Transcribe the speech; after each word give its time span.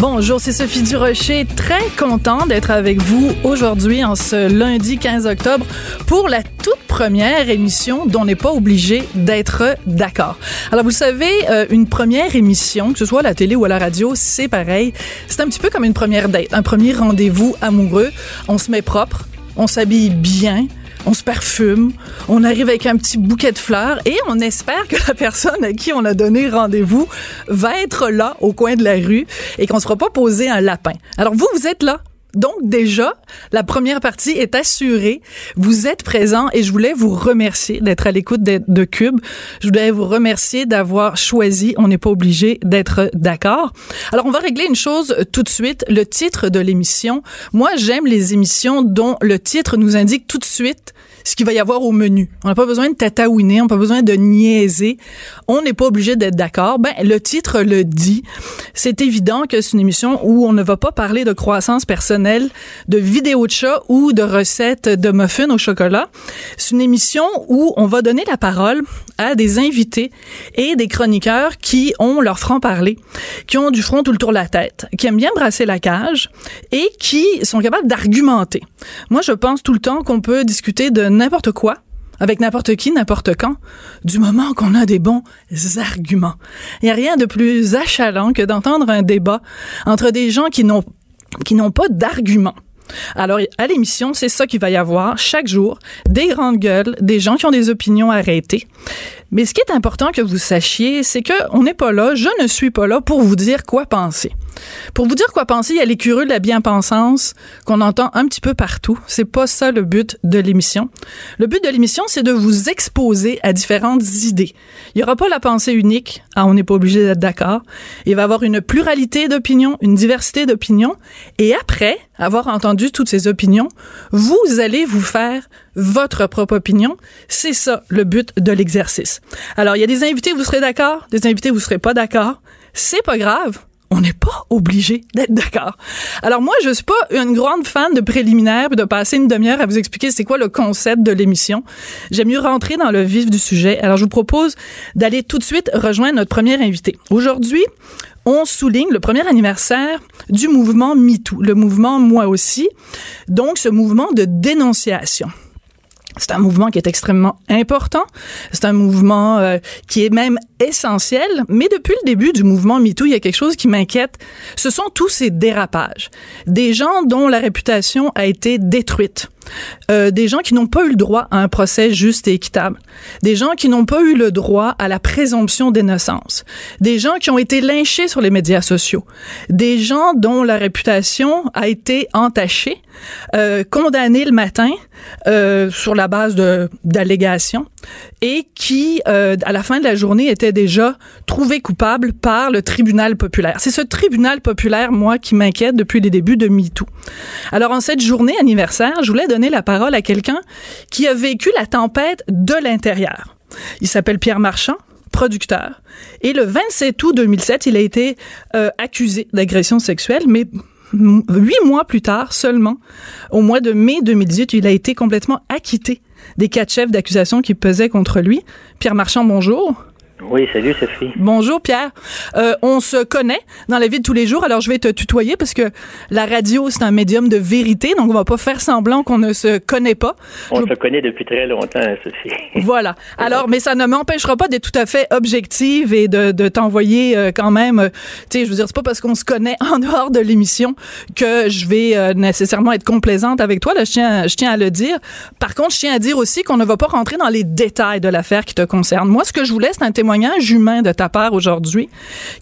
Bonjour, 0.00 0.40
c'est 0.40 0.52
Sophie 0.52 0.82
Durocher. 0.82 1.44
Très 1.44 1.84
content 1.98 2.46
d'être 2.46 2.70
avec 2.70 3.02
vous 3.02 3.32
aujourd'hui 3.44 4.02
en 4.02 4.14
ce 4.14 4.50
lundi 4.50 4.96
15 4.96 5.26
octobre 5.26 5.66
pour 6.06 6.30
la 6.30 6.42
toute 6.42 6.78
première 6.88 7.50
émission 7.50 8.06
dont 8.06 8.22
on 8.22 8.24
n'est 8.24 8.34
pas 8.34 8.50
obligé 8.50 9.06
d'être 9.14 9.76
d'accord. 9.86 10.38
Alors 10.72 10.84
vous 10.84 10.90
savez, 10.90 11.30
euh, 11.50 11.66
une 11.68 11.86
première 11.86 12.34
émission, 12.34 12.94
que 12.94 12.98
ce 12.98 13.04
soit 13.04 13.20
à 13.20 13.24
la 13.24 13.34
télé 13.34 13.56
ou 13.56 13.66
à 13.66 13.68
la 13.68 13.78
radio, 13.78 14.12
c'est 14.14 14.48
pareil. 14.48 14.94
C'est 15.28 15.42
un 15.42 15.48
petit 15.48 15.60
peu 15.60 15.68
comme 15.68 15.84
une 15.84 15.92
première 15.92 16.30
date, 16.30 16.54
un 16.54 16.62
premier 16.62 16.94
rendez-vous 16.94 17.54
amoureux. 17.60 18.10
On 18.48 18.56
se 18.56 18.70
met 18.70 18.80
propre, 18.80 19.28
on 19.56 19.66
s'habille 19.66 20.08
bien, 20.08 20.66
on 21.06 21.14
se 21.14 21.22
parfume, 21.22 21.92
on 22.28 22.44
arrive 22.44 22.68
avec 22.68 22.86
un 22.86 22.96
petit 22.96 23.18
bouquet 23.18 23.52
de 23.52 23.58
fleurs 23.58 24.00
et 24.04 24.16
on 24.28 24.38
espère 24.40 24.86
que 24.88 24.96
la 25.08 25.14
personne 25.14 25.64
à 25.64 25.72
qui 25.72 25.92
on 25.92 26.04
a 26.04 26.14
donné 26.14 26.48
rendez-vous 26.48 27.08
va 27.48 27.80
être 27.80 28.10
là 28.10 28.36
au 28.40 28.52
coin 28.52 28.76
de 28.76 28.84
la 28.84 28.94
rue 28.94 29.26
et 29.58 29.66
qu'on 29.66 29.76
ne 29.76 29.82
sera 29.82 29.96
pas 29.96 30.10
posé 30.10 30.48
un 30.48 30.60
lapin. 30.60 30.92
Alors 31.16 31.34
vous, 31.34 31.48
vous 31.54 31.66
êtes 31.66 31.82
là. 31.82 32.00
Donc 32.34 32.54
déjà, 32.62 33.14
la 33.52 33.62
première 33.62 34.00
partie 34.00 34.30
est 34.30 34.54
assurée. 34.54 35.20
Vous 35.56 35.86
êtes 35.86 36.02
présent 36.02 36.48
et 36.52 36.62
je 36.62 36.72
voulais 36.72 36.92
vous 36.92 37.14
remercier 37.14 37.80
d'être 37.80 38.06
à 38.06 38.12
l'écoute 38.12 38.42
de, 38.42 38.62
de, 38.66 38.84
Cube. 38.84 39.20
Je 39.60 39.68
voulais 39.68 39.90
vous 39.90 40.06
remercier 40.06 40.66
d'avoir 40.66 41.16
choisi. 41.16 41.74
On 41.76 41.88
n'est 41.88 41.98
pas 41.98 42.10
obligé 42.10 42.58
d'être 42.62 43.10
d'accord. 43.14 43.72
Alors 44.12 44.26
on 44.26 44.30
va 44.30 44.38
régler 44.38 44.64
une 44.68 44.76
chose 44.76 45.14
tout 45.32 45.42
de 45.42 45.48
suite. 45.48 45.84
Le 45.88 46.04
titre 46.04 46.48
de 46.48 46.60
l'émission. 46.60 47.22
Moi, 47.52 47.70
j'aime 47.76 48.06
les 48.06 48.32
émissions 48.34 48.82
dont 48.82 49.16
le 49.20 49.38
titre 49.38 49.76
nous 49.76 49.96
indique 49.96 50.26
tout 50.26 50.38
de 50.38 50.44
suite 50.44 50.94
ce 51.24 51.36
qu'il 51.36 51.46
va 51.46 51.52
y 51.52 51.58
avoir 51.58 51.82
au 51.82 51.92
menu. 51.92 52.30
On 52.44 52.48
n'a 52.48 52.54
pas 52.54 52.66
besoin 52.66 52.88
de 52.90 52.94
tataouiner, 52.94 53.60
on 53.60 53.64
n'a 53.64 53.68
pas 53.68 53.76
besoin 53.76 54.02
de 54.02 54.12
niaiser. 54.12 54.98
On 55.48 55.62
n'est 55.62 55.72
pas 55.72 55.86
obligé 55.86 56.16
d'être 56.16 56.36
d'accord. 56.36 56.78
Ben, 56.78 56.92
le 57.02 57.20
titre 57.20 57.62
le 57.62 57.84
dit. 57.84 58.22
C'est 58.74 59.00
évident 59.00 59.42
que 59.48 59.60
c'est 59.60 59.72
une 59.72 59.80
émission 59.80 60.20
où 60.24 60.46
on 60.46 60.52
ne 60.52 60.62
va 60.62 60.76
pas 60.76 60.92
parler 60.92 61.24
de 61.24 61.32
croissance 61.32 61.84
personnelle, 61.84 62.48
de 62.88 62.98
vidéos 62.98 63.46
de 63.46 63.52
chat 63.52 63.82
ou 63.88 64.12
de 64.12 64.22
recettes 64.22 64.88
de 64.88 65.10
muffins 65.10 65.50
au 65.50 65.58
chocolat. 65.58 66.08
C'est 66.56 66.72
une 66.72 66.80
émission 66.80 67.24
où 67.48 67.72
on 67.76 67.86
va 67.86 68.02
donner 68.02 68.24
la 68.26 68.36
parole 68.36 68.82
à 69.18 69.34
des 69.34 69.58
invités 69.58 70.10
et 70.54 70.76
des 70.76 70.88
chroniqueurs 70.88 71.58
qui 71.58 71.92
ont 71.98 72.20
leur 72.20 72.38
franc-parler, 72.38 72.98
qui 73.46 73.58
ont 73.58 73.70
du 73.70 73.82
front 73.82 74.02
tout 74.02 74.12
le 74.12 74.18
tour 74.18 74.30
de 74.30 74.34
la 74.34 74.48
tête, 74.48 74.86
qui 74.96 75.06
aiment 75.06 75.16
bien 75.16 75.30
brasser 75.34 75.66
la 75.66 75.78
cage 75.78 76.30
et 76.72 76.90
qui 76.98 77.24
sont 77.42 77.60
capables 77.60 77.86
d'argumenter. 77.86 78.62
Moi, 79.10 79.20
je 79.22 79.32
pense 79.32 79.62
tout 79.62 79.72
le 79.72 79.78
temps 79.78 80.02
qu'on 80.02 80.20
peut 80.20 80.44
discuter 80.44 80.90
de 80.90 81.09
n'importe 81.10 81.52
quoi 81.52 81.76
avec 82.20 82.38
n'importe 82.38 82.76
qui, 82.76 82.92
n'importe 82.92 83.34
quand, 83.34 83.56
du 84.04 84.18
moment 84.18 84.52
qu'on 84.52 84.74
a 84.74 84.84
des 84.84 84.98
bons 84.98 85.22
arguments. 85.78 86.34
Il 86.82 86.84
n'y 86.84 86.90
a 86.90 86.94
rien 86.94 87.16
de 87.16 87.24
plus 87.24 87.74
achalant 87.74 88.34
que 88.34 88.42
d'entendre 88.42 88.90
un 88.90 89.02
débat 89.02 89.40
entre 89.86 90.10
des 90.10 90.30
gens 90.30 90.48
qui 90.48 90.62
n'ont 90.62 90.84
qui 91.44 91.54
n'ont 91.54 91.70
pas 91.70 91.88
d'arguments. 91.88 92.56
Alors, 93.14 93.38
à 93.56 93.66
l'émission, 93.68 94.14
c'est 94.14 94.28
ça 94.28 94.48
qu'il 94.48 94.58
va 94.58 94.68
y 94.68 94.76
avoir 94.76 95.16
chaque 95.16 95.46
jour, 95.46 95.78
des 96.08 96.26
grandes 96.26 96.58
gueules, 96.58 96.96
des 97.00 97.20
gens 97.20 97.36
qui 97.36 97.46
ont 97.46 97.52
des 97.52 97.70
opinions 97.70 98.10
arrêtées. 98.10 98.66
Mais 99.30 99.44
ce 99.44 99.54
qui 99.54 99.60
est 99.60 99.72
important 99.72 100.10
que 100.10 100.22
vous 100.22 100.38
sachiez, 100.38 101.04
c'est 101.04 101.22
que 101.22 101.32
on 101.52 101.62
n'est 101.62 101.74
pas 101.74 101.92
là, 101.92 102.16
je 102.16 102.28
ne 102.42 102.48
suis 102.48 102.72
pas 102.72 102.88
là 102.88 103.00
pour 103.00 103.22
vous 103.22 103.36
dire 103.36 103.62
quoi 103.62 103.86
penser. 103.86 104.32
Pour 104.94 105.06
vous 105.06 105.14
dire 105.14 105.26
quoi 105.32 105.46
penser, 105.46 105.74
il 105.74 105.76
y 105.76 105.80
a 105.80 105.84
l'écureux 105.84 106.24
de 106.24 106.30
la 106.30 106.38
bien-pensance 106.38 107.34
qu'on 107.64 107.80
entend 107.80 108.10
un 108.14 108.26
petit 108.26 108.40
peu 108.40 108.54
partout. 108.54 108.98
C'est 109.06 109.24
pas 109.24 109.46
ça 109.46 109.70
le 109.70 109.82
but 109.82 110.18
de 110.24 110.38
l'émission. 110.38 110.88
Le 111.38 111.46
but 111.46 111.62
de 111.62 111.68
l'émission, 111.68 112.04
c'est 112.06 112.22
de 112.22 112.32
vous 112.32 112.68
exposer 112.68 113.38
à 113.42 113.52
différentes 113.52 114.02
idées. 114.24 114.54
Il 114.94 115.00
y 115.00 115.02
aura 115.02 115.16
pas 115.16 115.28
la 115.28 115.40
pensée 115.40 115.72
unique. 115.72 116.22
Ah, 116.36 116.46
on 116.46 116.54
n'est 116.54 116.64
pas 116.64 116.74
obligé 116.74 117.04
d'être 117.04 117.18
d'accord. 117.18 117.62
Il 118.06 118.16
va 118.16 118.22
y 118.22 118.24
avoir 118.24 118.42
une 118.42 118.60
pluralité 118.60 119.28
d'opinions, 119.28 119.76
une 119.80 119.94
diversité 119.94 120.46
d'opinions. 120.46 120.96
Et 121.38 121.54
après 121.54 121.98
avoir 122.18 122.48
entendu 122.48 122.90
toutes 122.90 123.08
ces 123.08 123.28
opinions, 123.28 123.68
vous 124.12 124.60
allez 124.60 124.84
vous 124.84 125.00
faire 125.00 125.48
votre 125.74 126.26
propre 126.26 126.56
opinion. 126.56 126.96
C'est 127.28 127.52
ça 127.52 127.82
le 127.88 128.04
but 128.04 128.32
de 128.38 128.52
l'exercice. 128.52 129.20
Alors, 129.56 129.76
il 129.76 129.80
y 129.80 129.84
a 129.84 129.86
des 129.86 130.04
invités, 130.04 130.32
vous 130.32 130.44
serez 130.44 130.60
d'accord, 130.60 131.06
des 131.10 131.26
invités, 131.26 131.50
vous 131.50 131.60
serez 131.60 131.78
pas 131.78 131.94
d'accord. 131.94 132.42
C'est 132.72 133.02
pas 133.02 133.18
grave. 133.18 133.58
On 133.92 134.00
n'est 134.00 134.12
pas 134.12 134.46
obligé 134.50 135.02
d'être 135.14 135.32
d'accord. 135.32 135.76
Alors 136.22 136.40
moi, 136.40 136.54
je 136.62 136.70
suis 136.70 136.84
pas 136.84 136.94
une 137.10 137.34
grande 137.34 137.66
fan 137.66 137.92
de 137.92 138.00
préliminaires 138.00 138.70
de 138.70 138.84
passer 138.84 139.16
une 139.16 139.26
demi-heure 139.26 139.60
à 139.60 139.66
vous 139.66 139.78
expliquer 139.78 140.12
c'est 140.12 140.22
quoi 140.22 140.38
le 140.38 140.48
concept 140.48 141.02
de 141.02 141.10
l'émission. 141.10 141.64
J'aime 142.12 142.28
mieux 142.28 142.38
rentrer 142.38 142.76
dans 142.76 142.90
le 142.90 143.02
vif 143.02 143.28
du 143.28 143.38
sujet. 143.38 143.80
Alors 143.80 143.96
je 143.96 144.04
vous 144.04 144.08
propose 144.08 144.54
d'aller 144.94 145.24
tout 145.24 145.38
de 145.38 145.44
suite 145.44 145.70
rejoindre 145.74 146.16
notre 146.16 146.30
premier 146.30 146.54
invité. 146.62 146.98
Aujourd'hui, 147.10 147.64
on 148.26 148.44
souligne 148.44 148.90
le 148.90 149.00
premier 149.00 149.26
anniversaire 149.26 150.00
du 150.28 150.46
mouvement 150.46 150.94
MeToo, 150.94 151.42
le 151.42 151.54
mouvement 151.54 151.98
Moi 151.98 152.28
aussi. 152.28 152.68
Donc 153.28 153.58
ce 153.58 153.68
mouvement 153.68 154.12
de 154.12 154.24
dénonciation. 154.24 155.28
C'est 156.16 156.32
un 156.32 156.38
mouvement 156.38 156.68
qui 156.68 156.78
est 156.78 156.86
extrêmement 156.86 157.36
important. 157.48 158.04
C'est 158.52 158.64
un 158.64 158.72
mouvement 158.72 159.38
euh, 159.38 159.58
qui 159.88 160.04
est 160.04 160.12
même 160.12 160.38
essentiel. 160.58 161.28
Mais 161.48 161.68
depuis 161.70 161.94
le 162.02 162.06
début 162.06 162.32
du 162.32 162.44
mouvement 162.44 162.78
MeToo, 162.78 163.06
il 163.06 163.12
y 163.12 163.14
a 163.14 163.20
quelque 163.20 163.36
chose 163.36 163.56
qui 163.56 163.68
m'inquiète. 163.68 164.18
Ce 164.56 164.70
sont 164.70 164.90
tous 164.94 165.08
ces 165.08 165.30
dérapages. 165.30 166.10
Des 166.46 166.74
gens 166.74 167.02
dont 167.04 167.28
la 167.28 167.38
réputation 167.38 168.10
a 168.14 168.26
été 168.26 168.58
détruite. 168.58 169.28
Euh, 169.90 170.10
des 170.10 170.28
gens 170.28 170.38
qui 170.38 170.54
n'ont 170.54 170.66
pas 170.66 170.84
eu 170.84 170.90
le 170.90 170.96
droit 170.96 171.28
à 171.30 171.38
un 171.38 171.48
procès 171.48 171.92
juste 171.92 172.28
et 172.28 172.32
équitable, 172.32 172.78
des 173.22 173.36
gens 173.36 173.52
qui 173.56 173.68
n'ont 173.68 173.84
pas 173.84 174.00
eu 174.02 174.14
le 174.14 174.30
droit 174.30 174.74
à 174.78 174.88
la 174.88 174.98
présomption 174.98 175.70
d'innocence, 175.70 176.44
des 176.80 176.98
gens 176.98 177.14
qui 177.20 177.30
ont 177.30 177.38
été 177.38 177.60
lynchés 177.60 178.08
sur 178.08 178.20
les 178.20 178.30
médias 178.30 178.60
sociaux, 178.60 179.04
des 179.48 179.78
gens 179.78 180.14
dont 180.14 180.42
la 180.42 180.56
réputation 180.56 181.44
a 181.54 181.68
été 181.68 182.08
entachée, 182.12 182.78
euh, 183.34 183.64
condamnés 183.68 184.24
le 184.24 184.32
matin 184.32 184.70
euh, 185.26 185.70
sur 185.70 185.94
la 185.94 186.08
base 186.08 186.36
d'allégations 186.84 187.66
et 188.20 188.46
qui, 188.54 189.00
à 189.06 189.52
la 189.52 189.62
fin 189.62 189.78
de 189.78 189.84
la 189.84 189.94
journée, 189.94 190.28
étaient 190.28 190.52
déjà 190.52 190.98
trouvés 191.26 191.60
coupables 191.60 192.12
par 192.12 192.50
le 192.50 192.62
tribunal 192.62 193.16
populaire. 193.16 193.56
C'est 193.58 193.70
ce 193.70 193.80
tribunal 193.80 194.40
populaire, 194.40 194.92
moi, 194.92 195.18
qui 195.18 195.34
m'inquiète 195.34 195.76
depuis 195.76 196.00
les 196.00 196.10
débuts 196.10 196.36
de 196.36 196.48
MeToo. 196.48 196.86
Alors, 197.52 197.70
en 197.70 197.80
cette 197.80 198.00
journée 198.00 198.34
anniversaire, 198.38 199.02
je 199.02 199.10
voulais 199.10 199.26
donner 199.26 199.39
la 199.48 199.62
parole 199.62 199.94
à 199.94 200.02
quelqu'un 200.02 200.40
qui 200.90 201.06
a 201.06 201.14
vécu 201.14 201.50
la 201.56 201.66
tempête 201.66 202.24
de 202.28 202.54
l'intérieur. 202.62 203.36
Il 203.80 203.88
s'appelle 203.88 204.18
Pierre 204.18 204.40
Marchand 204.40 204.76
producteur. 205.12 205.82
Et 206.22 206.32
le 206.32 206.44
27 206.44 207.02
août 207.02 207.16
2007, 207.16 207.66
il 207.66 207.76
a 207.76 207.80
été 207.80 208.16
euh, 208.54 208.70
accusé 208.78 209.28
d'agression 209.32 209.78
sexuelle, 209.78 210.22
mais 210.28 210.44
huit 210.92 211.64
mois 211.64 211.84
plus 211.84 212.02
tard 212.02 212.32
seulement, 212.32 212.78
au 213.30 213.42
mois 213.42 213.60
de 213.60 213.72
mai 213.72 213.98
2018, 214.02 214.52
il 214.54 214.66
a 214.66 214.70
été 214.70 214.94
complètement 214.94 215.40
acquitté 215.48 216.00
des 216.36 216.48
quatre 216.48 216.72
chefs 216.72 216.90
d'accusation 216.90 217.42
qui 217.42 217.54
pesaient 217.54 217.88
contre 217.88 218.20
lui. 218.20 218.42
Pierre 218.78 218.94
Marchand, 218.94 219.24
bonjour. 219.24 219.84
Oui, 220.22 220.46
salut 220.52 220.74
Sophie. 220.78 221.10
Bonjour 221.16 221.60
Pierre. 221.60 221.90
Euh, 222.36 222.54
on 222.62 222.80
se 222.80 223.02
connaît 223.04 223.40
dans 223.68 223.78
la 223.78 223.88
vie 223.88 223.98
de 223.98 224.04
tous 224.04 224.12
les 224.12 224.26
jours, 224.26 224.44
alors 224.44 224.60
je 224.60 224.68
vais 224.68 224.78
te 224.78 224.88
tutoyer 224.88 225.36
parce 225.36 225.54
que 225.54 225.70
la 226.10 226.26
radio, 226.26 226.68
c'est 226.68 226.82
un 226.82 226.90
médium 226.90 227.28
de 227.28 227.38
vérité, 227.38 227.94
donc 227.96 228.10
on 228.10 228.14
va 228.14 228.24
pas 228.24 228.36
faire 228.36 228.60
semblant 228.60 229.02
qu'on 229.02 229.18
ne 229.18 229.32
se 229.32 229.58
connaît 229.58 229.94
pas. 229.94 230.16
On 230.50 230.60
se 230.66 230.74
connaît 230.74 231.00
depuis 231.00 231.24
très 231.24 231.46
longtemps, 231.46 231.80
Sophie. 232.04 232.36
Voilà. 232.62 232.94
Alors, 233.16 233.48
mais 233.48 233.60
ça 233.60 233.74
ne 233.74 233.86
m'empêchera 233.86 234.36
pas 234.36 234.48
d'être 234.48 234.70
tout 234.70 234.78
à 234.78 234.84
fait 234.84 235.06
objective 235.10 235.94
et 235.94 236.08
de, 236.08 236.32
de 236.32 236.48
t'envoyer 236.48 237.16
euh, 237.16 237.32
quand 237.34 237.50
même, 237.50 237.78
euh, 237.78 237.88
tu 238.30 238.38
sais, 238.38 238.44
je 238.44 238.50
veux 238.50 238.56
dire, 238.56 238.66
c'est 238.66 238.76
pas 238.76 238.82
parce 238.82 239.00
qu'on 239.00 239.14
se 239.14 239.24
connaît 239.24 239.56
en 239.72 239.78
dehors 239.78 240.10
de 240.10 240.20
l'émission 240.20 240.74
que 241.16 241.48
je 241.48 241.66
vais 241.66 241.96
euh, 241.96 242.12
nécessairement 242.12 242.72
être 242.72 242.84
complaisante 242.84 243.40
avec 243.40 243.60
toi, 243.60 243.72
là, 243.72 243.84
je 243.84 243.92
tiens, 243.92 244.26
je 244.26 244.36
tiens 244.36 244.50
à 244.50 244.56
le 244.56 244.70
dire. 244.70 244.98
Par 245.38 245.54
contre, 245.54 245.72
je 245.72 245.78
tiens 245.78 245.94
à 245.94 245.98
dire 245.98 246.18
aussi 246.18 246.42
qu'on 246.42 246.58
ne 246.58 246.64
va 246.64 246.76
pas 246.76 246.86
rentrer 246.86 247.16
dans 247.16 247.28
les 247.28 247.44
détails 247.44 248.00
de 248.00 248.08
l'affaire 248.08 248.44
qui 248.44 248.54
te 248.54 248.62
concerne. 248.62 249.08
Moi, 249.08 249.24
ce 249.24 249.32
que 249.32 249.44
je 249.44 249.52
voulais, 249.52 249.70
c'est 249.72 249.84
un 249.84 249.92
témoignage 249.92 250.09
témoignage 250.10 250.50
humain 250.50 250.82
de 250.82 250.90
ta 250.90 251.08
part 251.08 251.34
aujourd'hui, 251.34 251.88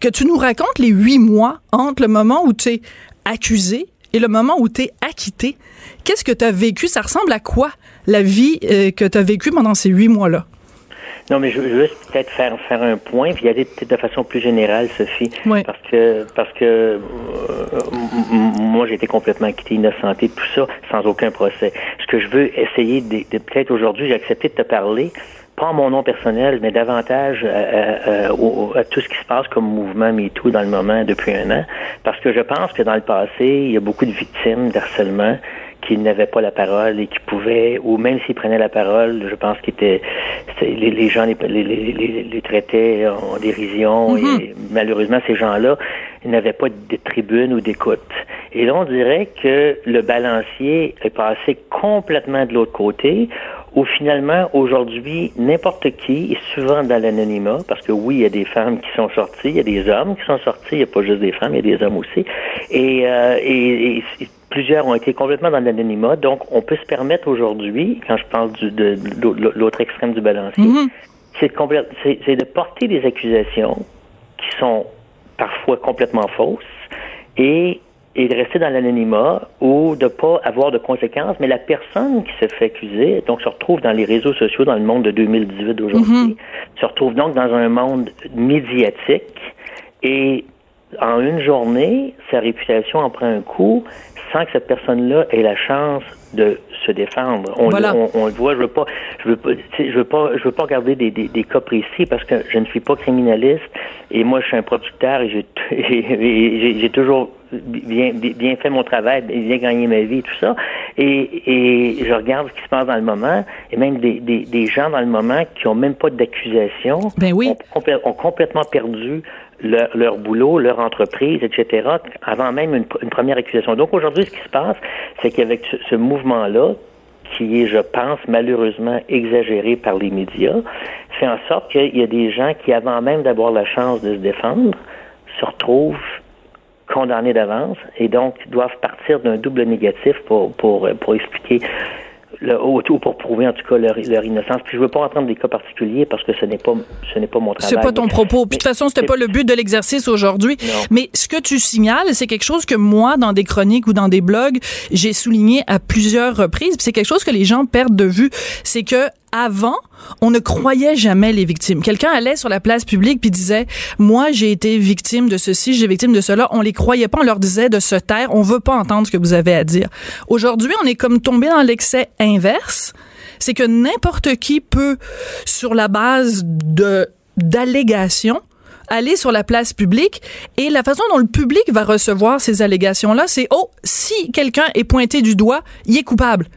que 0.00 0.08
tu 0.08 0.24
nous 0.24 0.38
racontes 0.38 0.78
les 0.78 0.88
huit 0.88 1.18
mois 1.18 1.58
entre 1.70 2.00
le 2.00 2.08
moment 2.08 2.42
où 2.46 2.54
tu 2.54 2.70
es 2.70 2.80
accusé 3.26 3.88
et 4.14 4.18
le 4.18 4.28
moment 4.28 4.54
où 4.58 4.70
tu 4.70 4.84
es 4.84 4.90
acquitté. 5.06 5.58
Qu'est-ce 6.02 6.24
que 6.24 6.32
tu 6.32 6.46
as 6.46 6.50
vécu? 6.50 6.88
Ça 6.88 7.02
ressemble 7.02 7.30
à 7.30 7.40
quoi 7.40 7.70
la 8.06 8.22
vie 8.22 8.58
euh, 8.64 8.90
que 8.90 9.04
tu 9.04 9.18
as 9.18 9.22
vécue 9.22 9.50
pendant 9.50 9.74
ces 9.74 9.90
huit 9.90 10.08
mois-là? 10.08 10.46
Non, 11.30 11.40
mais 11.40 11.50
je 11.50 11.60
veux 11.60 11.82
juste 11.82 11.94
peut-être 12.10 12.30
faire 12.30 12.58
faire 12.70 12.82
un 12.82 12.96
point 12.96 13.34
puis 13.34 13.44
y 13.44 13.48
aller 13.50 13.66
peut-être 13.66 13.90
de 13.90 13.96
façon 13.96 14.24
plus 14.24 14.40
générale, 14.40 14.88
Sophie, 14.96 15.30
parce 15.44 15.78
que 15.90 16.24
parce 16.34 16.50
que 16.54 16.64
euh, 16.64 16.98
moi 18.58 18.86
j'ai 18.86 18.94
été 18.94 19.06
complètement 19.06 19.48
acquitté, 19.48 19.74
innocenté, 19.74 20.30
tout 20.30 20.48
ça, 20.54 20.66
sans 20.90 21.04
aucun 21.04 21.30
procès. 21.30 21.74
Ce 22.00 22.06
que 22.06 22.18
je 22.18 22.28
veux 22.28 22.58
essayer 22.58 23.02
de, 23.02 23.24
de 23.30 23.36
peut-être 23.36 23.70
aujourd'hui, 23.70 24.08
j'ai 24.08 24.14
accepté 24.14 24.48
de 24.48 24.54
te 24.54 24.62
parler 24.62 25.12
pas 25.58 25.72
mon 25.72 25.90
nom 25.90 26.02
personnel, 26.02 26.60
mais 26.62 26.70
davantage 26.70 27.40
euh, 27.44 27.48
euh, 27.48 28.28
euh, 28.30 28.78
à, 28.78 28.84
tout 28.84 29.00
ce 29.00 29.08
qui 29.08 29.16
se 29.16 29.24
passe 29.24 29.48
comme 29.48 29.64
mouvement 29.64 30.12
MeToo 30.12 30.50
dans 30.50 30.62
le 30.62 30.68
moment 30.68 31.04
depuis 31.04 31.32
un 31.32 31.50
an, 31.50 31.64
parce 32.04 32.18
que 32.20 32.32
je 32.32 32.40
pense 32.40 32.72
que 32.72 32.82
dans 32.82 32.94
le 32.94 33.00
passé, 33.00 33.30
il 33.40 33.72
y 33.72 33.76
a 33.76 33.80
beaucoup 33.80 34.06
de 34.06 34.12
victimes 34.12 34.70
d'harcèlement 34.70 35.36
qui 35.82 35.96
n'avaient 35.96 36.26
pas 36.26 36.40
la 36.40 36.50
parole 36.50 36.98
et 36.98 37.06
qui 37.06 37.18
pouvaient, 37.26 37.78
ou 37.82 37.98
même 37.98 38.18
s'ils 38.26 38.34
prenaient 38.34 38.58
la 38.58 38.68
parole, 38.68 39.26
je 39.30 39.34
pense 39.34 39.58
qu'ils 39.60 39.74
étaient, 39.74 40.02
les, 40.60 40.90
les, 40.90 41.08
gens 41.08 41.24
les, 41.24 41.34
les, 41.48 42.24
les, 42.24 42.42
traitaient 42.42 43.06
en 43.06 43.38
dérision 43.38 44.16
mm-hmm. 44.16 44.40
et 44.40 44.54
malheureusement 44.70 45.20
ces 45.26 45.36
gens-là 45.36 45.78
n'avaient 46.24 46.52
pas 46.52 46.68
de 46.68 46.96
tribune 47.04 47.52
ou 47.52 47.60
d'écoute. 47.60 48.00
Et 48.52 48.64
là, 48.64 48.74
on 48.74 48.84
dirait 48.84 49.28
que 49.42 49.78
le 49.84 50.02
balancier 50.02 50.94
est 51.02 51.10
passé 51.10 51.58
complètement 51.70 52.46
de 52.46 52.54
l'autre 52.54 52.72
côté 52.72 53.28
où 53.74 53.84
finalement, 53.84 54.48
aujourd'hui, 54.52 55.32
n'importe 55.36 55.90
qui 55.96 56.32
est 56.32 56.54
souvent 56.54 56.82
dans 56.82 57.00
l'anonymat, 57.00 57.58
parce 57.68 57.80
que 57.82 57.92
oui, 57.92 58.16
il 58.16 58.20
y 58.22 58.26
a 58.26 58.30
des 58.30 58.44
femmes 58.44 58.80
qui 58.80 58.88
sont 58.96 59.08
sorties, 59.10 59.48
il 59.48 59.56
y 59.56 59.60
a 59.60 59.62
des 59.62 59.88
hommes 59.88 60.16
qui 60.16 60.24
sont 60.24 60.38
sortis, 60.38 60.68
il 60.72 60.78
n'y 60.78 60.84
a 60.84 60.86
pas 60.86 61.02
juste 61.02 61.20
des 61.20 61.32
femmes, 61.32 61.54
il 61.54 61.66
y 61.66 61.72
a 61.72 61.76
des 61.76 61.84
hommes 61.84 61.96
aussi. 61.98 62.24
Et, 62.70 63.06
euh, 63.06 63.38
et, 63.42 64.02
plusieurs 64.50 64.86
ont 64.86 64.94
été 64.94 65.12
complètement 65.12 65.50
dans 65.50 65.60
l'anonymat. 65.60 66.16
Donc, 66.16 66.40
on 66.50 66.62
peut 66.62 66.76
se 66.76 66.86
permettre 66.86 67.28
aujourd'hui, 67.28 68.00
quand 68.06 68.16
je 68.16 68.24
parle 68.26 68.52
du, 68.52 68.70
de, 68.70 68.98
l'autre 69.54 69.80
extrême 69.80 70.14
du 70.14 70.20
balancier, 70.20 70.64
mm-hmm. 70.64 70.88
c'est 72.24 72.36
de 72.36 72.44
porter 72.44 72.88
des 72.88 73.04
accusations 73.04 73.84
qui 74.38 74.58
sont 74.58 74.86
parfois 75.36 75.76
complètement 75.76 76.26
fausses 76.28 76.64
et 77.36 77.80
et 78.18 78.26
de 78.26 78.34
rester 78.34 78.58
dans 78.58 78.68
l'anonymat 78.68 79.48
ou 79.60 79.94
de 79.94 80.08
pas 80.08 80.40
avoir 80.42 80.72
de 80.72 80.78
conséquences, 80.78 81.36
mais 81.38 81.46
la 81.46 81.56
personne 81.56 82.24
qui 82.24 82.32
se 82.40 82.52
fait 82.52 82.64
accuser, 82.66 83.22
donc 83.28 83.40
se 83.40 83.48
retrouve 83.48 83.80
dans 83.80 83.92
les 83.92 84.04
réseaux 84.04 84.34
sociaux 84.34 84.64
dans 84.64 84.74
le 84.74 84.82
monde 84.82 85.04
de 85.04 85.12
2018 85.12 85.74
d'aujourd'hui, 85.74 86.16
mhm. 86.16 86.36
se 86.80 86.84
retrouve 86.84 87.14
donc 87.14 87.34
dans 87.34 87.54
un 87.54 87.68
monde 87.68 88.10
médiatique 88.34 89.38
et 90.02 90.44
en 91.00 91.20
une 91.20 91.40
journée, 91.40 92.14
sa 92.32 92.40
réputation 92.40 92.98
en 92.98 93.08
prend 93.08 93.26
un 93.26 93.40
coup 93.40 93.84
sans 94.32 94.44
que 94.44 94.52
cette 94.52 94.66
personne-là 94.66 95.26
ait 95.30 95.42
la 95.42 95.54
chance 95.54 96.02
de 96.34 96.58
se 96.86 96.92
défendre. 96.92 97.52
On, 97.58 97.70
on, 98.14 98.26
le 98.26 98.32
voit. 98.32 98.54
Je 98.54 98.60
veux 98.60 98.68
pas, 98.68 98.84
je 99.22 99.28
veux 99.30 99.36
pas, 99.36 99.50
je 99.78 99.92
veux 99.92 100.04
pas, 100.04 100.30
je 100.36 100.44
veux 100.44 100.52
pas 100.52 100.62
regarder 100.64 100.94
des, 100.94 101.10
des, 101.10 101.28
des, 101.28 101.44
cas 101.44 101.60
précis 101.60 102.06
parce 102.08 102.24
que 102.24 102.36
je 102.48 102.58
ne 102.58 102.64
suis 102.66 102.80
pas 102.80 102.96
criminaliste 102.96 103.64
et 104.10 104.24
moi 104.24 104.40
je 104.40 104.46
suis 104.46 104.56
un 104.56 104.62
producteur 104.62 105.20
et 105.22 105.46
j'ai, 106.80 106.90
toujours 106.90 107.30
bien, 107.52 108.12
bien 108.12 108.56
fait 108.56 108.70
mon 108.70 108.84
travail, 108.84 109.22
bien 109.22 109.56
gagné 109.58 109.86
ma 109.86 110.00
vie, 110.00 110.22
tout 110.22 110.34
ça. 110.40 110.54
Et, 110.96 111.42
et 111.46 112.04
je 112.04 112.12
regarde 112.12 112.48
ce 112.48 112.54
qui 112.54 112.62
se 112.62 112.68
passe 112.68 112.86
dans 112.86 112.96
le 112.96 113.02
moment 113.02 113.44
et 113.70 113.76
même 113.76 113.98
des, 113.98 114.20
des, 114.20 114.44
des 114.44 114.66
gens 114.66 114.90
dans 114.90 115.00
le 115.00 115.06
moment 115.06 115.44
qui 115.54 115.66
ont 115.66 115.74
même 115.74 115.94
pas 115.94 116.10
d'accusation, 116.10 117.00
ben 117.16 117.32
oui. 117.32 117.50
ont, 117.74 117.82
ont 118.04 118.12
complètement 118.12 118.64
perdu 118.64 119.22
leur, 119.60 119.88
leur, 119.94 120.16
boulot, 120.18 120.58
leur 120.58 120.78
entreprise, 120.78 121.42
etc., 121.42 121.88
avant 122.22 122.52
même 122.52 122.74
une, 122.74 122.84
première 123.10 123.38
accusation. 123.38 123.74
Donc 123.74 123.92
aujourd'hui, 123.92 124.24
ce 124.24 124.30
qui 124.30 124.42
se 124.42 124.48
passe, 124.48 124.76
c'est 125.20 125.30
qu'avec 125.30 125.64
ce, 125.88 125.94
mouvement-là, 125.94 126.74
qui 127.36 127.62
est, 127.62 127.66
je 127.66 127.78
pense, 127.78 128.18
malheureusement 128.26 129.00
exagéré 129.08 129.76
par 129.76 129.96
les 129.96 130.10
médias, 130.10 130.56
fait 131.18 131.28
en 131.28 131.38
sorte 131.48 131.70
qu'il 131.70 131.96
y 131.96 132.02
a 132.02 132.06
des 132.06 132.30
gens 132.30 132.54
qui, 132.64 132.72
avant 132.72 133.02
même 133.02 133.22
d'avoir 133.22 133.52
la 133.52 133.64
chance 133.64 134.02
de 134.02 134.14
se 134.14 134.20
défendre, 134.20 134.76
se 135.38 135.44
retrouvent 135.44 135.96
condamnés 136.92 137.34
d'avance 137.34 137.76
et 137.98 138.08
donc 138.08 138.36
doivent 138.48 138.78
partir 138.80 139.20
d'un 139.20 139.36
double 139.36 139.62
négatif 139.64 140.16
pour, 140.26 140.52
pour 140.52 141.14
expliquer 141.14 141.60
le, 142.40 142.62
ou 142.62 142.80
pour 142.98 143.16
prouver 143.16 143.46
en 143.48 143.52
tout 143.52 143.66
cas 143.68 143.78
leur, 143.78 143.96
leur 143.96 144.24
innocence. 144.24 144.58
Puis 144.64 144.76
je 144.76 144.82
veux 144.82 144.88
pas 144.88 145.00
entendre 145.00 145.26
des 145.26 145.34
cas 145.34 145.48
particuliers 145.48 146.06
parce 146.06 146.22
que 146.24 146.32
ce 146.38 146.44
n'est 146.44 146.58
pas 146.58 146.74
ce 147.12 147.18
n'est 147.18 147.26
pas 147.26 147.40
mon 147.40 147.54
travail. 147.54 147.74
C'est 147.74 147.80
pas 147.80 147.92
ton 147.92 148.08
propos. 148.08 148.46
Puis 148.46 148.58
de 148.58 148.62
toute 148.62 148.68
façon, 148.68 148.88
c'était 148.88 149.06
pas 149.06 149.16
le 149.16 149.26
but 149.26 149.46
de 149.46 149.54
l'exercice 149.54 150.08
aujourd'hui. 150.08 150.56
Mais 150.90 151.10
ce 151.14 151.28
que 151.28 151.40
tu 151.40 151.58
signales, 151.58 152.14
c'est 152.14 152.26
quelque 152.26 152.44
chose 152.44 152.66
que 152.66 152.74
moi, 152.74 153.16
dans 153.16 153.32
des 153.32 153.44
chroniques 153.44 153.86
ou 153.86 153.92
dans 153.92 154.08
des 154.08 154.20
blogs, 154.20 154.58
j'ai 154.90 155.12
souligné 155.12 155.62
à 155.66 155.78
plusieurs 155.78 156.36
reprises. 156.36 156.76
c'est 156.78 156.92
quelque 156.92 157.06
chose 157.06 157.24
que 157.24 157.30
les 157.30 157.44
gens 157.44 157.66
perdent 157.66 157.96
de 157.96 158.04
vue, 158.04 158.30
c'est 158.64 158.82
que 158.82 159.08
avant, 159.32 159.76
on 160.20 160.30
ne 160.30 160.38
croyait 160.38 160.96
jamais 160.96 161.32
les 161.32 161.44
victimes. 161.44 161.82
Quelqu'un 161.82 162.10
allait 162.10 162.36
sur 162.36 162.48
la 162.48 162.60
place 162.60 162.84
publique 162.84 163.20
puis 163.20 163.30
disait 163.30 163.66
"Moi, 163.98 164.32
j'ai 164.32 164.50
été 164.52 164.78
victime 164.78 165.28
de 165.28 165.36
ceci, 165.36 165.74
j'ai 165.74 165.86
victime 165.86 166.12
de 166.12 166.20
cela." 166.20 166.48
On 166.52 166.60
les 166.60 166.72
croyait 166.72 167.08
pas, 167.08 167.18
on 167.20 167.24
leur 167.24 167.38
disait 167.38 167.68
de 167.68 167.80
se 167.80 167.96
taire, 167.96 168.34
on 168.34 168.42
veut 168.42 168.60
pas 168.60 168.76
entendre 168.76 169.06
ce 169.06 169.12
que 169.12 169.16
vous 169.16 169.32
avez 169.32 169.54
à 169.54 169.64
dire. 169.64 169.88
Aujourd'hui, 170.28 170.72
on 170.82 170.86
est 170.86 170.94
comme 170.94 171.20
tombé 171.20 171.48
dans 171.48 171.62
l'excès 171.62 172.08
inverse, 172.18 172.92
c'est 173.38 173.54
que 173.54 173.64
n'importe 173.64 174.36
qui 174.36 174.60
peut 174.60 174.96
sur 175.44 175.74
la 175.74 175.88
base 175.88 176.42
de 176.44 177.08
d'allégations 177.36 178.40
aller 178.88 179.16
sur 179.16 179.32
la 179.32 179.44
place 179.44 179.72
publique 179.72 180.22
et 180.56 180.70
la 180.70 180.82
façon 180.82 181.02
dont 181.10 181.18
le 181.18 181.26
public 181.26 181.62
va 181.68 181.84
recevoir 181.84 182.40
ces 182.40 182.62
allégations-là, 182.62 183.24
c'est 183.26 183.46
oh, 183.50 183.70
si 183.84 184.32
quelqu'un 184.32 184.64
est 184.74 184.84
pointé 184.84 185.22
du 185.22 185.36
doigt, 185.36 185.60
il 185.86 185.96
est 185.98 186.02
coupable 186.02 186.48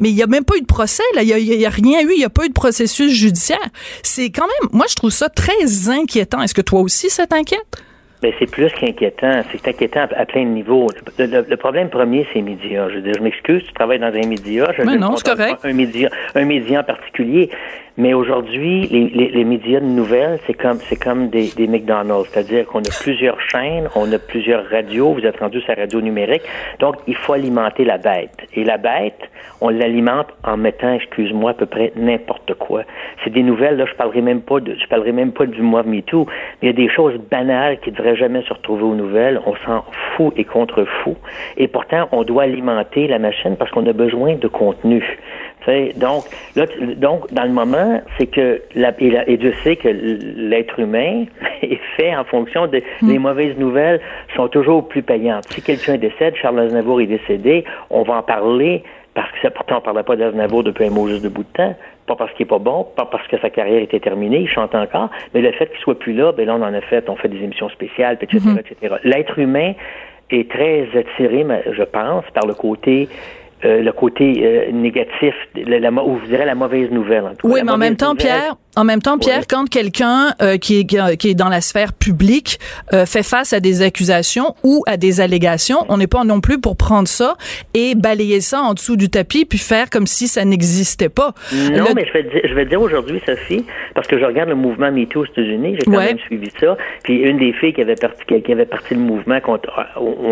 mais 0.00 0.10
il 0.10 0.14
n'y 0.14 0.22
a 0.22 0.26
même 0.26 0.44
pas 0.44 0.56
eu 0.56 0.62
de 0.62 0.66
procès, 0.66 1.02
là. 1.14 1.22
Il 1.22 1.28
n'y 1.28 1.66
a, 1.66 1.70
rien 1.70 2.00
eu, 2.00 2.12
il 2.12 2.18
n'y 2.18 2.24
a 2.24 2.30
pas 2.30 2.44
eu 2.44 2.48
de 2.48 2.54
processus 2.54 3.12
judiciaire. 3.12 3.58
C'est 4.02 4.30
quand 4.30 4.46
même, 4.46 4.70
moi, 4.72 4.86
je 4.88 4.96
trouve 4.96 5.10
ça 5.10 5.28
très 5.28 5.88
inquiétant. 5.88 6.42
Est-ce 6.42 6.54
que 6.54 6.62
toi 6.62 6.80
aussi, 6.80 7.10
ça 7.10 7.26
t'inquiète? 7.26 7.82
Mais 8.22 8.34
c'est 8.38 8.50
plus 8.50 8.70
qu'inquiétant. 8.72 9.42
C'est 9.50 9.66
inquiétant 9.68 10.06
à, 10.14 10.26
plein 10.26 10.44
de 10.44 10.50
niveaux. 10.50 10.86
Le, 11.18 11.56
problème 11.56 11.88
premier, 11.88 12.26
c'est 12.28 12.36
les 12.36 12.42
médias. 12.42 12.88
Je 12.88 12.96
veux 12.96 13.02
dire, 13.02 13.14
je 13.16 13.22
m'excuse, 13.22 13.62
tu 13.66 13.72
travailles 13.72 13.98
dans 13.98 14.14
un 14.14 14.26
média. 14.26 14.70
Je 14.76 14.82
mais 14.82 14.96
non, 14.96 15.16
c'est 15.16 15.34
correct. 15.34 15.60
Un 15.64 15.72
média, 15.72 16.08
un 16.34 16.44
média 16.44 16.80
en 16.80 16.84
particulier. 16.84 17.50
Mais 17.96 18.14
aujourd'hui, 18.14 18.86
les, 18.86 19.08
les, 19.08 19.28
les, 19.28 19.44
médias 19.44 19.80
de 19.80 19.84
nouvelles, 19.84 20.38
c'est 20.46 20.54
comme 20.54 20.78
c'est 20.78 20.96
comme 20.96 21.28
des, 21.28 21.50
des 21.54 21.66
McDonald's, 21.66 22.30
c'est-à-dire 22.30 22.64
qu'on 22.66 22.80
a 22.80 23.02
plusieurs 23.02 23.38
chaînes, 23.42 23.88
on 23.94 24.10
a 24.12 24.18
plusieurs 24.18 24.64
radios. 24.70 25.12
Vous 25.12 25.26
êtes 25.26 25.38
rendu 25.38 25.60
sur 25.60 25.74
la 25.74 25.82
radio 25.82 26.00
numérique, 26.00 26.42
donc 26.78 26.96
il 27.06 27.16
faut 27.16 27.34
alimenter 27.34 27.84
la 27.84 27.98
bête. 27.98 28.36
Et 28.54 28.64
la 28.64 28.78
bête, 28.78 29.20
on 29.60 29.68
l'alimente 29.68 30.28
en 30.44 30.56
mettant, 30.56 30.94
excuse-moi, 30.94 31.50
à 31.50 31.54
peu 31.54 31.66
près 31.66 31.92
n'importe 31.96 32.54
quoi. 32.54 32.84
C'est 33.22 33.30
des 33.30 33.42
nouvelles. 33.42 33.76
Là, 33.76 33.84
je 33.86 33.94
parlerai 33.94 34.22
même 34.22 34.40
pas 34.40 34.60
de, 34.60 34.76
je 34.80 34.86
parlerai 34.86 35.12
même 35.12 35.32
pas 35.32 35.46
du 35.46 35.60
mois 35.60 35.82
MeToo. 35.82 36.26
Mais 36.62 36.68
il 36.68 36.78
y 36.78 36.82
a 36.82 36.86
des 36.86 36.88
choses 36.88 37.18
banales 37.30 37.80
qui 37.80 37.90
devraient 37.90 38.09
jamais 38.14 38.42
se 38.42 38.52
retrouver 38.52 38.82
aux 38.82 38.94
nouvelles. 38.94 39.40
On 39.46 39.54
s'en 39.66 39.84
fout 40.16 40.32
et 40.36 40.44
contre 40.44 40.84
fou. 40.84 41.16
Et 41.56 41.68
pourtant, 41.68 42.08
on 42.12 42.22
doit 42.22 42.44
alimenter 42.44 43.06
la 43.06 43.18
machine 43.18 43.56
parce 43.56 43.70
qu'on 43.70 43.86
a 43.86 43.92
besoin 43.92 44.34
de 44.34 44.48
contenu 44.48 45.02
donc, 45.96 46.24
là, 46.56 46.66
donc, 46.96 47.32
dans 47.32 47.44
le 47.44 47.50
moment, 47.50 48.00
c'est 48.18 48.26
que, 48.26 48.62
la, 48.74 48.92
et, 48.98 49.36
Dieu 49.36 49.52
sait 49.62 49.76
que 49.76 49.88
l'être 49.88 50.78
humain 50.78 51.24
est 51.62 51.80
fait 51.96 52.14
en 52.14 52.24
fonction 52.24 52.66
des 52.66 52.82
mm. 53.02 53.18
mauvaises 53.18 53.56
nouvelles 53.58 54.00
sont 54.36 54.48
toujours 54.48 54.88
plus 54.88 55.02
payantes. 55.02 55.44
Si 55.50 55.62
quelqu'un 55.62 55.96
décède, 55.96 56.34
Charles 56.36 56.60
Aznavour 56.60 57.00
est 57.00 57.06
décédé, 57.06 57.64
on 57.90 58.02
va 58.02 58.14
en 58.14 58.22
parler 58.22 58.82
parce 59.20 59.42
que 59.42 59.48
pourtant 59.48 59.76
on 59.76 59.78
ne 59.78 59.84
parlait 59.84 60.02
pas 60.02 60.16
d'Aznavour 60.16 60.64
depuis 60.64 60.86
un 60.86 60.90
mot 60.90 61.08
juste 61.08 61.22
de 61.22 61.28
bout 61.28 61.42
de 61.42 61.56
temps, 61.56 61.74
pas 62.06 62.16
parce 62.16 62.32
qu'il 62.32 62.44
est 62.44 62.48
pas 62.48 62.58
bon, 62.58 62.86
pas 62.96 63.04
parce 63.04 63.26
que 63.28 63.38
sa 63.38 63.50
carrière 63.50 63.82
était 63.82 64.00
terminée, 64.00 64.40
il 64.40 64.48
chante 64.48 64.74
encore, 64.74 65.10
mais 65.34 65.42
le 65.42 65.52
fait 65.52 65.66
qu'il 65.66 65.78
soit 65.80 65.98
plus 65.98 66.14
là, 66.14 66.32
ben 66.32 66.46
là 66.46 66.54
on 66.54 66.62
en 66.62 66.74
a 66.74 66.80
fait, 66.80 67.08
on 67.08 67.16
fait 67.16 67.28
des 67.28 67.42
émissions 67.42 67.68
spéciales, 67.68 68.16
etc., 68.20 68.42
etc. 68.58 68.94
L'être 69.04 69.38
humain 69.38 69.74
est 70.30 70.50
très 70.50 70.88
attiré, 70.96 71.44
je 71.70 71.82
pense, 71.82 72.24
par 72.32 72.46
le 72.46 72.54
côté 72.54 73.08
euh, 73.62 73.82
le 73.82 73.92
côté 73.92 74.40
euh, 74.42 74.72
négatif, 74.72 75.34
la, 75.54 75.90
ou 75.90 76.16
vous 76.16 76.26
direz 76.26 76.46
la 76.46 76.54
mauvaise 76.54 76.90
nouvelle. 76.90 77.24
En 77.24 77.32
oui, 77.44 77.60
mais 77.62 77.70
en 77.70 77.76
même 77.76 77.94
temps, 77.96 78.14
Pierre, 78.14 78.56
En 78.76 78.84
même 78.84 79.02
temps, 79.02 79.18
Pierre, 79.18 79.48
quand 79.48 79.68
quelqu'un 79.68 80.28
euh, 80.40 80.56
qui, 80.56 80.78
est, 80.78 81.16
qui 81.16 81.30
est 81.30 81.34
dans 81.34 81.48
la 81.48 81.60
sphère 81.60 81.92
publique 81.92 82.58
euh, 82.92 83.04
fait 83.04 83.24
face 83.24 83.52
à 83.52 83.58
des 83.58 83.82
accusations 83.82 84.54
ou 84.62 84.84
à 84.86 84.96
des 84.96 85.20
allégations, 85.20 85.78
on 85.88 85.96
n'est 85.96 86.06
pas 86.06 86.22
non 86.22 86.40
plus 86.40 86.60
pour 86.60 86.76
prendre 86.76 87.08
ça 87.08 87.34
et 87.74 87.96
balayer 87.96 88.40
ça 88.40 88.60
en 88.60 88.74
dessous 88.74 88.96
du 88.96 89.10
tapis 89.10 89.44
puis 89.44 89.58
faire 89.58 89.90
comme 89.90 90.06
si 90.06 90.28
ça 90.28 90.44
n'existait 90.44 91.08
pas. 91.08 91.34
Non, 91.52 91.86
mais 91.96 92.06
je 92.06 92.12
vais 92.12 92.22
dire, 92.22 92.40
je 92.44 92.54
vais 92.54 92.64
dire 92.64 92.80
aujourd'hui, 92.80 93.20
Sophie, 93.26 93.64
parce 93.94 94.06
que 94.06 94.20
je 94.20 94.24
regarde 94.24 94.48
le 94.48 94.54
mouvement 94.54 94.92
MeToo 94.92 95.22
aux 95.22 95.26
États-Unis, 95.26 95.76
j'ai 95.78 95.90
quand 95.90 95.98
même 95.98 96.18
suivi 96.20 96.48
ça. 96.60 96.76
Puis 97.02 97.16
une 97.16 97.38
des 97.38 97.52
filles 97.52 97.72
qui 97.72 97.80
avait 97.80 97.96
parti, 97.96 98.22
qui 98.24 98.52
avait 98.52 98.66
parti 98.66 98.94
le 98.94 99.00
mouvement 99.00 99.40
contre 99.40 99.68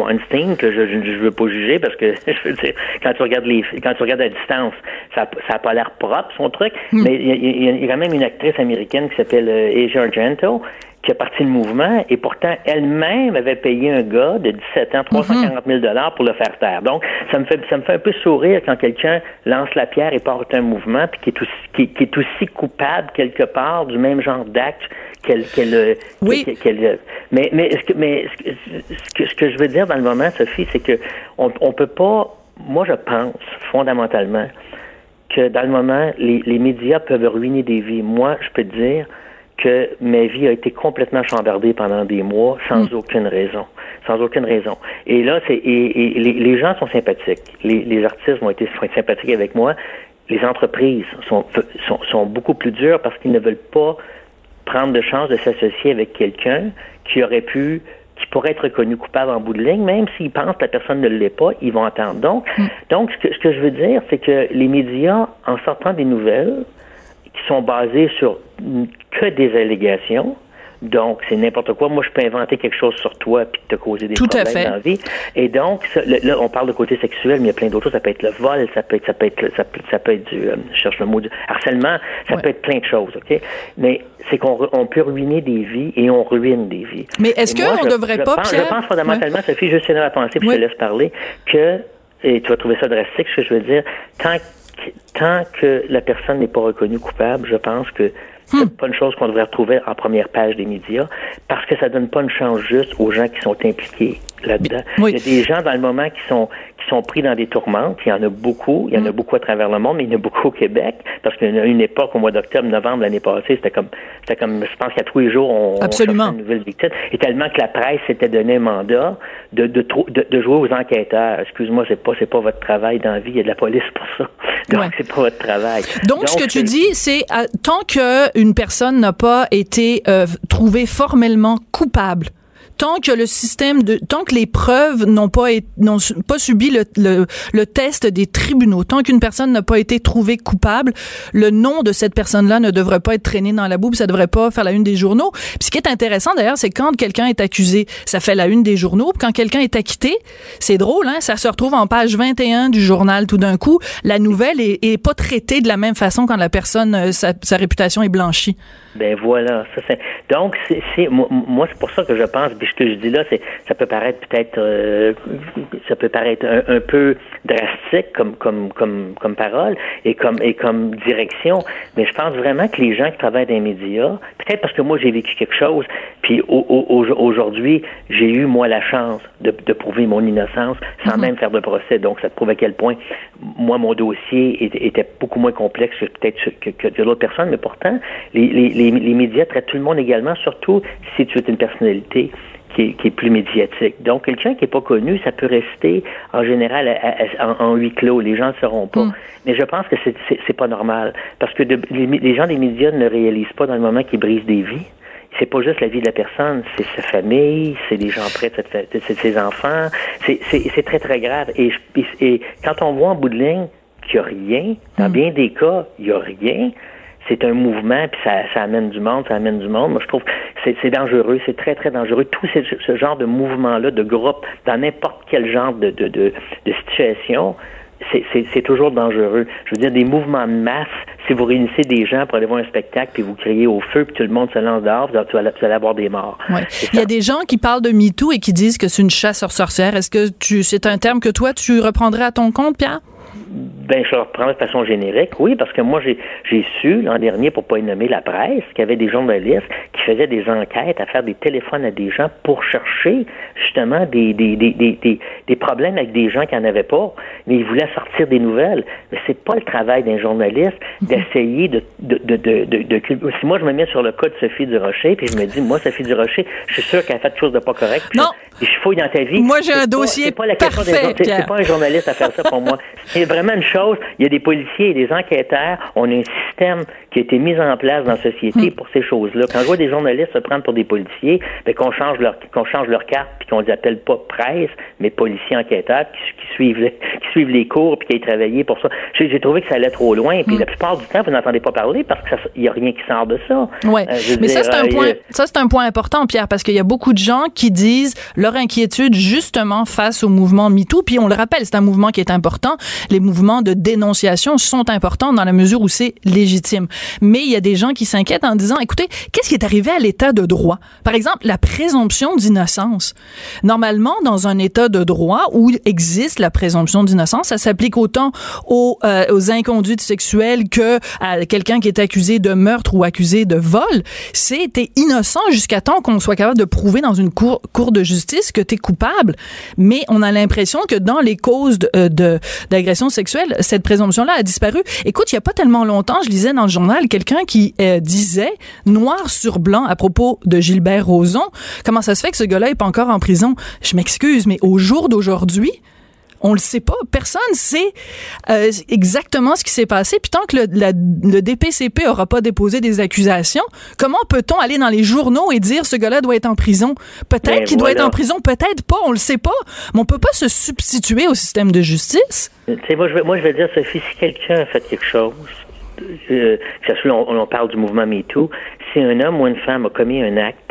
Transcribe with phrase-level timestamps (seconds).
[0.09, 3.47] Einstein, que je ne veux pas juger parce que je veux dire, quand tu regardes
[3.47, 4.75] les, quand tu regardes à distance,
[5.16, 7.02] ça, ça a pas l'air propre son truc, hmm.
[7.02, 10.62] mais il y, a quand même une actrice américaine qui s'appelle euh, Asia Argento
[11.02, 15.04] qui a parti le mouvement et pourtant elle-même avait payé un gars de 17 ans
[15.04, 16.82] 340 000 dollars pour le faire taire.
[16.82, 20.12] Donc ça me fait ça me fait un peu sourire quand quelqu'un lance la pierre
[20.12, 23.97] et porte un mouvement puis qui est aussi qui, est aussi coupable quelque part du
[23.97, 24.82] même genre d'acte
[25.23, 26.44] qu'elle qu'elle euh, oui.
[27.30, 30.30] mais mais ce que mais ce que, ce que je veux dire dans le moment
[30.30, 30.99] Sophie c'est que
[31.38, 33.35] on on peut pas moi je pense
[33.70, 34.49] fondamentalement
[35.30, 38.02] que dans le moment, les, les médias peuvent ruiner des vies.
[38.02, 39.06] Moi, je peux te dire
[39.58, 42.97] que ma vie a été complètement chambardée pendant des mois sans mm.
[42.97, 43.66] aucune raison.
[44.06, 44.78] Sans aucune raison.
[45.06, 47.42] Et là, c'est et, les, les, gens sont sympathiques.
[47.62, 49.75] Les, les artistes vont être, sympathiques avec moi.
[50.30, 51.44] Les entreprises sont,
[51.87, 53.97] sont, sont beaucoup plus dures parce qu'ils ne veulent pas
[54.64, 56.70] prendre de chance de s'associer avec quelqu'un
[57.04, 57.82] qui aurait pu
[58.18, 61.00] qui pourrait être reconnu coupable en bout de ligne, même s'ils pensent que la personne
[61.00, 62.20] ne l'est pas, ils vont attendre.
[62.20, 62.66] Donc, mm.
[62.90, 66.04] donc ce que, ce que je veux dire, c'est que les médias, en sortant des
[66.04, 66.64] nouvelles
[67.32, 68.38] qui sont basées sur
[69.10, 70.37] que des allégations,
[70.80, 71.88] donc, c'est n'importe quoi.
[71.88, 74.78] Moi, je peux inventer quelque chose sur toi puis te causer des problèmes dans la
[74.78, 74.99] vie.
[75.35, 77.92] Et donc, là, on parle de côté sexuel, mais il y a plein d'autres choses.
[77.92, 80.12] Ça peut être le vol, ça peut être, ça peut être, ça peut, ça peut
[80.12, 81.99] être du, euh, je cherche le mot, du harcèlement.
[82.28, 83.40] Ça peut être plein de choses, ok?
[83.76, 87.06] Mais c'est qu'on on peut ruiner des vies et on ruine des vies.
[87.18, 90.38] Mais est-ce qu'on ne devrait pas, pense, Je pense fondamentalement, Sophie, juste finir la pensée
[90.38, 91.12] puis je te laisse parler,
[91.47, 91.80] que
[92.25, 93.85] et tu vas trouver ça drastique, ce que je veux dire.
[94.18, 94.37] Tant,
[95.14, 98.12] tant que la personne n'est pas reconnue coupable, je pense que
[98.50, 98.70] c'est hmm.
[98.70, 101.06] pas une chose qu'on devrait retrouver en première page des médias
[101.48, 104.83] parce que ça donne pas une chance juste aux gens qui sont impliqués là-dedans.
[104.99, 107.47] Il y a des gens dans le moment qui sont qui sont pris dans des
[107.47, 107.99] tourmentes.
[108.07, 108.88] Il y en a beaucoup.
[108.88, 109.14] Il y en a hmm.
[109.14, 111.54] beaucoup à travers le monde, mais il y en a beaucoup au Québec parce qu'il
[111.54, 113.88] y a une époque au mois d'octobre, novembre l'année passée, c'était comme
[114.21, 116.30] c'était comme je pense qu'à tous les jours on, Absolument.
[116.33, 116.90] une nouvelle victime.
[117.12, 119.18] Et tellement que la presse s'était donné un mandat
[119.52, 121.40] de de, de, de jouer aux enquêteurs.
[121.40, 123.30] Excuse-moi, c'est pas c'est pas votre travail dans vie.
[123.30, 124.30] Il y a de la police pour ça.
[124.76, 125.83] Donc c'est pas votre travail.
[126.07, 130.26] Donc, ce que tu dis, c'est euh, tant que une personne n'a pas été euh,
[130.49, 132.28] trouvée formellement coupable
[132.78, 136.85] tant que le système de tant que les preuves n'ont pas n'ont pas subi le,
[136.97, 140.92] le, le, test des tribunaux, tant qu'une personne n'a pas été trouvée coupable,
[141.32, 144.28] le nom de cette personne-là ne devrait pas être traîné dans la boue, ça devrait
[144.28, 145.32] pas faire la une des journaux.
[145.32, 148.62] Puis ce qui est intéressant d'ailleurs, c'est quand quelqu'un est accusé, ça fait la une
[148.62, 150.16] des journaux, puis quand quelqu'un est acquitté,
[150.61, 154.18] c'est drôle hein, ça se retrouve en page 21 du journal tout d'un coup, la
[154.18, 157.56] nouvelle est, est, pas traitée de la même façon quand la personne euh, sa, sa
[157.56, 158.56] réputation est blanchie.
[158.94, 159.94] Ben voilà, ça
[160.30, 163.40] donc c'est moi c'est pour ça que je pense ce que je dis là, c'est
[163.66, 165.12] ça peut paraître peut-être euh,
[165.88, 170.94] ça peut paraître un, peu drastique comme comme comme comme parole et comme et comme
[170.96, 171.58] direction,
[171.96, 174.82] mais je pense vraiment que les gens qui travaillent dans les médias, peut-être parce que
[174.82, 175.84] moi j'ai vécu quelque chose,
[176.22, 181.20] puis aujourd'hui j'ai eu moi la chance de, de prouver mon innocence sans mm-hmm.
[181.20, 182.94] même faire de procès, donc ça te prouve à quel point
[183.56, 187.56] moi mon dossier était, beaucoup moins complexe que peut-être que, que, que d'autres personnes, mais
[187.56, 187.98] pourtant
[188.34, 190.82] les, les, les, les médias traitent tout le monde également, surtout
[191.16, 192.30] si tu es une personnalité
[192.75, 194.02] qui est, plus médiatique.
[194.02, 196.88] Donc, quelqu'un qui n'est pas connu, ça peut rester en général
[197.40, 198.20] en, huis clos.
[198.20, 199.04] Les gens ne sauront pas.
[199.04, 199.12] Mm.
[199.46, 199.96] Mais je pense que
[200.46, 204.02] c'est pas normal parce que les, gens des médias ne réalisent pas dans le moment
[204.02, 204.87] qu'ils brisent des vies.
[205.38, 208.50] C'est pas juste la vie de la personne, c'est sa famille, c'est les gens près
[208.50, 209.88] de, ses enfants.
[210.25, 211.50] C'est très, très grave.
[211.54, 211.72] Et,
[212.20, 213.66] et, quand on voit en bout de ligne
[214.10, 215.12] qu'il n'y a rien, dans mm.
[215.12, 216.70] bien des cas, il n'y a rien,
[217.28, 219.92] c'est un mouvement, puis ça, ça, amène du monde, ça amène du monde.
[219.92, 220.30] Moi, je trouve que
[220.64, 222.25] c'est dangereux, c'est très, très dangereux.
[222.25, 226.32] Tout ce, ce genre de mouvement-là, de groupe, dans n'importe quel genre de, de, de,
[226.66, 227.54] de situation,
[228.52, 229.47] c'est toujours dangereux.
[229.66, 230.87] Je veux dire, des mouvements de masse,
[231.26, 234.04] si vous réunissez des gens pour aller voir un spectacle, puis vous criez au feu,
[234.04, 236.38] puis tout le monde se lance dehors, vous allez, vous allez avoir des morts.
[236.49, 236.66] Ouais.
[236.92, 239.11] Il y a des gens qui parlent de MeToo et qui disent que c'est une
[239.11, 239.97] chasse aux sorcières.
[239.97, 243.00] Est-ce que tu c'est un terme que toi, tu reprendrais à ton compte, Pierre?
[243.50, 247.50] Ben, je reprends de façon générique, oui, parce que moi, j'ai, j'ai su l'an dernier,
[247.50, 251.00] pour pas y nommer la presse, qu'il y avait des journalistes qui faisaient des enquêtes
[251.00, 253.24] à faire des téléphones à des gens pour chercher
[253.54, 257.14] justement des, des, des, des, des problèmes avec des gens qui n'en avaient pas,
[257.46, 258.84] mais ils voulaient sortir des nouvelles.
[259.10, 263.00] Mais c'est pas le travail d'un journaliste d'essayer de, de, de, de, de,
[263.40, 265.60] Si moi, je me mets sur le cas de Sophie Durocher, puis je me dis,
[265.62, 268.04] moi, Sophie Durocher, je suis sûr qu'elle a fait quelque chose de pas correct.
[268.14, 268.30] Non.
[268.60, 269.40] je fouille dans ta vie.
[269.40, 272.42] Moi, j'ai un dossier c'est pas la parfait, C'est pas un journaliste à faire ça
[272.42, 272.78] pour moi.
[273.06, 276.23] C'est vraiment une chose il y a des policiers et des enquêteurs, on a un
[276.47, 278.73] système qui a été mis en place dans la société hmm.
[278.73, 279.47] pour ces choses-là.
[279.52, 282.64] Quand je vois des journalistes se prendre pour des policiers, ben, qu'on change leur qu'on
[282.64, 286.90] change leur carte puis qu'on les appelle pas presse, mais policiers enquêteurs qui, suivent les,
[287.23, 288.88] qui suivent les cours puis qui aient travaillé pour ça.
[289.14, 290.42] J'ai trouvé que ça allait trop loin.
[290.45, 290.61] Puis hmm.
[290.61, 292.21] la plupart du temps, vous n'entendez pas parler parce
[292.52, 293.68] qu'il n'y a rien qui sort de ça.
[293.85, 294.07] Ouais.
[294.09, 295.12] Euh, mais ça c'est un euh, point.
[295.30, 298.14] Ça c'est un point important, Pierre, parce qu'il y a beaucoup de gens qui disent
[298.37, 301.02] leur inquiétude justement face au mouvement MeToo.
[301.02, 302.76] Puis on le rappelle, c'est un mouvement qui est important.
[303.11, 306.88] Les mouvements de dénonciation sont importants dans la mesure où c'est légitime.
[307.20, 309.90] Mais il y a des gens qui s'inquiètent en disant, écoutez, qu'est-ce qui est arrivé
[309.90, 310.78] à l'état de droit?
[311.04, 313.14] Par exemple, la présomption d'innocence.
[313.62, 318.32] Normalement, dans un état de droit où existe la présomption d'innocence, ça s'applique autant
[318.66, 323.44] aux, euh, aux inconduites sexuelles que à quelqu'un qui est accusé de meurtre ou accusé
[323.44, 323.82] de vol.
[324.32, 327.61] C'était innocent jusqu'à temps qu'on soit capable de prouver dans une cour,
[327.92, 329.37] de justice que tu es coupable.
[329.76, 333.11] Mais on a l'impression que dans les causes d'agression de, d'agression
[333.60, 334.82] cette présomption-là a disparu.
[335.04, 338.00] Écoute, il y a pas tellement longtemps, je lisais dans le journal quelqu'un qui euh,
[338.00, 338.52] disait
[338.87, 341.44] noir sur blanc à propos de Gilbert Rozon,
[341.84, 343.54] comment ça se fait que ce gars-là est pas encore en prison?
[343.82, 345.72] Je m'excuse, mais au jour d'aujourd'hui,
[346.40, 346.95] on le sait pas.
[347.11, 347.92] Personne sait
[348.50, 350.18] euh, exactement ce qui s'est passé.
[350.23, 353.64] Puis tant que le, DPCP aura pas déposé des accusations,
[353.99, 356.95] comment peut-on aller dans les journaux et dire ce gars-là doit être en prison?
[357.28, 358.99] Peut-être ben qu'il doit être en prison, peut-être pas.
[359.04, 359.50] On le sait pas.
[359.95, 362.50] Mais on peut pas se substituer au système de justice.
[362.66, 365.33] moi, je vais, moi, je vais dire, Sophie, si quelqu'un a fait quelque chose,
[366.30, 368.50] euh, que ce soit, on, on parle du mouvement MeToo,
[368.92, 370.67] si un homme ou une femme a commis un acte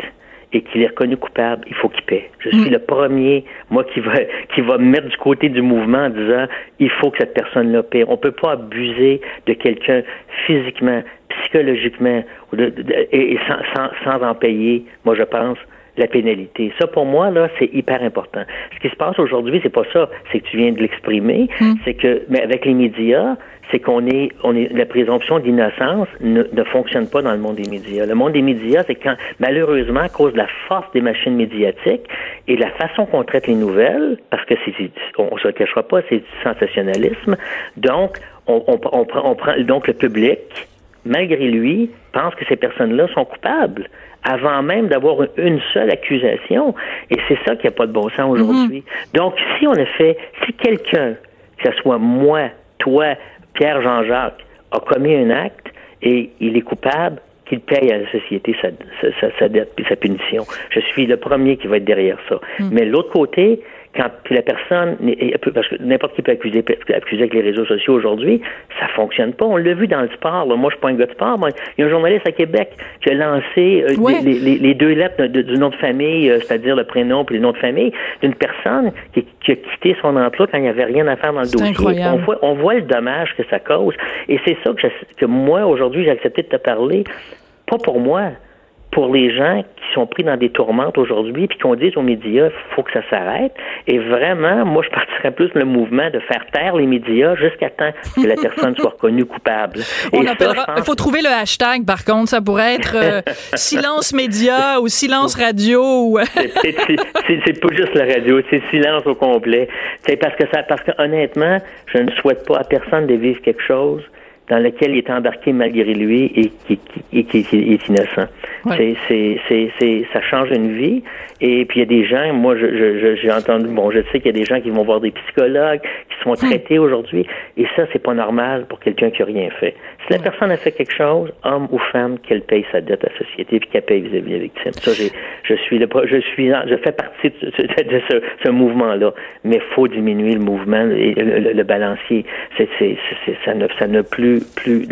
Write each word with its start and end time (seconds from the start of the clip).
et 0.52 0.62
qu'il 0.62 0.82
est 0.82 0.88
reconnu 0.88 1.16
coupable, 1.16 1.64
il 1.68 1.74
faut 1.74 1.88
qu'il 1.88 2.04
paie. 2.04 2.30
Je 2.38 2.50
suis 2.50 2.70
mm. 2.70 2.72
le 2.72 2.78
premier, 2.78 3.44
moi, 3.70 3.84
qui 3.84 4.00
va, 4.00 4.12
qui 4.54 4.60
va 4.62 4.78
me 4.78 4.86
mettre 4.86 5.08
du 5.08 5.16
côté 5.16 5.48
du 5.48 5.62
mouvement 5.62 6.04
en 6.06 6.10
disant, 6.10 6.46
il 6.78 6.90
faut 6.90 7.10
que 7.10 7.18
cette 7.18 7.34
personne-là 7.34 7.82
paie. 7.82 8.04
On 8.08 8.16
peut 8.16 8.32
pas 8.32 8.52
abuser 8.52 9.20
de 9.46 9.52
quelqu'un 9.52 10.02
physiquement, 10.46 11.02
psychologiquement, 11.28 12.22
et, 13.12 13.38
sans, 13.46 13.90
sans, 14.04 14.22
en 14.22 14.34
payer, 14.34 14.84
moi, 15.04 15.14
je 15.14 15.24
pense, 15.24 15.58
la 15.98 16.06
pénalité. 16.06 16.72
Ça, 16.78 16.86
pour 16.86 17.04
moi, 17.04 17.30
là, 17.30 17.48
c'est 17.58 17.70
hyper 17.72 18.02
important. 18.02 18.42
Ce 18.74 18.80
qui 18.80 18.88
se 18.88 18.96
passe 18.96 19.18
aujourd'hui, 19.18 19.60
c'est 19.62 19.72
pas 19.72 19.84
ça. 19.92 20.08
C'est 20.32 20.40
que 20.40 20.48
tu 20.48 20.56
viens 20.56 20.72
de 20.72 20.78
l'exprimer. 20.78 21.48
Mm. 21.60 21.72
C'est 21.84 21.94
que, 21.94 22.22
mais 22.28 22.42
avec 22.42 22.64
les 22.64 22.74
médias, 22.74 23.36
c'est 23.70 23.80
qu'on 23.80 24.06
est, 24.06 24.30
on 24.42 24.56
est, 24.56 24.72
la 24.72 24.86
présomption 24.86 25.38
d'innocence 25.38 26.08
ne, 26.20 26.42
ne, 26.52 26.64
fonctionne 26.64 27.08
pas 27.08 27.22
dans 27.22 27.32
le 27.32 27.38
monde 27.38 27.56
des 27.56 27.70
médias. 27.70 28.06
Le 28.06 28.14
monde 28.14 28.32
des 28.32 28.42
médias, 28.42 28.82
c'est 28.86 28.94
quand, 28.94 29.14
malheureusement, 29.40 30.00
à 30.00 30.08
cause 30.08 30.32
de 30.32 30.38
la 30.38 30.48
force 30.66 30.90
des 30.92 31.00
machines 31.00 31.36
médiatiques 31.36 32.08
et 32.46 32.56
de 32.56 32.60
la 32.60 32.70
façon 32.70 33.06
qu'on 33.06 33.24
traite 33.24 33.46
les 33.46 33.54
nouvelles, 33.54 34.18
parce 34.30 34.44
que 34.46 34.54
c'est, 34.64 34.90
on, 35.18 35.36
se 35.36 35.48
le 35.48 35.52
cachera 35.52 35.82
pas, 35.82 36.00
c'est 36.08 36.18
du 36.18 36.24
sensationnalisme. 36.42 37.36
Donc, 37.76 38.18
on, 38.46 38.64
on, 38.66 38.80
on, 38.92 39.04
prend, 39.04 39.30
on 39.30 39.34
prend, 39.34 39.52
donc 39.60 39.86
le 39.86 39.94
public, 39.94 40.38
malgré 41.04 41.48
lui, 41.48 41.90
pense 42.12 42.34
que 42.34 42.44
ces 42.48 42.56
personnes-là 42.56 43.08
sont 43.14 43.24
coupables 43.24 43.88
avant 44.24 44.62
même 44.62 44.88
d'avoir 44.88 45.16
une 45.36 45.60
seule 45.72 45.90
accusation. 45.90 46.74
Et 47.10 47.16
c'est 47.28 47.38
ça 47.46 47.56
qui 47.56 47.66
n'a 47.66 47.70
pas 47.70 47.86
de 47.86 47.92
bon 47.92 48.08
sens 48.10 48.30
aujourd'hui. 48.30 48.80
Mm-hmm. 48.80 49.14
Donc, 49.14 49.34
si 49.58 49.66
on 49.66 49.72
a 49.72 49.86
fait, 49.86 50.16
si 50.44 50.52
quelqu'un, 50.54 51.14
que 51.58 51.70
ce 51.70 51.76
soit 51.78 51.98
moi, 51.98 52.48
toi, 52.78 53.14
Pierre 53.54 53.82
Jean-Jacques 53.82 54.44
a 54.72 54.80
commis 54.80 55.14
un 55.14 55.30
acte 55.30 55.68
et 56.02 56.30
il 56.40 56.56
est 56.56 56.62
coupable, 56.62 57.20
qu'il 57.48 57.60
paye 57.60 57.90
à 57.90 57.98
la 57.98 58.10
société 58.12 58.54
sa, 58.60 59.48
dette 59.48 59.72
et 59.78 59.84
sa 59.84 59.96
punition. 59.96 60.44
Je 60.70 60.80
suis 60.80 61.06
le 61.06 61.16
premier 61.16 61.56
qui 61.56 61.66
va 61.66 61.78
être 61.78 61.84
derrière 61.84 62.18
ça. 62.28 62.36
Hmm. 62.58 62.68
Mais 62.72 62.84
l'autre 62.84 63.10
côté, 63.10 63.62
quand 63.98 64.10
la 64.30 64.42
personne, 64.42 64.96
parce 65.52 65.68
que 65.68 65.82
n'importe 65.82 66.14
qui 66.14 66.22
peut 66.22 66.30
accuser, 66.30 66.64
accuser 66.94 67.22
avec 67.22 67.34
les 67.34 67.40
réseaux 67.40 67.66
sociaux 67.66 67.94
aujourd'hui, 67.94 68.40
ça 68.78 68.86
fonctionne 68.94 69.32
pas. 69.32 69.44
On 69.44 69.56
l'a 69.56 69.74
vu 69.74 69.88
dans 69.88 70.02
le 70.02 70.08
sport. 70.10 70.46
Moi, 70.46 70.70
je 70.70 70.76
suis 70.76 70.80
pas 70.80 70.88
un 70.90 70.94
gars 70.94 71.06
de 71.06 71.12
sport. 71.12 71.36
il 71.76 71.80
y 71.80 71.84
a 71.84 71.86
un 71.86 71.90
journaliste 71.90 72.26
à 72.26 72.30
Québec 72.30 72.70
qui 73.02 73.10
a 73.10 73.14
lancé 73.14 73.84
euh, 73.88 74.20
les, 74.22 74.74
deux 74.74 74.92
lettres 74.92 75.26
du 75.26 75.58
nom 75.58 75.70
de 75.70 75.74
famille, 75.74 76.30
euh, 76.30 76.38
c'est-à-dire 76.38 76.76
le 76.76 76.84
prénom 76.84 77.24
puis 77.24 77.36
le 77.36 77.42
nom 77.42 77.50
de 77.50 77.56
famille, 77.56 77.92
d'une 78.22 78.34
personne 78.34 78.92
qui, 79.12 79.26
a 79.50 79.54
quitté 79.56 79.96
son 80.00 80.14
emploi 80.16 80.46
quand 80.46 80.58
il 80.58 80.62
n'y 80.62 80.68
avait 80.68 80.84
rien 80.84 81.08
à 81.08 81.16
faire 81.16 81.32
dans 81.32 81.40
le 81.40 81.50
dossier. 81.50 81.74
On 82.06 82.18
voit, 82.18 82.38
on 82.42 82.54
voit 82.54 82.74
le 82.74 82.82
dommage 82.82 83.34
que 83.36 83.42
ça 83.50 83.58
cause. 83.58 83.94
Et 84.28 84.38
c'est 84.44 84.56
ça 84.64 84.72
que, 84.74 84.86
que 85.16 85.26
moi, 85.26 85.66
aujourd'hui, 85.66 86.04
j'ai 86.04 86.10
accepté 86.10 86.42
de 86.42 86.48
te 86.48 86.56
parler. 86.56 87.02
Pas 87.66 87.78
pour 87.78 87.98
moi, 87.98 88.30
pour 88.98 89.14
les 89.14 89.32
gens 89.32 89.62
qui 89.62 89.94
sont 89.94 90.08
pris 90.08 90.24
dans 90.24 90.36
des 90.36 90.50
tourmentes 90.50 90.98
aujourd'hui, 90.98 91.46
puis 91.46 91.56
qu'on 91.56 91.76
dise 91.76 91.96
aux 91.96 92.02
médias, 92.02 92.46
il 92.46 92.74
faut 92.74 92.82
que 92.82 92.90
ça 92.92 93.00
s'arrête. 93.08 93.54
Et 93.86 94.00
vraiment, 94.00 94.66
moi, 94.66 94.82
je 94.84 94.90
partirais 94.90 95.30
plus 95.30 95.50
le 95.54 95.64
mouvement 95.64 96.10
de 96.10 96.18
faire 96.18 96.44
taire 96.52 96.74
les 96.74 96.84
médias 96.84 97.36
jusqu'à 97.36 97.70
temps 97.70 97.92
que 98.16 98.26
la 98.26 98.34
personne 98.34 98.74
soit 98.74 98.90
reconnue 98.90 99.24
coupable. 99.24 99.78
Il 100.12 100.82
faut 100.84 100.96
trouver 100.96 101.22
le 101.22 101.28
hashtag, 101.28 101.86
par 101.86 102.04
contre. 102.04 102.30
Ça 102.30 102.40
pourrait 102.40 102.74
être 102.74 102.96
euh, 102.96 103.20
silence 103.54 104.12
média 104.12 104.80
ou 104.80 104.88
silence 104.88 105.36
radio. 105.36 105.80
Ou... 105.80 106.18
c'est 106.34 107.60
pas 107.60 107.74
juste 107.76 107.94
la 107.94 108.04
radio, 108.04 108.40
c'est 108.50 108.62
silence 108.68 109.06
au 109.06 109.14
complet. 109.14 109.68
C'est 110.08 110.16
parce 110.16 110.34
que 110.34 110.42
ça, 110.52 110.64
parce 110.64 110.82
que 110.82 110.90
honnêtement, 111.00 111.58
je 111.94 111.98
ne 111.98 112.10
souhaite 112.10 112.44
pas 112.48 112.56
à 112.56 112.64
personne 112.64 113.06
de 113.06 113.14
vivre 113.14 113.40
quelque 113.42 113.62
chose 113.62 114.02
dans 114.48 114.58
lequel 114.58 114.92
il 114.92 114.98
est 114.98 115.10
embarqué 115.10 115.52
malgré 115.52 115.94
lui 115.94 116.32
et 116.34 116.50
qui, 116.66 116.78
est 117.12 117.88
innocent. 117.88 118.28
C'est, 118.76 118.96
c'est, 119.48 119.70
c'est, 119.78 120.06
ça 120.12 120.20
change 120.22 120.50
une 120.50 120.76
vie. 120.76 121.02
Et 121.40 121.64
puis 121.66 121.80
il 121.80 121.82
y 121.82 121.86
a 121.86 121.86
des 121.86 122.04
gens, 122.04 122.32
moi 122.32 122.56
je, 122.56 123.16
j'ai 123.20 123.30
entendu, 123.30 123.68
bon, 123.68 123.90
je 123.90 124.00
sais 124.10 124.20
qu'il 124.20 124.26
y 124.26 124.28
a 124.30 124.38
des 124.38 124.44
gens 124.44 124.60
qui 124.60 124.70
vont 124.70 124.82
voir 124.82 125.00
des 125.00 125.12
psychologues, 125.12 125.80
qui 125.80 126.22
sont 126.24 126.34
traités 126.34 126.78
aujourd'hui, 126.78 127.26
et 127.56 127.66
ça, 127.76 127.84
c'est 127.92 128.02
pas 128.02 128.14
normal 128.14 128.66
pour 128.68 128.80
quelqu'un 128.80 129.10
qui 129.10 129.22
a 129.22 129.24
rien 129.24 129.48
fait. 129.60 129.74
Si 130.08 130.14
la 130.14 130.20
personne 130.20 130.50
a 130.50 130.56
fait 130.56 130.72
quelque 130.72 130.94
chose, 130.94 131.30
homme 131.44 131.68
ou 131.70 131.78
femme, 131.92 132.18
qu'elle 132.20 132.40
paye 132.40 132.64
sa 132.72 132.80
dette 132.80 133.04
à 133.04 133.08
la 133.08 133.18
société 133.18 133.60
puis 133.60 133.68
qu'elle 133.70 133.82
paye 133.82 134.00
vis-à-vis 134.00 134.32
la 134.32 134.38
victime. 134.38 134.72
Ça, 134.82 134.92
je 134.92 135.54
suis 135.54 135.78
le, 135.78 135.86
je 136.06 136.20
suis, 136.32 136.48
je 136.48 136.76
fais 136.76 136.92
partie 136.92 137.28
de, 137.28 138.00
ce, 138.08 138.22
ce, 138.42 138.48
mouvement-là. 138.48 139.12
Mais 139.44 139.60
faut 139.74 139.86
diminuer 139.86 140.34
le 140.34 140.40
mouvement 140.40 140.88
et 140.90 141.14
le, 141.14 141.62
balancier. 141.62 142.24
C'est, 142.56 142.68
c'est, 142.78 142.96
ça 143.44 143.54
ne, 143.54 143.66
ça 143.78 143.86
n'a 143.86 144.02
plus, 144.02 144.40
plus. 144.56 144.86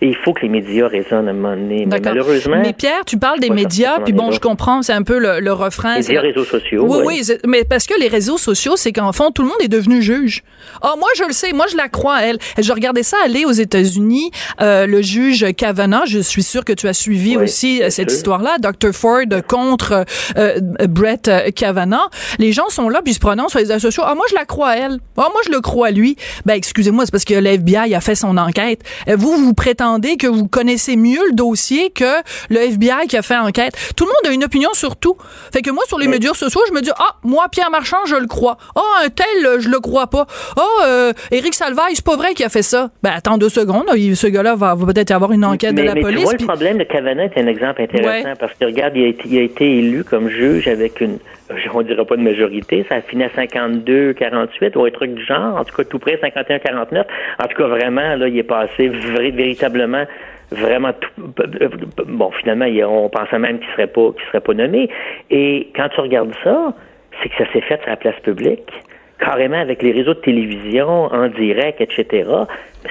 Et 0.00 0.06
il 0.06 0.16
faut 0.16 0.32
que 0.32 0.42
les 0.42 0.48
médias 0.48 0.86
résonnent 0.86 1.26
à 1.26 1.30
un 1.30 1.34
moment 1.34 1.56
donné. 1.56 1.86
Mais 1.86 1.98
malheureusement. 2.02 2.60
Mais 2.62 2.72
Pierre, 2.72 3.04
tu 3.04 3.18
parles 3.18 3.40
des 3.40 3.50
médias, 3.50 3.98
puis 4.00 4.12
bon, 4.12 4.30
je 4.30 4.38
comprends, 4.38 4.82
c'est 4.82 4.92
un 4.92 5.02
peu 5.02 5.18
le, 5.18 5.40
le 5.40 5.52
refrain. 5.52 5.98
Les 5.98 6.18
réseaux 6.18 6.44
sociaux. 6.44 6.86
Oui, 6.88 6.98
oui, 7.04 7.22
mais 7.46 7.64
parce 7.68 7.86
que 7.86 7.98
les 8.00 8.08
réseaux 8.08 8.38
sociaux, 8.38 8.76
c'est 8.76 8.92
qu'en 8.92 9.12
fond, 9.12 9.32
tout 9.32 9.42
le 9.42 9.48
monde 9.48 9.60
est 9.62 9.68
devenu 9.68 10.00
juge. 10.00 10.42
Oh, 10.82 10.96
moi, 10.98 11.08
je 11.16 11.24
le 11.24 11.32
sais, 11.32 11.52
moi, 11.52 11.66
je 11.70 11.76
la 11.76 11.88
crois, 11.88 12.22
elle. 12.22 12.38
Je 12.58 12.72
regardais 12.72 13.02
ça 13.02 13.16
aller 13.24 13.44
aux 13.44 13.52
États-Unis, 13.52 14.30
euh, 14.62 14.86
le 14.86 15.02
juge 15.02 15.46
Kavanaugh, 15.56 16.06
je 16.06 16.18
suis 16.18 16.42
sûr 16.42 16.64
que 16.64 16.72
tu 16.72 16.88
as 16.88 16.92
suivi 16.92 17.36
aussi 17.36 17.82
euh, 17.82 17.90
cette 17.90 18.12
histoire-là, 18.12 18.58
Dr. 18.58 18.92
Ford 18.92 19.20
contre 19.48 20.04
euh, 20.36 20.60
Brett 20.88 21.30
Kavanaugh. 21.54 22.08
Les 22.38 22.52
gens 22.52 22.68
sont 22.68 22.88
là, 22.88 23.00
puis 23.02 23.14
se 23.14 23.18
prononcent 23.18 23.52
sur 23.52 23.60
les 23.60 23.78
sociaux. 23.78 24.02
Ah, 24.06 24.14
moi, 24.14 24.24
je 24.28 24.34
la 24.34 24.44
crois, 24.44 24.76
elle. 24.76 24.98
Ah, 25.16 25.28
moi, 25.32 25.40
je 25.46 25.50
le 25.50 25.60
crois, 25.60 25.90
lui. 25.90 26.16
Ben, 26.44 26.54
excusez-moi, 26.54 27.04
c'est 27.06 27.12
parce 27.12 27.24
que 27.24 27.34
l'FBI 27.34 27.94
a 27.94 28.00
fait 28.00 28.14
son 28.14 28.36
enquête. 28.36 28.82
Vous, 29.08 29.36
vous 29.36 29.54
prétendez 29.54 30.16
que 30.16 30.26
vous 30.26 30.46
connaissez 30.46 30.96
mieux 30.96 31.26
le 31.28 31.34
dossier 31.34 31.90
que 31.90 32.20
le 32.48 32.58
FBI 32.60 33.06
qui 33.08 33.16
a 33.16 33.22
fait 33.22 33.36
enquête. 33.36 33.74
Tout 33.96 34.04
le 34.04 34.10
monde 34.10 34.32
a 34.32 34.34
une 34.34 34.44
opinion 34.44 34.70
sur 34.74 34.96
tout. 34.96 35.16
Fait 35.52 35.62
que 35.62 35.70
moi, 35.70 35.84
sur 35.88 35.98
les 35.98 36.08
médias 36.08 36.34
sociaux, 36.34 36.60
je 36.68 36.74
me 36.74 36.82
dis, 36.82 36.90
ah, 36.98 37.16
moi, 37.22 37.48
Pierre 37.50 37.70
Marchand, 37.70 38.04
je 38.06 38.16
le 38.16 38.26
crois. 38.26 38.58
Ah, 38.74 38.80
oh, 38.80 39.04
un 39.04 39.08
tel, 39.08 39.60
je 39.60 39.68
le 39.68 39.80
crois 39.80 40.08
pas. 40.08 40.26
Ah, 40.56 40.62
oh, 40.62 41.12
Éric 41.30 41.54
Salvaille, 41.54 41.94
c'est 41.94 42.04
pas 42.04 42.16
vrai 42.16 42.34
qu'il 42.34 42.44
a 42.44 42.48
fait 42.48 42.62
ça. 42.62 42.90
Ben, 43.02 43.12
attends 43.14 43.38
deux 43.38 43.48
secondes, 43.48 43.86
ce 44.14 44.26
gars-là 44.26 44.49
va, 44.54 44.76
peut-être 44.76 45.10
avoir 45.10 45.32
une 45.32 45.44
enquête 45.44 45.74
de 45.74 45.82
la 45.82 45.94
mais 45.94 46.00
police. 46.00 46.20
Tu 46.20 46.24
vois, 46.24 46.32
le 46.38 46.46
problème 46.46 46.78
de 46.78 46.84
Kavanaugh 46.84 47.30
est 47.34 47.40
un 47.40 47.46
exemple 47.46 47.82
intéressant 47.82 48.34
parce 48.38 48.54
que, 48.54 48.64
regarde, 48.64 48.96
il 48.96 49.04
a, 49.04 49.08
été, 49.08 49.22
il 49.26 49.38
a 49.38 49.42
été 49.42 49.78
élu 49.78 50.04
comme 50.04 50.28
juge 50.28 50.68
avec 50.68 51.00
une 51.00 51.18
on 51.74 51.82
dirait 51.82 52.04
pas 52.04 52.16
de 52.16 52.22
majorité, 52.22 52.84
ça 52.88 52.96
a 52.96 53.00
fini 53.00 53.24
à 53.24 53.30
52, 53.30 54.14
48 54.14 54.76
ou 54.76 54.84
un 54.84 54.90
truc 54.90 55.14
du 55.14 55.24
genre, 55.24 55.56
en 55.56 55.64
tout 55.64 55.74
cas 55.74 55.84
tout 55.84 55.98
près 55.98 56.18
51, 56.20 56.58
49. 56.58 57.06
En 57.38 57.46
tout 57.46 57.56
cas 57.56 57.66
vraiment 57.66 58.16
là, 58.16 58.28
il 58.28 58.38
est 58.38 58.42
passé 58.42 58.88
véritablement 58.88 60.04
vraiment 60.52 60.90
bon 62.06 62.30
finalement 62.32 62.66
on 62.88 63.08
pensait 63.08 63.38
même 63.38 63.60
qu'il 63.60 63.68
serait 63.70 63.86
pas 63.86 64.10
qu'il 64.12 64.26
serait 64.26 64.40
pas 64.40 64.52
nommé 64.52 64.90
et 65.30 65.70
quand 65.76 65.88
tu 65.90 66.00
regardes 66.00 66.32
ça 66.42 66.74
c'est 67.22 67.28
que 67.28 67.36
ça 67.36 67.52
s'est 67.52 67.60
fait 67.60 67.80
sur 67.80 67.88
la 67.88 67.96
place 67.96 68.18
publique 68.24 68.68
carrément 69.20 69.60
avec 69.60 69.82
les 69.82 69.92
réseaux 69.92 70.14
de 70.14 70.20
télévision 70.20 70.88
en 70.88 71.28
direct, 71.28 71.80
etc. 71.80 72.28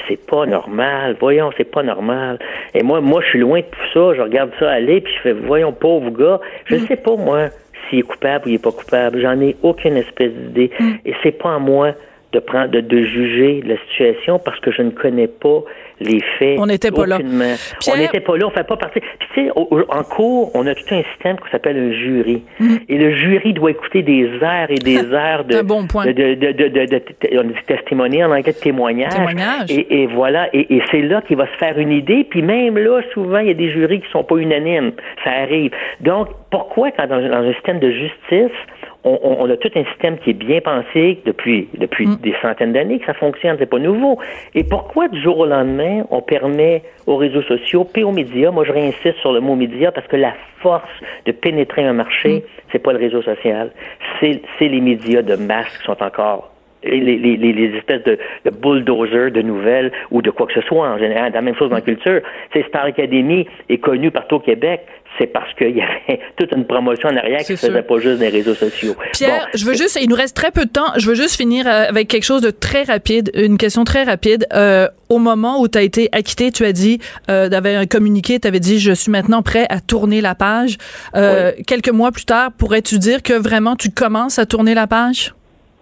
C'est 0.08 0.26
pas 0.26 0.46
normal. 0.46 1.18
Voyons, 1.20 1.52
c'est 1.58 1.70
pas 1.70 1.84
normal. 1.84 2.40
Et 2.74 2.84
moi, 2.84 3.02
moi, 3.02 3.22
je 3.22 3.30
suis 3.30 3.40
loin 3.40 3.60
de 3.60 3.66
tout 3.66 3.94
ça. 3.94 4.14
Je 4.16 4.22
regarde 4.22 4.52
ça 4.60 4.70
aller, 4.70 5.02
puis 5.02 5.14
je 5.16 5.22
fais, 5.22 5.32
voyons, 5.34 5.74
pauvre 5.74 6.12
gars. 6.12 6.40
Je 6.66 6.76
ne 6.76 6.82
mm. 6.82 6.88
sais 6.88 6.96
pas, 6.96 7.16
moi, 7.16 7.48
s'il 7.90 8.00
est 8.00 8.04
coupable 8.04 8.46
ou 8.46 8.50
il 8.50 8.56
est 8.56 8.64
pas 8.64 8.72
coupable. 8.72 9.20
J'en 9.22 9.40
ai 9.42 9.56
aucune 9.64 9.98
espèce 9.98 10.32
d'idée. 10.32 10.72
Mm. 10.80 10.92
Et 11.06 11.14
c'est 11.24 11.38
pas 11.38 11.56
à 11.56 11.60
moi 11.60 11.94
de 12.32 12.40
prendre, 12.40 12.70
de, 12.70 12.82
de 12.82 13.02
juger 13.02 13.64
la 13.66 13.78
situation 13.90 14.38
parce 14.38 14.60
que 14.60 14.72
je 14.72 14.84
ne 14.84 14.92
connais 14.92 15.28
pas 15.28 15.64
les 16.00 16.22
faits. 16.38 16.58
On 16.60 16.66
n'était 16.66 16.92
pas 16.92 17.06
là. 17.06 17.20
On 17.22 17.98
n'était 17.98 18.20
pas 18.20 18.38
là, 18.38 18.48
on 18.48 18.52
fait 18.52 18.68
pas 18.68 18.78
partie. 18.78 19.00
Puis 19.00 19.28
tu 19.34 19.46
sais, 19.46 19.52
en 19.52 20.04
cours, 20.04 20.52
on 20.54 20.66
a 20.68 20.76
tout 20.76 20.94
un 20.94 21.04
système 21.14 21.38
qui 21.38 21.50
s'appelle 21.52 21.78
un 21.78 21.92
jury. 21.92 22.44
Mm. 22.60 22.76
Et 22.88 22.98
le 22.98 23.16
jury 23.16 23.54
doit 23.54 23.72
écouter 23.72 24.02
des 24.02 24.30
heures 24.42 24.70
et 24.70 24.76
des 24.76 25.04
heures 25.14 25.44
de, 25.44 25.62
bon 25.62 25.88
point. 25.88 26.06
de, 26.06 26.12
de, 26.12 26.34
de, 26.36 26.52
de, 26.52 26.86
de, 26.86 27.02
on 27.40 27.44
dit 27.44 27.54
testimonial 27.68 28.32
en 28.32 28.36
anglais 28.36 28.54
de 28.54 28.58
témoignage. 28.58 29.14
témoignage. 29.14 29.70
Et, 29.70 30.02
et, 30.02 30.08
voilà, 30.08 30.50
et, 30.54 30.76
et 30.76 30.82
c'est 30.92 31.02
là 31.02 31.22
qu'il 31.22 31.38
va 31.38 31.48
se 31.48 31.58
faire 31.58 31.78
une 31.78 31.92
idée. 31.92 32.26
Puis 32.30 32.42
même 32.42 32.78
là, 32.78 33.02
souvent, 33.14 33.40
il 33.40 33.48
y 33.48 33.52
a 33.52 33.56
des 33.56 33.72
jurys 33.72 34.02
qui 34.02 34.10
sont 34.12 34.24
pas 34.24 34.36
unanimes. 34.38 34.92
Ça 35.24 35.32
arrive. 35.32 35.72
Donc, 36.02 36.30
pourquoi 36.52 36.92
quand 36.92 37.08
dans, 37.08 37.22
dans 37.22 37.44
un 37.44 37.54
système 37.54 37.80
de 37.80 37.92
justice, 37.92 38.58
on, 39.04 39.20
on, 39.24 39.50
a 39.50 39.58
tout 39.58 39.72
un 39.76 39.86
système 39.86 40.18
qui 40.20 40.32
est 40.32 40.34
bien 40.34 40.60
pensé 40.62 41.20
depuis, 41.26 41.70
depuis 41.78 42.08
mm. 42.08 42.16
des 42.18 42.36
centaines 42.42 42.74
d'années 42.74 43.00
que 43.00 43.06
ça 43.06 43.14
fonctionne, 43.14 43.56
c'est 43.58 43.66
pas 43.66 43.80
nouveau. 43.80 44.20
Et 44.56 44.64
pourquoi 44.64 45.08
du 45.08 45.22
jour 45.22 45.40
au 45.40 45.46
lendemain, 45.46 46.04
on 46.10 46.22
permet 46.22 46.84
aux 47.08 47.16
réseaux 47.16 47.44
sociaux 47.44 47.86
puis 47.86 48.04
aux 48.04 48.12
médias, 48.12 48.52
moi 48.52 48.66
je 48.66 48.72
réinsiste 48.72 49.18
sur 49.22 49.32
le 49.32 49.40
mot 49.40 49.56
média 49.56 49.92
parce 49.92 50.08
que 50.08 50.18
la 50.18 50.34
force 50.62 50.90
de 51.26 51.32
pénétrer 51.32 51.84
un 51.84 51.94
marché, 51.94 52.40
mm. 52.40 52.42
c'est 52.72 52.80
pas 52.80 52.92
le 52.92 53.00
réseau 53.00 53.22
social, 53.22 53.72
c'est 54.20 54.42
les 54.60 54.82
médias 54.82 55.22
de 55.22 55.36
masse 55.36 55.78
qui 55.78 55.86
sont 55.86 56.04
encore 56.04 56.52
les, 56.84 57.18
les, 57.18 57.38
les, 57.38 57.78
espèces 57.78 58.04
de, 58.04 58.18
de 58.46 58.50
bulldozers 58.50 59.32
de 59.32 59.42
nouvelles 59.42 59.92
ou 60.12 60.22
de 60.22 60.32
quoi 60.32 60.48
que 60.48 60.54
ce 60.54 60.62
soit 60.62 60.88
en 60.88 60.98
général. 60.98 61.32
La 61.34 61.42
même 61.42 61.56
chose 61.56 61.70
dans 61.70 61.76
la 61.76 61.82
culture. 61.82 62.22
C'est 62.54 62.66
Star 62.68 62.86
Academy 62.86 63.48
est 63.70 63.78
connu 63.78 64.12
partout 64.12 64.36
au 64.36 64.40
Québec 64.40 64.82
c'est 65.18 65.28
parce 65.28 65.54
qu'il 65.56 65.76
y 65.76 65.82
avait 65.82 66.20
toute 66.38 66.52
une 66.52 66.66
promotion 66.66 67.10
en 67.10 67.18
arrière 67.18 67.42
qui 67.42 67.54
ne 67.54 67.58
faisait 67.58 67.82
pas 67.82 68.00
juste 68.00 68.20
des 68.20 68.30
réseaux 68.30 68.54
sociaux. 68.54 68.96
Pierre, 69.14 69.48
je 69.54 69.66
veux 69.66 69.74
juste, 69.74 69.98
il 70.02 70.10
nous 70.10 70.16
reste 70.16 70.36
très 70.36 70.52
peu 70.52 70.66
de 70.66 70.70
temps, 70.70 70.92
je 70.98 71.08
veux 71.08 71.16
juste 71.16 71.36
finir 71.36 71.68
euh, 71.68 71.86
avec 71.90 72.08
quelque 72.08 72.24
chose 72.24 72.42
de 72.42 72.52
très 72.52 72.84
rapide, 72.84 73.32
une 73.34 73.58
question 73.58 73.84
très 73.84 74.04
rapide. 74.04 74.46
Euh, 74.54 74.88
au 75.10 75.18
moment 75.18 75.60
où 75.60 75.68
tu 75.68 75.78
as 75.78 75.82
été 75.82 76.08
acquitté, 76.12 76.52
tu 76.52 76.64
as 76.66 76.72
dit, 76.72 77.00
euh, 77.30 77.50
avais 77.50 77.76
un 77.76 77.88
communiqué, 77.88 78.40
tu 78.40 78.48
avais 78.48 78.60
dit, 78.60 78.80
je 78.80 78.92
suis 78.92 79.12
maintenant 79.12 79.42
prêt 79.42 79.66
à 79.70 79.80
tourner 79.80 80.22
la 80.22 80.36
page. 80.36 80.78
Euh, 81.16 81.52
Quelques 81.66 81.90
mois 81.90 82.12
plus 82.12 82.26
tard, 82.26 82.52
pourrais-tu 82.58 83.00
dire 83.00 83.24
que 83.24 83.34
vraiment 83.34 83.76
tu 83.76 83.90
commences 83.90 84.38
à 84.38 84.46
tourner 84.46 84.76
la 84.76 84.86
page? 84.86 85.34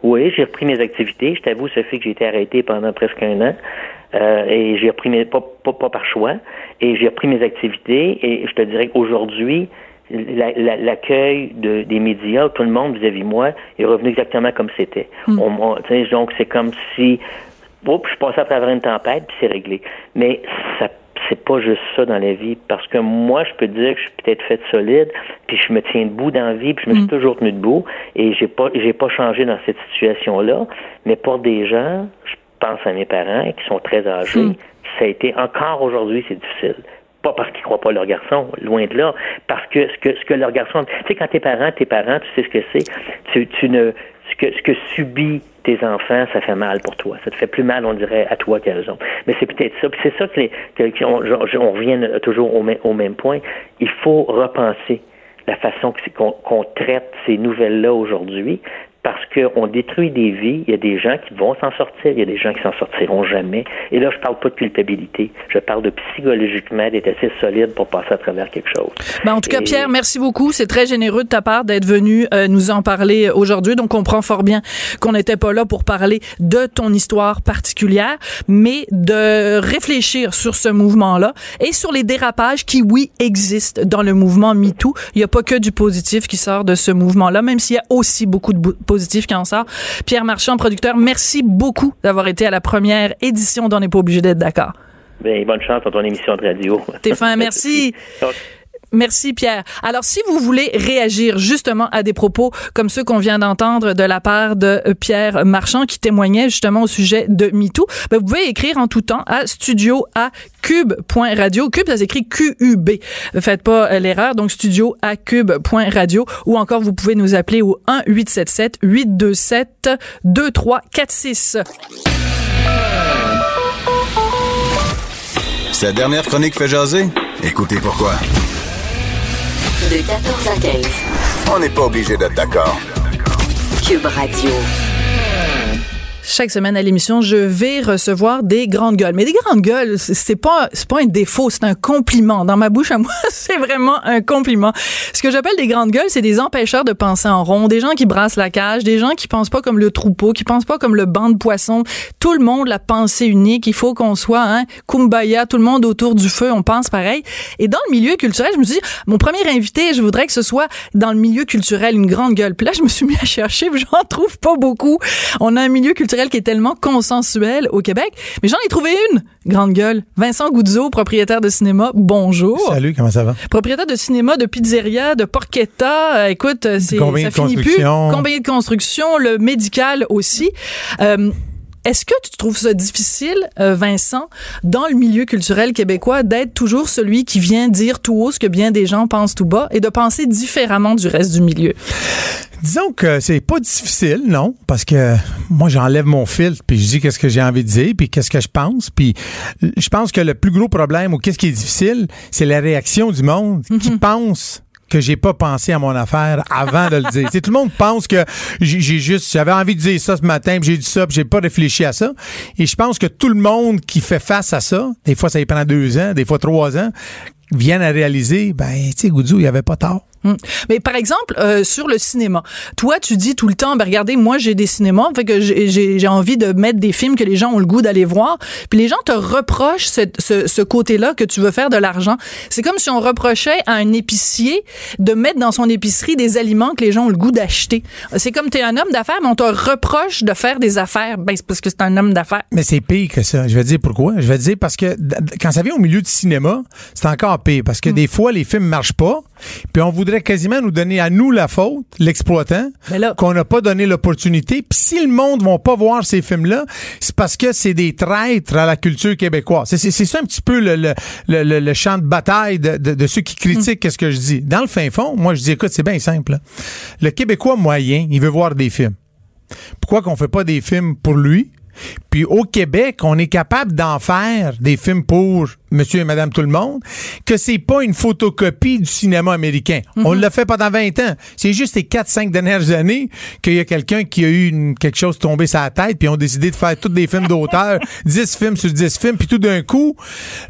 Oui, 0.08 0.32
j'ai 0.34 0.46
repris 0.46 0.66
mes 0.66 0.80
activités. 0.80 1.36
Je 1.36 1.42
t'avoue, 1.42 1.68
ça 1.68 1.84
fait 1.84 1.98
que 1.98 2.06
j'ai 2.06 2.12
été 2.12 2.26
arrêté 2.26 2.64
pendant 2.64 2.94
presque 2.94 3.22
un 3.22 3.42
an. 3.42 3.56
Euh, 4.16 4.46
et 4.48 4.78
j'ai 4.78 4.90
repris 4.90 5.10
mes 5.10 5.26
pas, 5.26 5.44
pas, 5.64 5.74
pas, 5.74 5.90
par 5.90 6.06
choix 6.06 6.36
et 6.80 6.96
j'ai 6.96 7.10
repris 7.10 7.28
mes 7.28 7.44
activités 7.44 8.18
et 8.26 8.48
je 8.48 8.54
te 8.54 8.62
dirais 8.62 8.88
qu'aujourd'hui 8.88 9.68
l'accueil 10.10 11.52
de, 11.56 11.84
des 11.84 12.00
médias, 12.00 12.48
tout 12.48 12.64
le 12.64 12.70
monde 12.70 12.96
vis-à-vis 12.96 13.26
moi 13.26 13.50
est 13.78 13.84
revenu 13.84 14.08
exactement 14.08 14.54
comme 14.54 14.70
c'était. 14.78 15.10
Mm. 15.28 15.42
donc 16.10 16.32
c'est 16.38 16.46
comme 16.46 16.72
si 16.96 17.20
oups, 17.86 18.10
je 18.10 18.18
passais 18.18 18.40
à 18.40 18.46
travers 18.46 18.70
une 18.70 18.80
tempête 18.80 19.26
puis 19.28 19.36
c'est 19.42 19.48
réglé. 19.48 19.82
Mais 20.16 20.42
ça 20.80 20.88
c'est 21.30 21.44
pas 21.44 21.60
juste 21.60 21.82
ça 21.96 22.06
dans 22.06 22.20
la 22.20 22.34
vie 22.34 22.58
parce 22.68 22.86
que 22.88 22.98
moi 22.98 23.44
je 23.44 23.54
peux 23.56 23.68
dire 23.68 23.94
que 23.94 24.00
je 24.00 24.06
suis 24.06 24.16
peut-être 24.24 24.44
fait 24.44 24.60
solide 24.72 25.12
puis 25.48 25.58
je 25.58 25.74
me 25.74 25.82
tiens 25.82 26.06
debout 26.06 26.32
dans 26.32 26.46
la 26.46 26.54
vie 26.54 26.74
puis 26.74 26.86
je 26.86 26.90
me 26.92 26.96
suis 26.96 27.06
mm. 27.06 27.10
toujours 27.10 27.38
tenu 27.38 27.52
debout 27.52 27.86
et 28.16 28.34
j'ai 28.34 28.48
pas 28.48 28.70
j'ai 28.74 28.94
pas 28.94 29.10
changé 29.10 29.46
dans 29.46 29.60
cette 29.66 29.78
situation 29.92 30.42
là 30.42 30.66
mais 31.06 31.16
pour 31.16 31.40
des 31.40 31.66
gens 31.68 32.08
je 32.26 32.36
pense 32.60 32.80
à 32.86 32.94
mes 32.94 33.06
parents 33.06 33.52
qui 33.52 33.66
sont 33.66 33.80
très 33.80 34.08
âgés, 34.08 34.40
hmm. 34.40 34.56
ça 34.98 35.06
a 35.06 35.08
été 35.08 35.34
encore 35.36 35.82
aujourd'hui, 35.82 36.26
c'est 36.28 36.40
difficile. 36.40 36.76
Pas 37.22 37.34
parce 37.34 37.52
qu'ils 37.52 37.64
croient 37.64 37.82
pas 37.82 37.92
leur 37.92 38.06
garçon, 38.06 38.48
loin 38.62 38.86
de 38.86 38.96
là, 38.96 39.14
parce 39.48 39.66
que 39.68 39.88
ce 39.88 39.98
que 39.98 40.16
ce 40.16 40.26
que 40.26 40.34
leur 40.34 40.52
garçon, 40.52 40.86
tu 40.86 40.94
sais 41.08 41.16
quand 41.16 41.28
tes 41.28 41.40
parents, 41.40 41.72
tes 41.72 41.86
parents, 41.86 42.20
tu 42.20 42.28
sais 42.36 42.48
ce 42.48 42.60
que 42.60 42.64
c'est, 42.72 42.92
tu, 43.34 43.48
tu 43.48 43.70
ne 43.70 43.92
que 44.38 44.52
ce 44.52 44.62
que 44.62 44.74
subit 44.96 45.42
tes 45.64 45.84
enfants, 45.84 46.26
ça 46.32 46.42
fait 46.42 46.56
mal 46.56 46.80
pour 46.82 46.96
toi. 46.96 47.18
Ça 47.26 47.32
te 47.32 47.36
fait 47.36 47.48
plus 47.48 47.64
mal, 47.64 47.86
on 47.86 47.94
dirait, 47.94 48.28
à 48.30 48.36
toi 48.36 48.60
qu'à 48.60 48.76
eux 48.76 48.90
autres. 48.90 49.06
Mais 49.26 49.36
c'est 49.40 49.46
peut-être 49.46 49.74
ça. 49.82 49.90
Puis 49.90 50.00
c'est 50.04 50.18
ça 50.18 50.28
que, 50.28 50.40
les, 50.40 50.52
que 50.78 51.04
on, 51.04 51.22
on, 51.62 51.72
revient 51.72 52.20
toujours 52.22 52.54
au, 52.56 52.64
même, 52.64 52.78
au 52.84 52.94
même 52.94 53.16
point. 53.16 53.40
Il 53.80 53.90
faut 53.90 54.24
repenser 54.24 55.02
la 55.48 55.56
façon 55.56 55.94
qu'on 56.16 56.64
traite 56.76 57.12
ces 57.26 57.38
nouvelles-là 57.38 57.94
aujourd'hui, 57.94 58.60
parce 59.08 59.24
qu'on 59.34 59.68
détruit 59.68 60.12
des 60.12 60.32
vies. 60.32 60.66
Il 60.68 60.72
y 60.72 60.74
a 60.74 60.78
des 60.78 61.00
gens 61.00 61.18
qui 61.26 61.34
vont 61.34 61.56
s'en 61.62 61.72
sortir, 61.78 62.12
il 62.12 62.20
y 62.20 62.22
a 62.22 62.26
des 62.26 62.38
gens 62.38 62.54
qui 62.54 62.62
s'en 62.62 62.74
sortiront 62.78 63.24
jamais. 63.24 63.64
Et 63.94 64.02
là, 64.02 64.10
je 64.14 64.20
parle 64.20 64.38
pas 64.38 64.50
de 64.50 64.56
culpabilité. 64.56 65.32
Je 65.48 65.60
parle 65.60 65.82
de 65.82 65.92
psychologiquement 65.92 66.90
d'être 66.90 67.08
assez 67.08 67.32
solide 67.40 67.74
pour 67.74 67.88
passer 67.88 68.12
à 68.12 68.18
travers 68.18 68.52
quelque 68.52 68.68
chose. 68.76 68.92
Ben, 69.24 69.36
en 69.36 69.40
tout 69.40 69.50
cas, 69.50 69.62
Pierre, 69.62 69.88
merci 69.88 70.20
beaucoup. 70.20 70.52
C'est 70.52 70.68
très 70.68 70.86
généreux 70.86 71.24
de 71.24 71.30
ta 71.30 71.42
part 71.42 71.64
d'être 71.64 71.86
venu 71.86 72.28
euh, 72.34 72.50
nous 72.50 72.70
en 72.70 72.82
parler 72.82 73.30
aujourd'hui. 73.30 73.78
Donc, 73.78 73.94
on 73.94 74.00
comprend 74.00 74.22
fort 74.22 74.44
bien 74.44 74.62
qu'on 75.00 75.14
n'était 75.14 75.38
pas 75.38 75.54
là 75.54 75.64
pour 75.64 75.86
parler 75.86 76.20
de 76.42 76.66
ton 76.66 76.92
histoire 76.92 77.42
particulière, 77.42 78.18
mais 78.50 78.88
de 78.92 79.60
réfléchir 79.60 80.34
sur 80.34 80.56
ce 80.56 80.68
mouvement-là 80.68 81.34
et 81.62 81.72
sur 81.72 81.94
les 81.94 82.04
dérapages 82.04 82.66
qui, 82.66 82.82
oui, 82.82 83.12
existent 83.20 83.84
dans 83.86 84.02
le 84.02 84.14
mouvement 84.14 84.54
MeToo. 84.54 84.94
Il 85.16 85.20
n'y 85.20 85.24
a 85.24 85.30
pas 85.30 85.44
que 85.44 85.56
du 85.56 85.72
positif 85.72 86.28
qui 86.28 86.36
sort 86.36 86.66
de 86.66 86.76
ce 86.76 86.92
mouvement-là, 86.92 87.42
même 87.42 87.60
s'il 87.60 87.78
y 87.78 87.80
a 87.80 87.84
aussi 87.90 88.26
beaucoup 88.26 88.52
de 88.52 88.60
positif 88.60 88.97
qui 88.98 89.36
en 89.36 89.46
sort. 89.46 89.66
Pierre 90.06 90.24
Marchand, 90.24 90.58
producteur, 90.58 90.96
merci 90.96 91.44
beaucoup 91.44 91.94
d'avoir 92.04 92.28
été 92.28 92.46
à 92.46 92.52
la 92.52 92.62
première 92.62 93.14
édition 93.22 93.70
d'On 93.70 93.80
n'est 93.80 93.90
pas 93.90 94.00
obligé 94.00 94.22
d'être 94.22 94.38
d'accord. 94.38 94.74
Bien, 95.24 95.44
bonne 95.46 95.62
chance 95.62 95.84
dans 95.84 95.92
ton 95.92 96.04
émission 96.04 96.36
de 96.36 96.46
radio. 96.46 96.82
T'es 97.02 97.16
fin, 97.16 97.36
merci. 97.36 97.94
Merci 98.22 98.36
Pierre. 99.34 99.64
Alors 99.84 100.04
si 100.04 100.20
vous 100.28 100.40
voulez 100.40 100.72
réagir 100.74 101.38
justement 101.38 101.88
à 101.92 102.04
des 102.04 102.14
propos 102.14 102.52
comme 102.74 102.90
ceux 102.90 103.04
qu'on 103.04 103.20
vient 103.20 103.40
d'entendre 103.40 103.94
de 103.94 104.04
la 104.04 104.22
part 104.22 104.56
de 104.56 104.82
euh, 104.86 104.94
Pierre 104.94 105.46
Marchand 105.46 105.86
qui 105.86 106.00
témoignait 106.00 106.50
justement 106.50 106.84
au 106.84 106.88
sujet 106.88 107.26
de 107.30 107.50
MeToo, 107.54 107.86
ben 108.10 108.18
vous 108.18 108.26
pouvez 108.26 108.48
écrire 108.48 108.78
en 108.78 108.88
tout 108.88 109.02
temps 109.02 109.24
à 109.26 109.48
studio. 109.48 110.06
Cube, 110.62 110.94
ça 111.88 111.98
s'écrit 111.98 112.28
Q-U-B. 112.28 112.92
Faites 113.40 113.64
pas 113.64 113.92
euh, 113.92 114.00
l'erreur. 114.00 114.36
Donc 114.36 114.52
studio 114.52 114.96
ou 116.46 116.58
encore 116.58 116.82
vous 116.82 116.94
pouvez 116.94 117.16
nous 117.16 117.36
appeler 117.36 117.62
au 117.62 117.80
1 117.88 118.04
877 118.08 118.80
827 118.82 119.90
2346. 120.24 121.58
Sa 125.72 125.92
dernière 125.92 126.24
chronique 126.24 126.56
fait 126.56 126.68
jaser? 126.68 127.06
Écoutez 127.44 127.80
pourquoi. 127.80 128.14
De 129.86 130.02
14 130.02 130.48
à 130.48 130.60
15. 130.60 130.86
On 131.56 131.60
n'est 131.60 131.70
pas 131.70 131.84
obligé 131.84 132.18
d'être 132.18 132.34
d'accord. 132.34 132.78
Cube 133.86 134.06
Radio. 134.06 134.50
Chaque 136.30 136.52
semaine 136.52 136.76
à 136.76 136.82
l'émission, 136.82 137.22
je 137.22 137.38
vais 137.38 137.80
recevoir 137.80 138.44
des 138.44 138.68
grandes 138.68 138.98
gueules. 138.98 139.16
Mais 139.16 139.24
des 139.24 139.32
grandes 139.32 139.62
gueules, 139.62 139.98
c'est 139.98 140.36
pas 140.36 140.68
c'est 140.74 140.86
pas 140.86 141.00
un 141.02 141.06
défaut, 141.06 141.50
c'est 141.50 141.64
un 141.64 141.74
compliment. 141.74 142.44
Dans 142.44 142.58
ma 142.58 142.70
bouche 142.70 142.92
à 142.92 142.98
moi, 142.98 143.14
c'est 143.30 143.56
vraiment 143.56 144.04
un 144.04 144.20
compliment. 144.20 144.74
Ce 145.14 145.22
que 145.22 145.32
j'appelle 145.32 145.56
des 145.58 145.68
grandes 145.68 145.92
gueules, 145.92 146.10
c'est 146.10 146.22
des 146.22 146.42
empêcheurs 146.42 146.84
de 146.84 146.92
penser 146.92 147.30
en 147.30 147.46
rond, 147.46 147.70
des 147.70 147.80
gens 147.80 147.92
qui 147.92 148.06
brassent 148.06 148.36
la 148.36 148.50
cage, 148.50 148.84
des 148.84 149.00
gens 149.00 149.12
qui 149.12 149.30
pensent 149.30 149.50
pas 149.50 149.62
comme 149.62 149.80
le 149.80 149.90
troupeau, 149.90 150.34
qui 150.34 150.44
pensent 150.44 150.66
pas 150.66 150.78
comme 150.78 150.98
le 150.98 151.06
banc 151.06 151.30
de 151.30 151.38
poissons. 151.38 151.84
Tout 152.20 152.34
le 152.34 152.44
monde 152.44 152.68
la 152.68 152.80
pensée 152.80 153.28
unique. 153.28 153.66
Il 153.66 153.74
faut 153.74 153.94
qu'on 153.94 154.16
soit 154.16 154.44
hein, 154.44 154.66
kumbaya, 154.86 155.46
tout 155.46 155.58
le 155.58 155.64
monde 155.64 155.86
autour 155.86 156.14
du 156.14 156.28
feu, 156.28 156.52
on 156.52 156.62
pense 156.62 156.90
pareil. 156.90 157.24
Et 157.58 157.70
dans 157.70 157.80
le 157.88 157.92
milieu 157.94 158.18
culturel, 158.18 158.52
je 158.54 158.60
me 158.60 158.66
suis 158.66 158.74
dit, 158.74 158.82
mon 159.08 159.18
premier 159.18 159.48
invité, 159.48 159.94
je 159.94 160.02
voudrais 160.02 160.28
que 160.28 160.34
ce 160.34 160.42
soit 160.42 160.68
dans 160.94 161.14
le 161.14 161.20
milieu 161.20 161.46
culturel 161.46 161.96
une 161.96 162.06
grande 162.06 162.34
gueule. 162.34 162.54
Puis 162.54 162.66
là, 162.66 162.74
je 162.74 162.84
me 162.84 162.90
suis 162.90 163.06
mis 163.06 163.16
à 163.16 163.26
chercher, 163.26 163.70
j'en 163.74 164.04
trouve 164.10 164.38
pas 164.40 164.58
beaucoup. 164.58 165.00
On 165.40 165.56
a 165.56 165.62
un 165.62 165.70
milieu 165.70 165.94
culturel 165.94 166.17
qui 166.26 166.38
est 166.38 166.42
tellement 166.42 166.76
consensuel 166.76 167.68
au 167.72 167.82
Québec. 167.82 168.12
Mais 168.42 168.50
j'en 168.50 168.58
ai 168.66 168.70
trouvé 168.70 168.92
une, 169.12 169.24
grande 169.46 169.74
gueule. 169.74 170.04
Vincent 170.18 170.50
Goudzo, 170.50 170.90
propriétaire 170.90 171.40
de 171.40 171.50
cinéma, 171.50 171.92
bonjour. 171.94 172.60
Salut, 172.68 172.94
comment 172.94 173.12
ça 173.12 173.24
va? 173.24 173.36
Propriétaire 173.50 173.86
de 173.86 173.96
cinéma, 173.96 174.38
de 174.38 174.46
pizzeria, 174.46 175.16
de 175.16 175.26
porchetta. 175.26 176.18
Euh, 176.18 176.28
écoute, 176.28 176.68
c'est, 176.80 176.98
ça 176.98 177.32
finit 177.32 177.56
plus. 177.56 177.78
Combien 177.84 178.40
de 178.40 178.44
construction, 178.44 179.18
le 179.18 179.38
médical 179.38 180.06
aussi. 180.10 180.50
Euh, 181.00 181.32
est-ce 181.88 182.04
que 182.04 182.14
tu 182.22 182.32
trouves 182.38 182.58
ça 182.58 182.74
difficile, 182.74 183.38
euh, 183.62 183.74
Vincent, 183.74 184.30
dans 184.66 184.88
le 184.90 184.96
milieu 184.96 185.24
culturel 185.24 185.72
québécois, 185.72 186.22
d'être 186.22 186.54
toujours 186.54 186.90
celui 186.90 187.24
qui 187.24 187.40
vient 187.40 187.70
dire 187.70 188.02
tout 188.02 188.14
haut 188.14 188.34
ce 188.34 188.40
que 188.40 188.48
bien 188.48 188.72
des 188.72 188.86
gens 188.86 189.08
pensent 189.08 189.36
tout 189.36 189.46
bas 189.46 189.70
et 189.72 189.80
de 189.80 189.88
penser 189.88 190.26
différemment 190.26 190.96
du 190.96 191.08
reste 191.08 191.32
du 191.32 191.42
milieu? 191.42 191.74
Disons 192.64 192.92
que 192.92 193.20
c'est 193.20 193.40
pas 193.40 193.60
difficile, 193.60 194.22
non, 194.28 194.56
parce 194.66 194.84
que 194.84 195.16
moi 195.50 195.70
j'enlève 195.70 196.06
mon 196.06 196.26
filtre 196.26 196.64
puis 196.66 196.80
je 196.80 196.88
dis 196.88 197.00
qu'est-ce 197.00 197.20
que 197.20 197.30
j'ai 197.30 197.42
envie 197.42 197.64
de 197.64 197.70
dire 197.70 197.94
puis 197.98 198.10
qu'est-ce 198.10 198.30
que 198.32 198.42
je 198.42 198.48
pense 198.52 198.90
puis 198.90 199.14
je 199.62 199.90
pense 199.90 200.12
que 200.12 200.22
le 200.22 200.34
plus 200.34 200.52
gros 200.52 200.68
problème 200.68 201.14
ou 201.14 201.18
qu'est-ce 201.18 201.38
qui 201.38 201.48
est 201.48 201.52
difficile, 201.52 202.08
c'est 202.32 202.46
la 202.46 202.60
réaction 202.60 203.12
du 203.12 203.22
monde 203.24 203.64
qui 203.80 203.92
Mhm. 203.92 204.00
pense 204.00 204.64
que 204.90 205.00
j'ai 205.02 205.18
pas 205.18 205.34
pensé 205.34 205.72
à 205.74 205.80
mon 205.80 205.90
affaire 205.90 206.44
avant 206.50 206.90
de 206.90 206.96
le 206.98 207.12
dire. 207.12 207.26
Tu 207.32 207.32
sais, 207.34 207.42
tout 207.42 207.52
le 207.52 207.58
monde 207.60 207.72
pense 207.78 208.08
que 208.08 208.24
j'ai 208.62 208.80
juste 208.82 209.32
j'avais 209.32 209.52
envie 209.52 209.76
de 209.76 209.82
dire 209.82 210.00
ça 210.02 210.18
ce 210.18 210.24
matin, 210.24 210.58
j'ai 210.62 210.78
dit 210.78 210.86
ça, 210.86 211.06
j'ai 211.10 211.26
pas 211.26 211.40
réfléchi 211.40 211.86
à 211.86 211.94
ça. 211.94 212.14
Et 212.58 212.66
je 212.66 212.76
pense 212.76 212.98
que 212.98 213.08
tout 213.08 213.30
le 213.30 213.36
monde 213.40 213.82
qui 213.82 214.00
fait 214.02 214.20
face 214.20 214.54
à 214.54 214.62
ça, 214.62 214.90
des 215.06 215.14
fois 215.16 215.30
ça 215.30 215.40
y 215.40 215.46
prend 215.46 215.64
deux 215.66 215.98
ans, 215.98 216.14
des 216.14 216.26
fois 216.26 216.40
trois 216.40 216.76
ans, 216.78 216.92
viennent 217.52 217.82
à 217.82 217.92
réaliser, 217.92 218.54
ben 218.54 218.74
tu 218.92 218.94
sais, 218.98 219.10
Goudzou, 219.10 219.40
il 219.40 219.44
y 219.44 219.48
avait 219.48 219.62
pas 219.62 219.76
tort. 219.76 220.06
Hum. 220.24 220.36
Mais 220.70 220.80
par 220.80 220.96
exemple, 220.96 221.36
euh, 221.38 221.64
sur 221.64 221.88
le 221.88 221.98
cinéma, 221.98 222.44
toi, 222.76 223.00
tu 223.00 223.18
dis 223.18 223.36
tout 223.36 223.48
le 223.48 223.54
temps, 223.56 223.76
ben 223.76 223.86
regardez, 223.86 224.16
moi, 224.16 224.38
j'ai 224.38 224.56
des 224.56 224.66
cinémas, 224.68 225.10
fait 225.16 225.26
que 225.26 225.40
j'ai- 225.40 226.08
envie 226.08 226.38
de 226.38 226.54
mettre 226.54 226.80
des 226.80 226.94
films 226.94 227.16
que 227.16 227.24
les 227.24 227.36
gens 227.36 227.52
ont 227.52 227.60
le 227.60 227.66
goût 227.66 227.82
d'aller 227.82 228.06
voir. 228.06 228.38
Puis 228.70 228.80
les 228.80 228.88
gens 228.88 228.96
te 229.06 229.12
reprochent 229.12 229.88
ce, 229.88 230.02
ce, 230.20 230.48
ce 230.48 230.62
côté-là 230.62 231.14
que 231.16 231.24
tu 231.26 231.42
veux 231.42 231.52
faire 231.52 231.70
de 231.70 231.76
l'argent. 231.78 232.16
C'est 232.50 232.62
comme 232.62 232.78
si 232.78 232.90
on 232.90 233.00
reprochait 233.02 233.60
à 233.66 233.74
un 233.74 233.92
épicier 233.94 234.64
de 235.00 235.14
mettre 235.14 235.40
dans 235.40 235.52
son 235.52 235.68
épicerie 235.70 236.16
des 236.16 236.38
aliments 236.38 236.74
que 236.76 236.84
les 236.86 236.92
gens 236.94 237.06
ont 237.06 237.10
le 237.10 237.18
goût 237.18 237.32
d'acheter. 237.32 237.84
C'est 238.16 238.32
comme 238.32 238.50
t'es 238.50 238.62
un 238.62 238.78
homme 238.78 238.92
d'affaires, 238.94 239.18
mais 239.22 239.28
on 239.28 239.36
te 239.36 239.44
reproche 239.44 240.24
de 240.24 240.34
faire 240.34 240.60
des 240.60 240.78
affaires. 240.78 241.18
Ben, 241.18 241.36
c'est 241.36 241.46
parce 241.46 241.60
que 241.62 241.70
c'est 241.70 241.82
un 241.82 241.96
homme 241.98 242.14
d'affaires. 242.14 242.44
Mais 242.54 242.64
c'est 242.64 242.82
pire 242.82 243.10
que 243.12 243.22
ça. 243.24 243.48
Je 243.48 243.56
vais 243.56 243.64
te 243.64 243.68
dire 243.70 243.80
pourquoi. 243.84 244.14
Je 244.18 244.28
vais 244.28 244.38
te 244.38 244.44
dire 244.44 244.56
parce 244.60 244.78
que 244.78 244.96
quand 245.42 245.52
ça 245.52 245.62
vient 245.62 245.76
au 245.76 245.80
milieu 245.80 246.02
du 246.02 246.10
cinéma, 246.10 246.64
c'est 246.94 247.08
encore 247.08 247.40
pire. 247.40 247.64
Parce 247.66 247.82
que 247.82 247.90
des 247.90 248.08
fois, 248.08 248.32
les 248.32 248.44
films 248.46 248.66
marchent 248.66 248.94
pas. 248.94 249.22
Puis 249.74 249.82
on 249.82 249.92
voudrait 249.92 250.22
quasiment 250.22 250.62
nous 250.62 250.72
donner 250.72 251.00
à 251.00 251.10
nous 251.10 251.32
la 251.32 251.48
faute, 251.48 251.86
l'exploitant, 252.00 252.72
là- 252.92 253.14
qu'on 253.18 253.34
n'a 253.34 253.46
pas 253.46 253.62
donné 253.62 253.86
l'opportunité. 253.86 254.62
Puis 254.62 254.80
si 254.80 255.02
le 255.02 255.12
monde 255.12 255.42
ne 255.44 255.48
va 255.50 255.60
pas 255.60 255.76
voir 255.76 256.06
ces 256.06 256.22
films-là, 256.22 256.66
c'est 257.00 257.16
parce 257.16 257.38
que 257.38 257.52
c'est 257.54 257.74
des 257.74 257.96
traîtres 257.96 258.56
à 258.56 258.66
la 258.66 258.76
culture 258.76 259.16
québécoise. 259.18 259.70
C'est- 259.76 259.92
ça 260.06 260.20
un 260.20 260.26
petit 260.26 260.42
peu 260.42 260.60
le, 260.60 260.76
le, 260.76 260.94
le- 261.28 261.44
le- 261.44 261.60
le 261.60 261.74
champ 261.74 261.98
de 261.98 262.04
bataille 262.06 262.60
de, 262.60 262.78
de- 262.78 262.94
de 262.94 263.08
ceux 263.08 263.22
qui 263.22 263.36
critiquent 263.36 263.80
qu'est-ce 263.80 263.98
que 263.98 264.12
je 264.12 264.18
dis. 264.18 264.42
Dans 264.42 264.62
le 264.62 264.68
fin 264.68 264.90
fond, 264.90 265.16
moi, 265.18 265.36
je 265.36 265.44
dis, 265.44 265.52
écoute, 265.52 265.70
c'est 265.72 265.84
bien 265.86 266.00
simple. 266.00 266.38
Le 267.02 267.10
Québécois 267.12 267.56
moyen, 267.56 268.08
il 268.10 268.20
veut 268.22 268.28
voir 268.30 268.56
des 268.56 268.70
films. 268.70 268.94
Pourquoi 269.82 270.02
qu'on 270.02 270.16
fait 270.16 270.28
pas 270.28 270.44
des 270.44 270.60
films 270.62 270.96
pour 270.96 271.16
lui? 271.16 271.52
Puis 272.10 272.24
au 272.26 272.44
Québec, 272.44 273.00
on 273.04 273.18
est 273.18 273.28
capable 273.28 273.74
d'en 273.74 274.00
faire 274.00 274.54
des 274.60 274.78
films 274.78 275.04
pour 275.04 275.48
monsieur 275.72 276.00
et 276.00 276.04
madame 276.04 276.30
tout 276.32 276.42
le 276.42 276.48
monde, 276.48 276.82
que 277.26 277.36
c'est 277.38 277.58
pas 277.60 277.84
une 277.84 277.94
photocopie 277.94 278.80
du 278.80 278.86
cinéma 278.86 279.34
américain. 279.34 279.82
On 279.98 280.14
l'a 280.14 280.30
fait 280.30 280.46
pendant 280.46 280.70
20 280.70 281.00
ans. 281.00 281.16
C'est 281.36 281.54
juste 281.54 281.76
les 281.76 281.84
4-5 281.84 282.32
dernières 282.32 282.72
années 282.72 283.10
qu'il 283.42 283.54
y 283.54 283.60
a 283.60 283.66
quelqu'un 283.66 284.04
qui 284.04 284.24
a 284.26 284.30
eu 284.30 284.48
une- 284.48 284.76
quelque 284.76 284.98
chose 284.98 285.20
tombé 285.20 285.46
sur 285.48 285.60
la 285.60 285.70
tête, 285.70 285.98
puis 286.00 286.08
ont 286.08 286.18
décidé 286.18 286.52
de 286.52 286.56
faire 286.56 286.78
tous 286.80 286.90
des 286.90 287.08
films 287.08 287.28
d'auteur, 287.28 287.80
10 288.06 288.36
films 288.38 288.58
sur 288.58 288.72
10 288.72 288.98
films, 288.98 289.18
puis 289.18 289.28
tout 289.28 289.38
d'un 289.40 289.62
coup, 289.62 289.96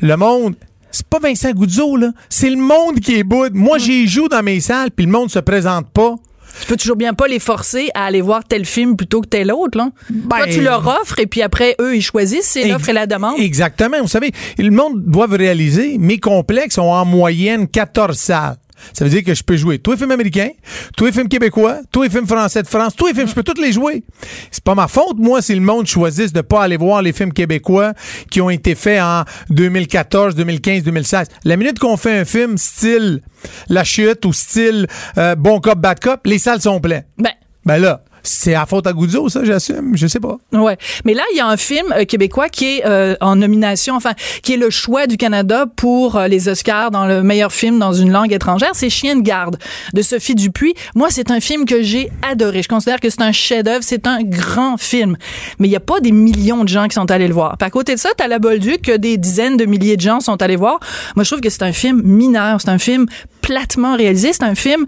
le 0.02 0.16
monde... 0.16 0.56
C'est 0.90 1.06
pas 1.06 1.20
Vincent 1.20 1.52
Goudzo, 1.52 1.98
là. 1.98 2.12
C'est 2.30 2.50
le 2.50 2.56
monde 2.56 3.02
qui 3.02 3.16
est 3.16 3.24
boude. 3.24 3.54
Moi, 3.54 3.78
j'y 3.78 4.08
joue 4.08 4.30
dans 4.30 4.42
mes 4.42 4.62
salles, 4.62 4.90
puis 4.90 5.06
le 5.06 5.12
monde 5.12 5.30
se 5.30 5.38
présente 5.40 5.90
pas. 5.92 6.16
Tu 6.62 6.68
peux 6.68 6.78
toujours 6.78 6.96
bien 6.96 7.14
pas 7.14 7.28
les 7.28 7.40
forcer 7.40 7.90
à 7.94 8.06
aller 8.06 8.22
voir 8.22 8.44
tel 8.44 8.66
film 8.66 8.96
plutôt 8.96 9.22
que 9.22 9.28
tel 9.28 9.52
autre, 9.52 9.78
là. 9.78 9.90
Ben- 10.10 10.38
Toi, 10.38 10.48
tu 10.48 10.62
leur 10.62 10.86
offres 11.02 11.20
et 11.20 11.28
puis 11.28 11.42
après, 11.42 11.76
eux, 11.80 11.96
ils 11.96 12.02
choisissent. 12.02 12.46
C'est 12.48 12.68
l'offre 12.68 12.90
et 12.90 12.94
la 12.94 13.06
demande. 13.08 13.36
Exactement. 13.40 13.98
Vous 14.02 14.08
savez, 14.08 14.32
le 14.58 14.70
monde 14.72 15.04
doit 15.06 15.28
réaliser, 15.28 15.98
mes 15.98 16.20
complexes 16.20 16.78
ont 16.78 16.92
en 16.92 17.06
moyenne 17.06 17.68
14 17.68 18.18
salles. 18.18 18.56
Ça 18.94 19.06
veut 19.06 19.12
dire 19.12 19.24
que 19.24 19.34
je 19.34 19.44
peux 19.44 19.58
jouer 19.58 19.80
tous 19.80 19.92
les 19.92 19.98
films 19.98 20.12
américains, 20.12 20.50
tous 20.96 21.06
les 21.06 21.12
films 21.12 21.28
québécois, 21.28 21.80
tous 21.92 22.04
les 22.04 22.10
films 22.10 22.28
français 22.28 22.64
de 22.64 22.68
France, 22.68 22.96
tous 22.96 23.08
les 23.08 23.14
films, 23.14 23.28
je 23.28 23.34
peux 23.34 23.44
tous 23.44 23.62
les 23.62 23.72
jouer. 23.72 24.04
C'est 24.52 24.64
pas 24.64 24.76
ma 24.76 24.88
faute, 24.88 25.18
moi, 25.18 25.42
si 25.42 25.54
le 25.56 25.62
monde 25.62 25.88
choisisse 25.88 26.34
de 26.34 26.42
pas 26.42 26.64
aller 26.64 26.78
voir 26.78 27.02
les 27.02 27.14
films 27.14 27.34
québécois 27.34 27.94
qui 28.30 28.42
ont 28.42 28.50
été 28.50 28.76
faits 28.76 29.02
en 29.02 29.24
2014, 29.50 30.36
2015, 30.36 30.84
2016. 30.84 31.28
La 31.44 31.58
minute 31.58 31.80
qu'on 31.80 31.98
fait 31.98 32.20
un 32.20 32.26
film 32.26 32.58
style 32.58 33.22
La 33.70 33.84
Chute 33.84 34.26
ou 34.26 34.34
style 34.34 34.88
euh, 35.18 35.36
Bon 35.36 35.60
Cop, 35.60 35.80
Bad 35.80 36.00
Cop, 36.00 36.22
les 36.26 36.40
salles 36.40 36.62
sont 36.62 36.80
pleines. 36.80 37.06
Ben, 37.18 37.32
Ben 37.66 37.78
là, 37.78 38.04
c'est 38.28 38.56
à 38.56 38.66
faute 38.66 38.88
à 38.88 38.94
Goudzo, 38.94 39.30
ça, 39.30 39.44
j'assume? 39.44 39.96
Je 39.96 40.08
sais 40.08 40.20
pas. 40.20 40.38
Ouais, 40.54 40.78
mais 41.06 41.14
là 41.14 41.24
il 41.34 41.38
y 41.38 41.40
a 41.40 41.48
un 41.48 41.58
film 41.58 41.94
euh, 41.94 42.06
québécois 42.06 42.50
qui 42.50 42.66
est 42.66 42.86
euh, 42.86 43.16
en 43.22 43.38
nomination, 43.38 43.96
enfin 43.96 44.14
qui 44.44 44.54
est 44.54 44.58
le 44.58 44.70
choix 44.70 45.08
du 45.08 45.18
Canada 45.18 45.66
pour 45.76 46.16
euh, 46.16 46.28
les 46.28 46.50
Oscars 46.50 46.92
dans 46.92 47.06
le 47.06 47.24
meilleur 47.24 47.52
film 47.52 47.80
dans 47.80 47.94
une 47.94 48.12
langue 48.12 48.34
étrangère, 48.34 48.72
c'est 48.74 48.90
Chien 48.90 49.16
de 49.16 49.22
garde 49.22 49.58
de 49.94 50.02
Sophie 50.02 50.36
Dupuis. 50.36 50.74
Moi, 50.96 51.10
c'est 51.10 51.32
un 51.32 51.40
film 51.40 51.66
que 51.66 51.82
j'ai 51.82 52.10
adoré. 52.30 52.62
Je 52.64 52.68
considère 52.68 53.00
que 53.00 53.10
c'est 53.10 53.22
un 53.22 53.32
chef-d'œuvre, 53.32 53.84
c'est 53.84 54.08
un 54.08 54.22
grand 54.24 54.78
film. 54.78 55.18
Mais 55.60 55.68
il 55.68 55.72
y 55.72 55.76
a 55.76 55.82
pas 55.82 56.00
des 56.00 56.12
millions 56.12 56.64
de 56.64 56.70
gens 56.70 56.88
qui 56.88 56.96
sont 56.96 57.10
allés 57.12 57.28
le 57.28 57.34
voir. 57.34 57.58
Puis 57.58 57.68
à 57.68 57.70
côté 57.70 57.96
de 57.96 58.00
ça, 58.00 58.10
t'as 58.16 58.28
La 58.28 58.40
Bolduc 58.40 58.82
que 58.82 58.98
des 58.98 59.18
dizaines 59.18 59.58
de 59.58 59.66
milliers 59.66 59.98
de 59.98 60.02
gens 60.02 60.20
sont 60.20 60.42
allés 60.42 60.56
voir. 60.56 60.80
Moi, 61.16 61.24
je 61.24 61.30
trouve 61.30 61.42
que 61.42 61.50
c'est 61.50 61.64
un 61.64 61.74
film 61.74 62.02
mineur, 62.04 62.62
c'est 62.62 62.70
un 62.70 62.80
film 62.80 63.06
platement 63.42 63.96
réalisé, 63.96 64.34
c'est 64.34 64.44
un 64.44 64.56
film 64.56 64.86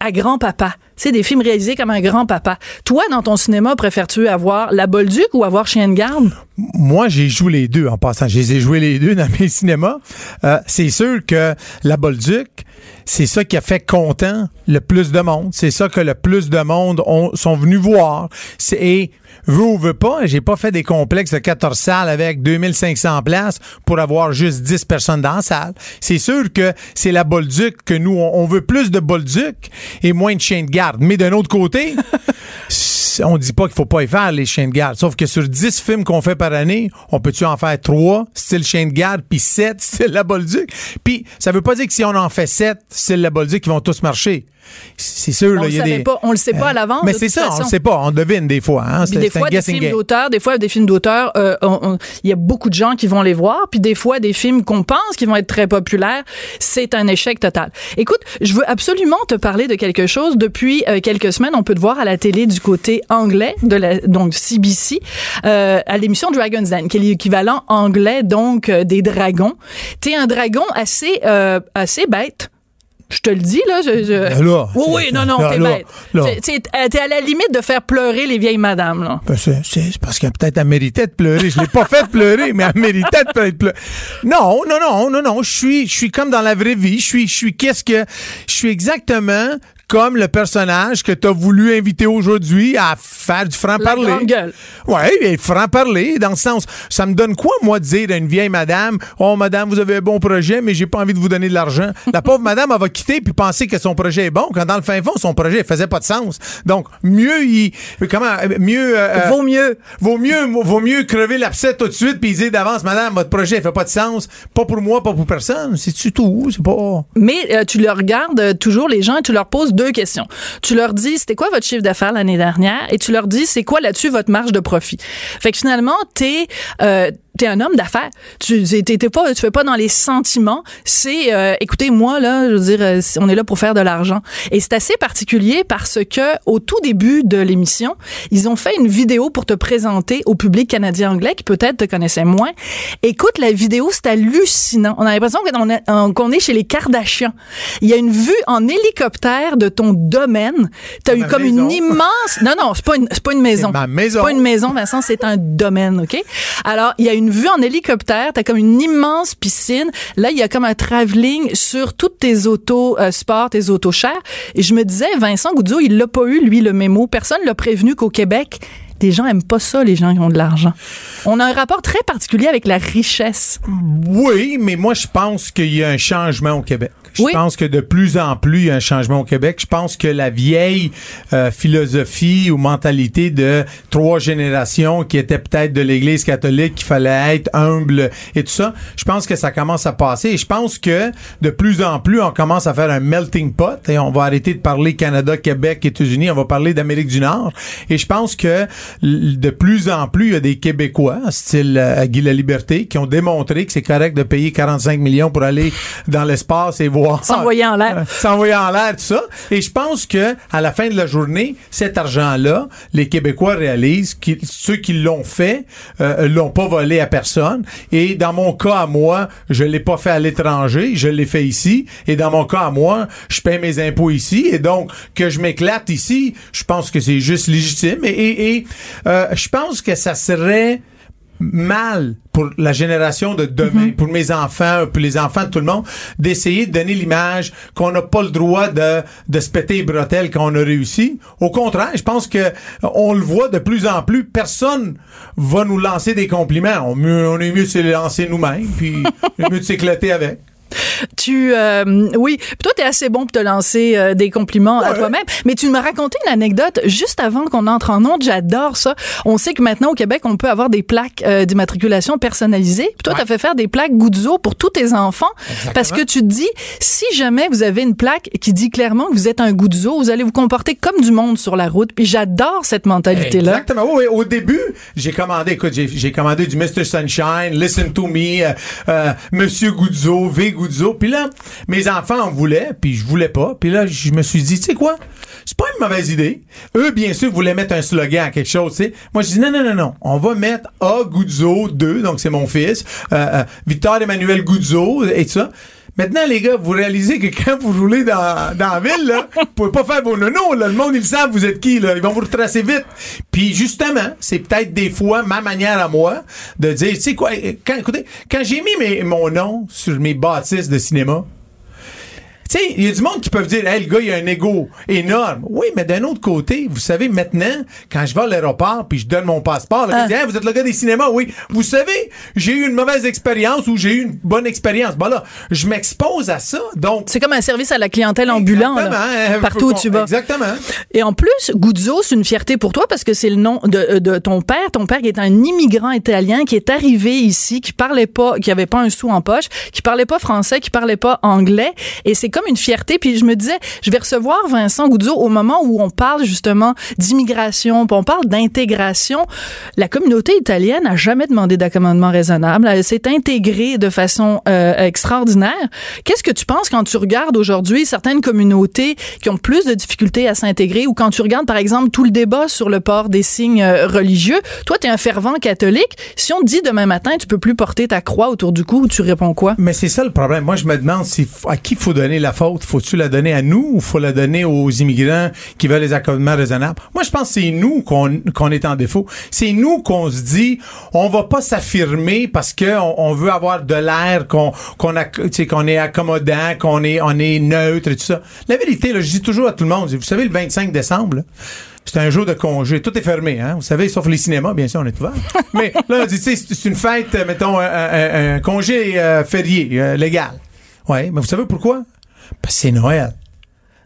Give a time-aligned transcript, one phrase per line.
[0.00, 0.74] à grand-papa.
[0.96, 2.58] C'est des films réalisés comme un grand-papa.
[2.84, 6.30] Toi, dans ton cinéma, préfères-tu avoir La Bolduc ou avoir Chien de garde?
[6.56, 8.28] Moi, j'ai joué les deux en passant.
[8.28, 9.98] Je les ai joués les deux dans mes cinémas.
[10.44, 11.54] Euh, c'est sûr que
[11.84, 12.48] la Bolduc,
[13.04, 15.50] c'est ça qui a fait content le plus de monde.
[15.52, 18.28] C'est ça que le plus de monde ont, sont venus voir.
[18.72, 19.10] Et
[19.46, 23.58] veut ou veut pas, j'ai pas fait des complexes de 14 salles avec 2500 places
[23.84, 25.74] pour avoir juste 10 personnes dans la salle.
[26.00, 29.70] C'est sûr que c'est la Bolduc que nous, on, on veut plus de Bolduc
[30.02, 30.96] et moins de chiens de garde.
[31.00, 31.94] Mais d'un autre côté,
[33.24, 34.96] on dit pas qu'il faut pas y faire les chiens de garde.
[34.96, 38.64] Sauf que sur 10 films qu'on fait par année, on peut-tu en faire 3 style
[38.64, 40.70] chien de garde puis 7 style la Bolduc?
[41.04, 42.65] Puis ça veut pas dire que si on en fait 7
[43.10, 44.46] la Bolduc, ils vont tous marcher.
[44.96, 45.98] C'est sûr, On là, le il y a des.
[46.00, 47.62] pas, on le sait pas à l'avance, Mais c'est ça, on façon.
[47.62, 48.00] le sait pas.
[48.02, 48.84] On devine des fois.
[48.84, 49.04] Hein?
[49.04, 52.32] Des fois, des films d'auteur, des fois, des films d'auteur, euh, on- on- il y
[52.32, 54.98] a beaucoup de gens qui vont les voir, puis des fois, des films qu'on pense
[55.16, 56.24] qui vont être très populaires,
[56.58, 57.70] c'est un échec total.
[57.96, 60.36] Écoute, je veux absolument te parler de quelque chose.
[60.36, 63.76] Depuis euh, quelques semaines, on peut te voir à la télé du côté anglais, de
[63.76, 64.98] la, donc CBC,
[65.44, 69.54] euh, à l'émission Dragon's Den, qui est l'équivalent anglais, donc, euh, des dragons.
[70.00, 72.50] T'es un dragon assez, euh, assez bête.
[73.08, 73.82] Je te le dis, là.
[73.84, 75.86] Je, je- Ben là, oui, oui, non, non, là, t'es bête.
[76.12, 76.24] là.
[76.42, 79.20] T'es- à la limite de faire pleurer les vieilles madames, là.
[79.26, 79.62] Ben, c'est,
[80.00, 81.48] parce qu'elle peut-être elle méritait de pleurer.
[81.50, 83.74] Je l'ai pas fait pleurer, mais elle méritait de pleurer.
[84.24, 85.42] Non, non, non, non, non.
[85.42, 86.98] Je suis, je suis comme dans la vraie vie.
[86.98, 88.04] Je suis, je suis qu'est-ce que,
[88.48, 89.50] je suis exactement
[89.88, 94.26] comme le personnage que tu as voulu inviter aujourd'hui à faire du franc-parler.
[95.20, 98.48] Et franc-parler, dans le sens, ça me donne quoi, moi, de dire à une vieille
[98.48, 101.48] madame, oh, madame, vous avez un bon projet, mais j'ai pas envie de vous donner
[101.48, 101.90] de l'argent.
[102.12, 104.76] La pauvre madame, elle va quitter puis penser que son projet est bon, quand dans
[104.76, 106.38] le fin fond, son projet, il faisait pas de sens.
[106.64, 107.72] Donc, mieux, il,
[108.10, 109.78] comment, mieux, euh, Vaut mieux.
[110.00, 113.56] Vaut mieux, vaut mieux crever l'abcès tout de suite puis dire d'avance, madame, votre projet,
[113.56, 114.28] il fait pas de sens.
[114.54, 115.76] Pas pour moi, pas pour personne.
[115.76, 116.48] C'est tout?
[116.50, 117.04] C'est pas.
[117.16, 120.26] Mais euh, tu leur regardes euh, toujours les gens et tu leur poses deux questions.
[120.62, 123.64] Tu leur dis c'était quoi votre chiffre d'affaires l'année dernière et tu leur dis c'est
[123.64, 124.98] quoi là-dessus votre marge de profit.
[125.40, 126.48] Fait que finalement t'es
[126.82, 128.10] euh, t'es un homme d'affaires.
[128.40, 130.64] Tu t'es pas, tu fais pas dans les sentiments.
[130.84, 133.80] C'est, euh, écoutez, moi là, je veux dire, euh, on est là pour faire de
[133.80, 134.20] l'argent.
[134.50, 137.96] Et c'est assez particulier parce que au tout début de l'émission,
[138.30, 142.24] ils ont fait une vidéo pour te présenter au public canadien-anglais qui peut-être te connaissait
[142.24, 142.50] moins.
[143.02, 144.94] Écoute la vidéo, c'est hallucinant.
[144.98, 145.40] On a l'impression
[146.14, 147.32] qu'on est, chez les Kardashians.
[147.80, 150.70] Il y a une vue en hélicoptère de ton domaine.
[151.04, 152.40] T'as eu comme une immense.
[152.42, 153.70] Non, non, c'est pas une, c'est pas une maison.
[153.72, 154.20] Ma maison.
[154.20, 156.22] C'est pas une maison, Vincent, c'est un domaine, ok?
[156.64, 158.32] Alors, il y a une vue en hélicoptère.
[158.32, 159.90] T'as comme une immense piscine.
[160.16, 163.92] Là, il y a comme un travelling sur toutes tes autos euh, sport, tes autos
[163.92, 164.22] chères.
[164.54, 167.06] Et je me disais, Vincent Goudzo, il l'a pas eu lui le mémo.
[167.06, 168.60] Personne l'a prévenu qu'au Québec
[169.02, 170.72] les gens aiment pas ça, les gens qui ont de l'argent.
[171.24, 173.60] On a un rapport très particulier avec la richesse.
[174.06, 176.92] Oui, mais moi, je pense qu'il y a un changement au Québec.
[177.16, 179.58] Je pense que de plus en plus, il y a un changement au Québec.
[179.60, 180.90] Je pense que la vieille
[181.32, 187.36] euh, philosophie ou mentalité de trois générations qui était peut-être de l'Église catholique, qu'il fallait
[187.36, 190.30] être humble et tout ça, je pense que ça commence à passer.
[190.30, 191.10] Et je pense que
[191.42, 194.54] de plus en plus, on commence à faire un melting pot et on va arrêter
[194.54, 196.30] de parler Canada, Québec, États-Unis.
[196.30, 197.52] On va parler d'Amérique du Nord.
[197.88, 198.66] Et je pense que
[199.02, 202.98] de plus en plus, il y a des Québécois, style euh, Guy la Liberté, qui
[202.98, 205.72] ont démontré que c'est correct de payer 45 millions pour aller
[206.08, 208.04] dans l'espace et voir S'envoyer en l'air.
[208.08, 209.22] S'envoyer en l'air, tout ça.
[209.50, 214.14] Et je pense que à la fin de la journée, cet argent-là, les Québécois réalisent
[214.14, 215.64] que ceux qui l'ont fait
[216.00, 217.64] euh, l'ont pas volé à personne.
[217.92, 221.44] Et dans mon cas à moi, je l'ai pas fait à l'étranger, je l'ai fait
[221.44, 221.86] ici.
[222.06, 224.48] Et dans mon cas à moi, je paie mes impôts ici.
[224.50, 228.04] Et donc que je m'éclate ici, je pense que c'est juste légitime.
[228.04, 228.66] Et, et,
[229.06, 230.80] euh, je pense que ça serait
[231.40, 235.64] mal pour la génération de demain, pour mes enfants, pour les enfants de tout le
[235.64, 235.84] monde,
[236.18, 240.30] d'essayer de donner l'image qu'on n'a pas le droit de, de se péter les bretelles
[240.30, 241.18] quand on a réussi.
[241.40, 244.24] Au contraire, je pense que on le voit de plus en plus.
[244.24, 244.98] Personne
[245.36, 246.86] va nous lancer des compliments.
[246.86, 249.02] On, on est mieux de se lancer nous-mêmes, puis
[249.38, 250.40] mieux de s'éclater avec.
[251.16, 254.94] Tu, euh, oui, toi, tu es assez bon pour te lancer euh, des compliments à
[254.94, 258.22] toi-même, mais tu m'as raconté une anecdote juste avant qu'on entre en onde.
[258.22, 258.94] J'adore ça.
[259.24, 262.88] On sait que maintenant, au Québec, on peut avoir des plaques euh, d'immatriculation personnalisées.
[262.88, 265.30] Puis toi, tu as fait faire des plaques Goudzo pour tous tes enfants
[265.74, 266.48] parce que tu te dis,
[266.80, 270.10] si jamais vous avez une plaque qui dit clairement que vous êtes un Goudzo, vous
[270.10, 271.92] allez vous comporter comme du monde sur la route.
[271.92, 273.52] Puis j'adore cette mentalité-là.
[273.52, 273.94] Exactement.
[273.94, 274.60] Oui, au début,
[274.96, 276.84] j'ai commandé, écoute, j'ai commandé du Mr.
[276.84, 278.54] Sunshine, Listen to Me,
[279.32, 280.94] Monsieur Goudzo, V Goudzo.
[280.94, 281.30] Puis là,
[281.68, 283.56] mes enfants en voulaient, puis je voulais pas.
[283.58, 284.96] Puis là, je me suis dit, tu sais quoi?
[285.44, 286.42] C'est pas une mauvaise idée.
[286.76, 288.92] Eux, bien sûr, voulaient mettre un slogan à quelque chose, tu sais.
[289.14, 289.94] Moi, je dis, non, non, non, non.
[290.00, 291.04] On va mettre A.
[291.04, 295.50] Guzzo 2, donc c'est mon fils, euh, euh, Victor Emmanuel Guzzo et tout ça.
[295.98, 299.46] Maintenant, les gars, vous réalisez que quand vous roulez dans, dans la ville, là, vous
[299.54, 300.68] pouvez pas faire vos nonos, là.
[300.68, 301.96] Le monde, ils savent vous êtes qui, là.
[301.96, 302.84] Ils vont vous retracer vite.
[303.30, 306.24] Puis, justement, c'est peut-être des fois ma manière à moi
[306.58, 307.30] de dire, tu sais quoi,
[307.66, 311.24] quand, écoutez, quand j'ai mis mon nom sur mes bâtisses de cinéma,
[312.48, 314.16] tu sais, il y a du monde qui peuvent dire, hey, le gars, il a
[314.16, 315.40] un ego énorme.
[315.48, 319.06] Oui, mais d'un autre côté, vous savez, maintenant, quand je vais à l'aéroport puis je
[319.06, 320.26] donne mon passeport, là, ah.
[320.26, 321.08] vous êtes le gars des cinémas.
[321.10, 321.32] Oui.
[321.50, 324.96] Vous savez, j'ai eu une mauvaise expérience ou j'ai eu une bonne expérience.
[324.96, 326.60] Bon, là, je m'expose à ça.
[326.76, 327.04] Donc.
[327.06, 330.02] C'est comme un service à la clientèle ambulant, là, partout où tu vas.
[330.02, 330.54] Exactement.
[330.92, 333.98] Et en plus, Guzzo, c'est une fierté pour toi parce que c'est le nom de,
[333.98, 334.70] de, ton père.
[334.72, 338.50] Ton père qui est un immigrant italien qui est arrivé ici, qui parlait pas, qui
[338.50, 341.72] avait pas un sou en poche, qui parlait pas français, qui parlait pas anglais.
[342.04, 342.98] Et c'est comme une fierté.
[342.98, 346.74] Puis je me disais, je vais recevoir Vincent Goudzo au moment où on parle justement
[346.98, 349.26] d'immigration, on parle d'intégration.
[349.78, 352.68] La communauté italienne n'a jamais demandé d'accommodement raisonnable.
[352.68, 355.54] Elle s'est intégrée de façon euh, extraordinaire.
[356.04, 360.28] Qu'est-ce que tu penses quand tu regardes aujourd'hui certaines communautés qui ont plus de difficultés
[360.28, 363.22] à s'intégrer ou quand tu regardes par exemple tout le débat sur le port des
[363.22, 364.40] signes euh, religieux?
[364.66, 365.96] Toi, tu es un fervent catholique.
[366.16, 368.88] Si on te dit demain matin, tu peux plus porter ta croix autour du cou,
[368.88, 369.54] tu réponds quoi?
[369.56, 370.44] Mais c'est ça le problème.
[370.44, 372.64] Moi, je me demande si, à qui faut donner la faute?
[372.64, 376.34] Faut-tu la donner à nous ou faut la donner aux immigrants qui veulent les accommodements
[376.34, 376.80] raisonnables?
[376.92, 379.06] Moi, je pense que c'est nous qu'on est en défaut.
[379.30, 380.58] C'est nous qu'on se dit,
[380.92, 384.94] on va pas s'affirmer parce que on, veut avoir de l'air, qu'on qu'on
[385.48, 388.22] qu'on est accommodant, qu'on est on est neutre et tout ça.
[388.48, 391.18] La vérité, là, je dis toujours à tout le monde, vous savez, le 25 décembre,
[391.84, 392.82] c'est un jour de congé.
[392.82, 393.54] Tout est fermé, hein?
[393.54, 395.12] Vous savez, sauf les cinémas, bien sûr, on est ouvert.
[395.54, 400.32] Mais là, on dit, c'est une fête, mettons, un, congé euh, férié, euh, légal.
[400.88, 401.82] Ouais, mais vous savez pourquoi?
[402.42, 403.14] Parce que c'est Noël.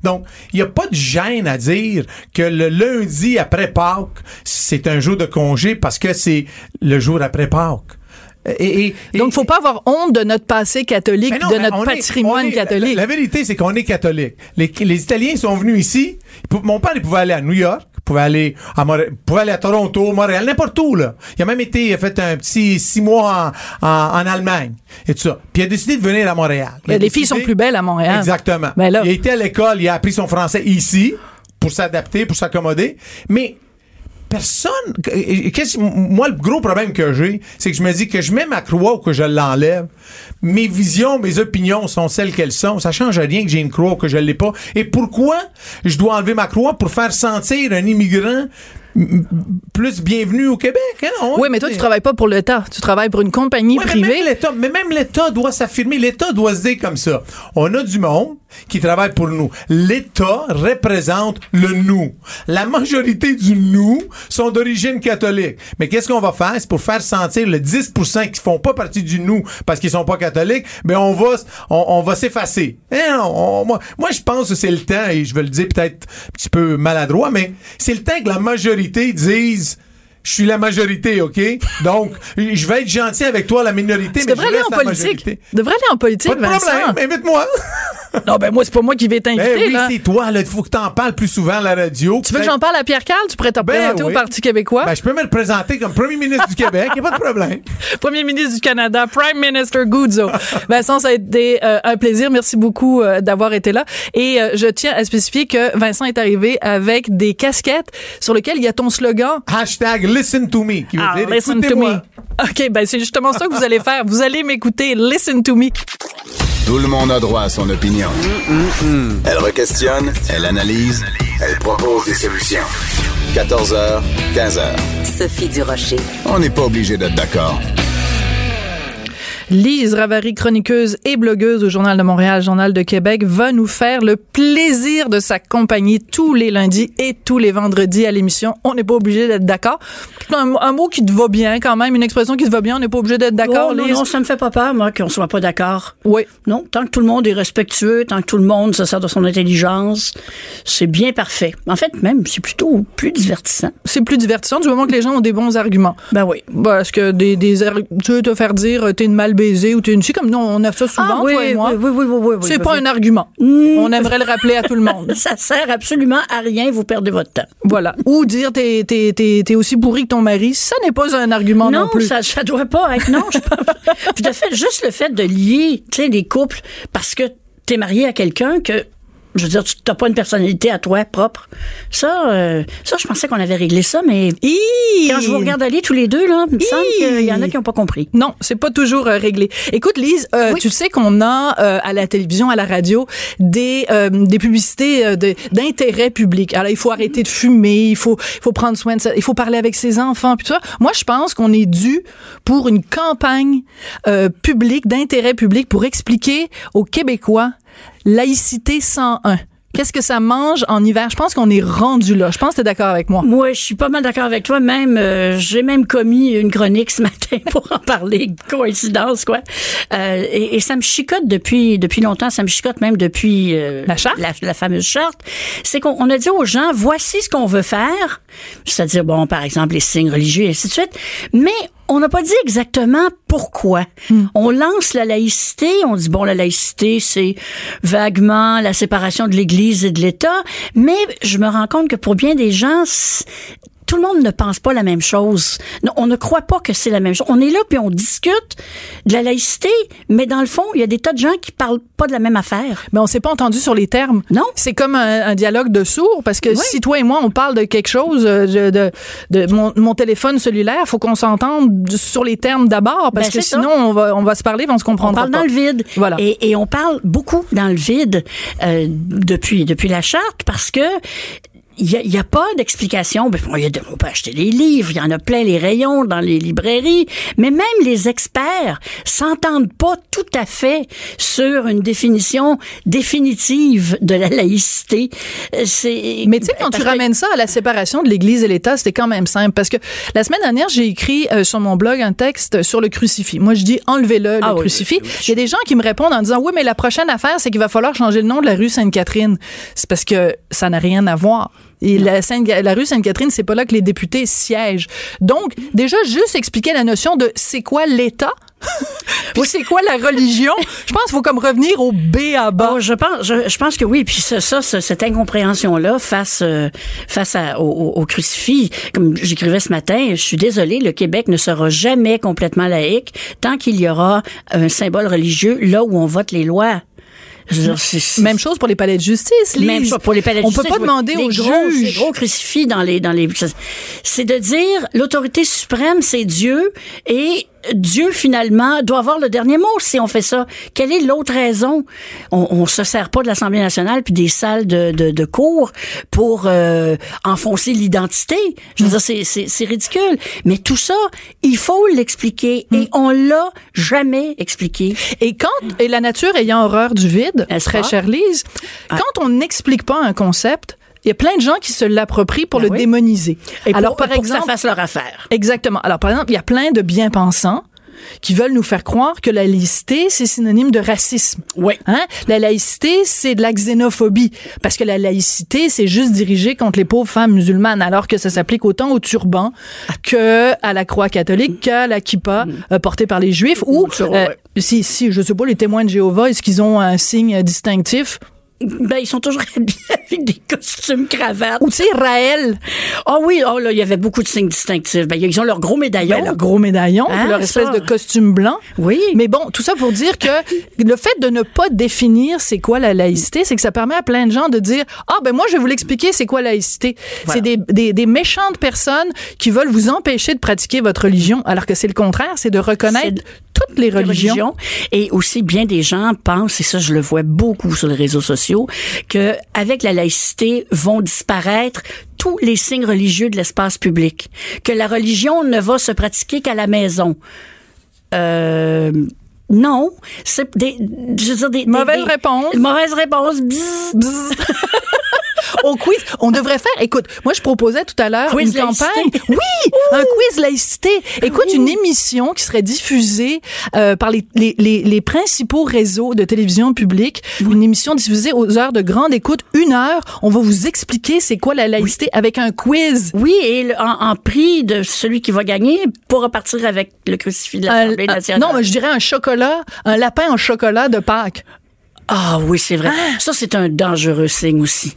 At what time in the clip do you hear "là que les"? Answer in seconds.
303.54-303.83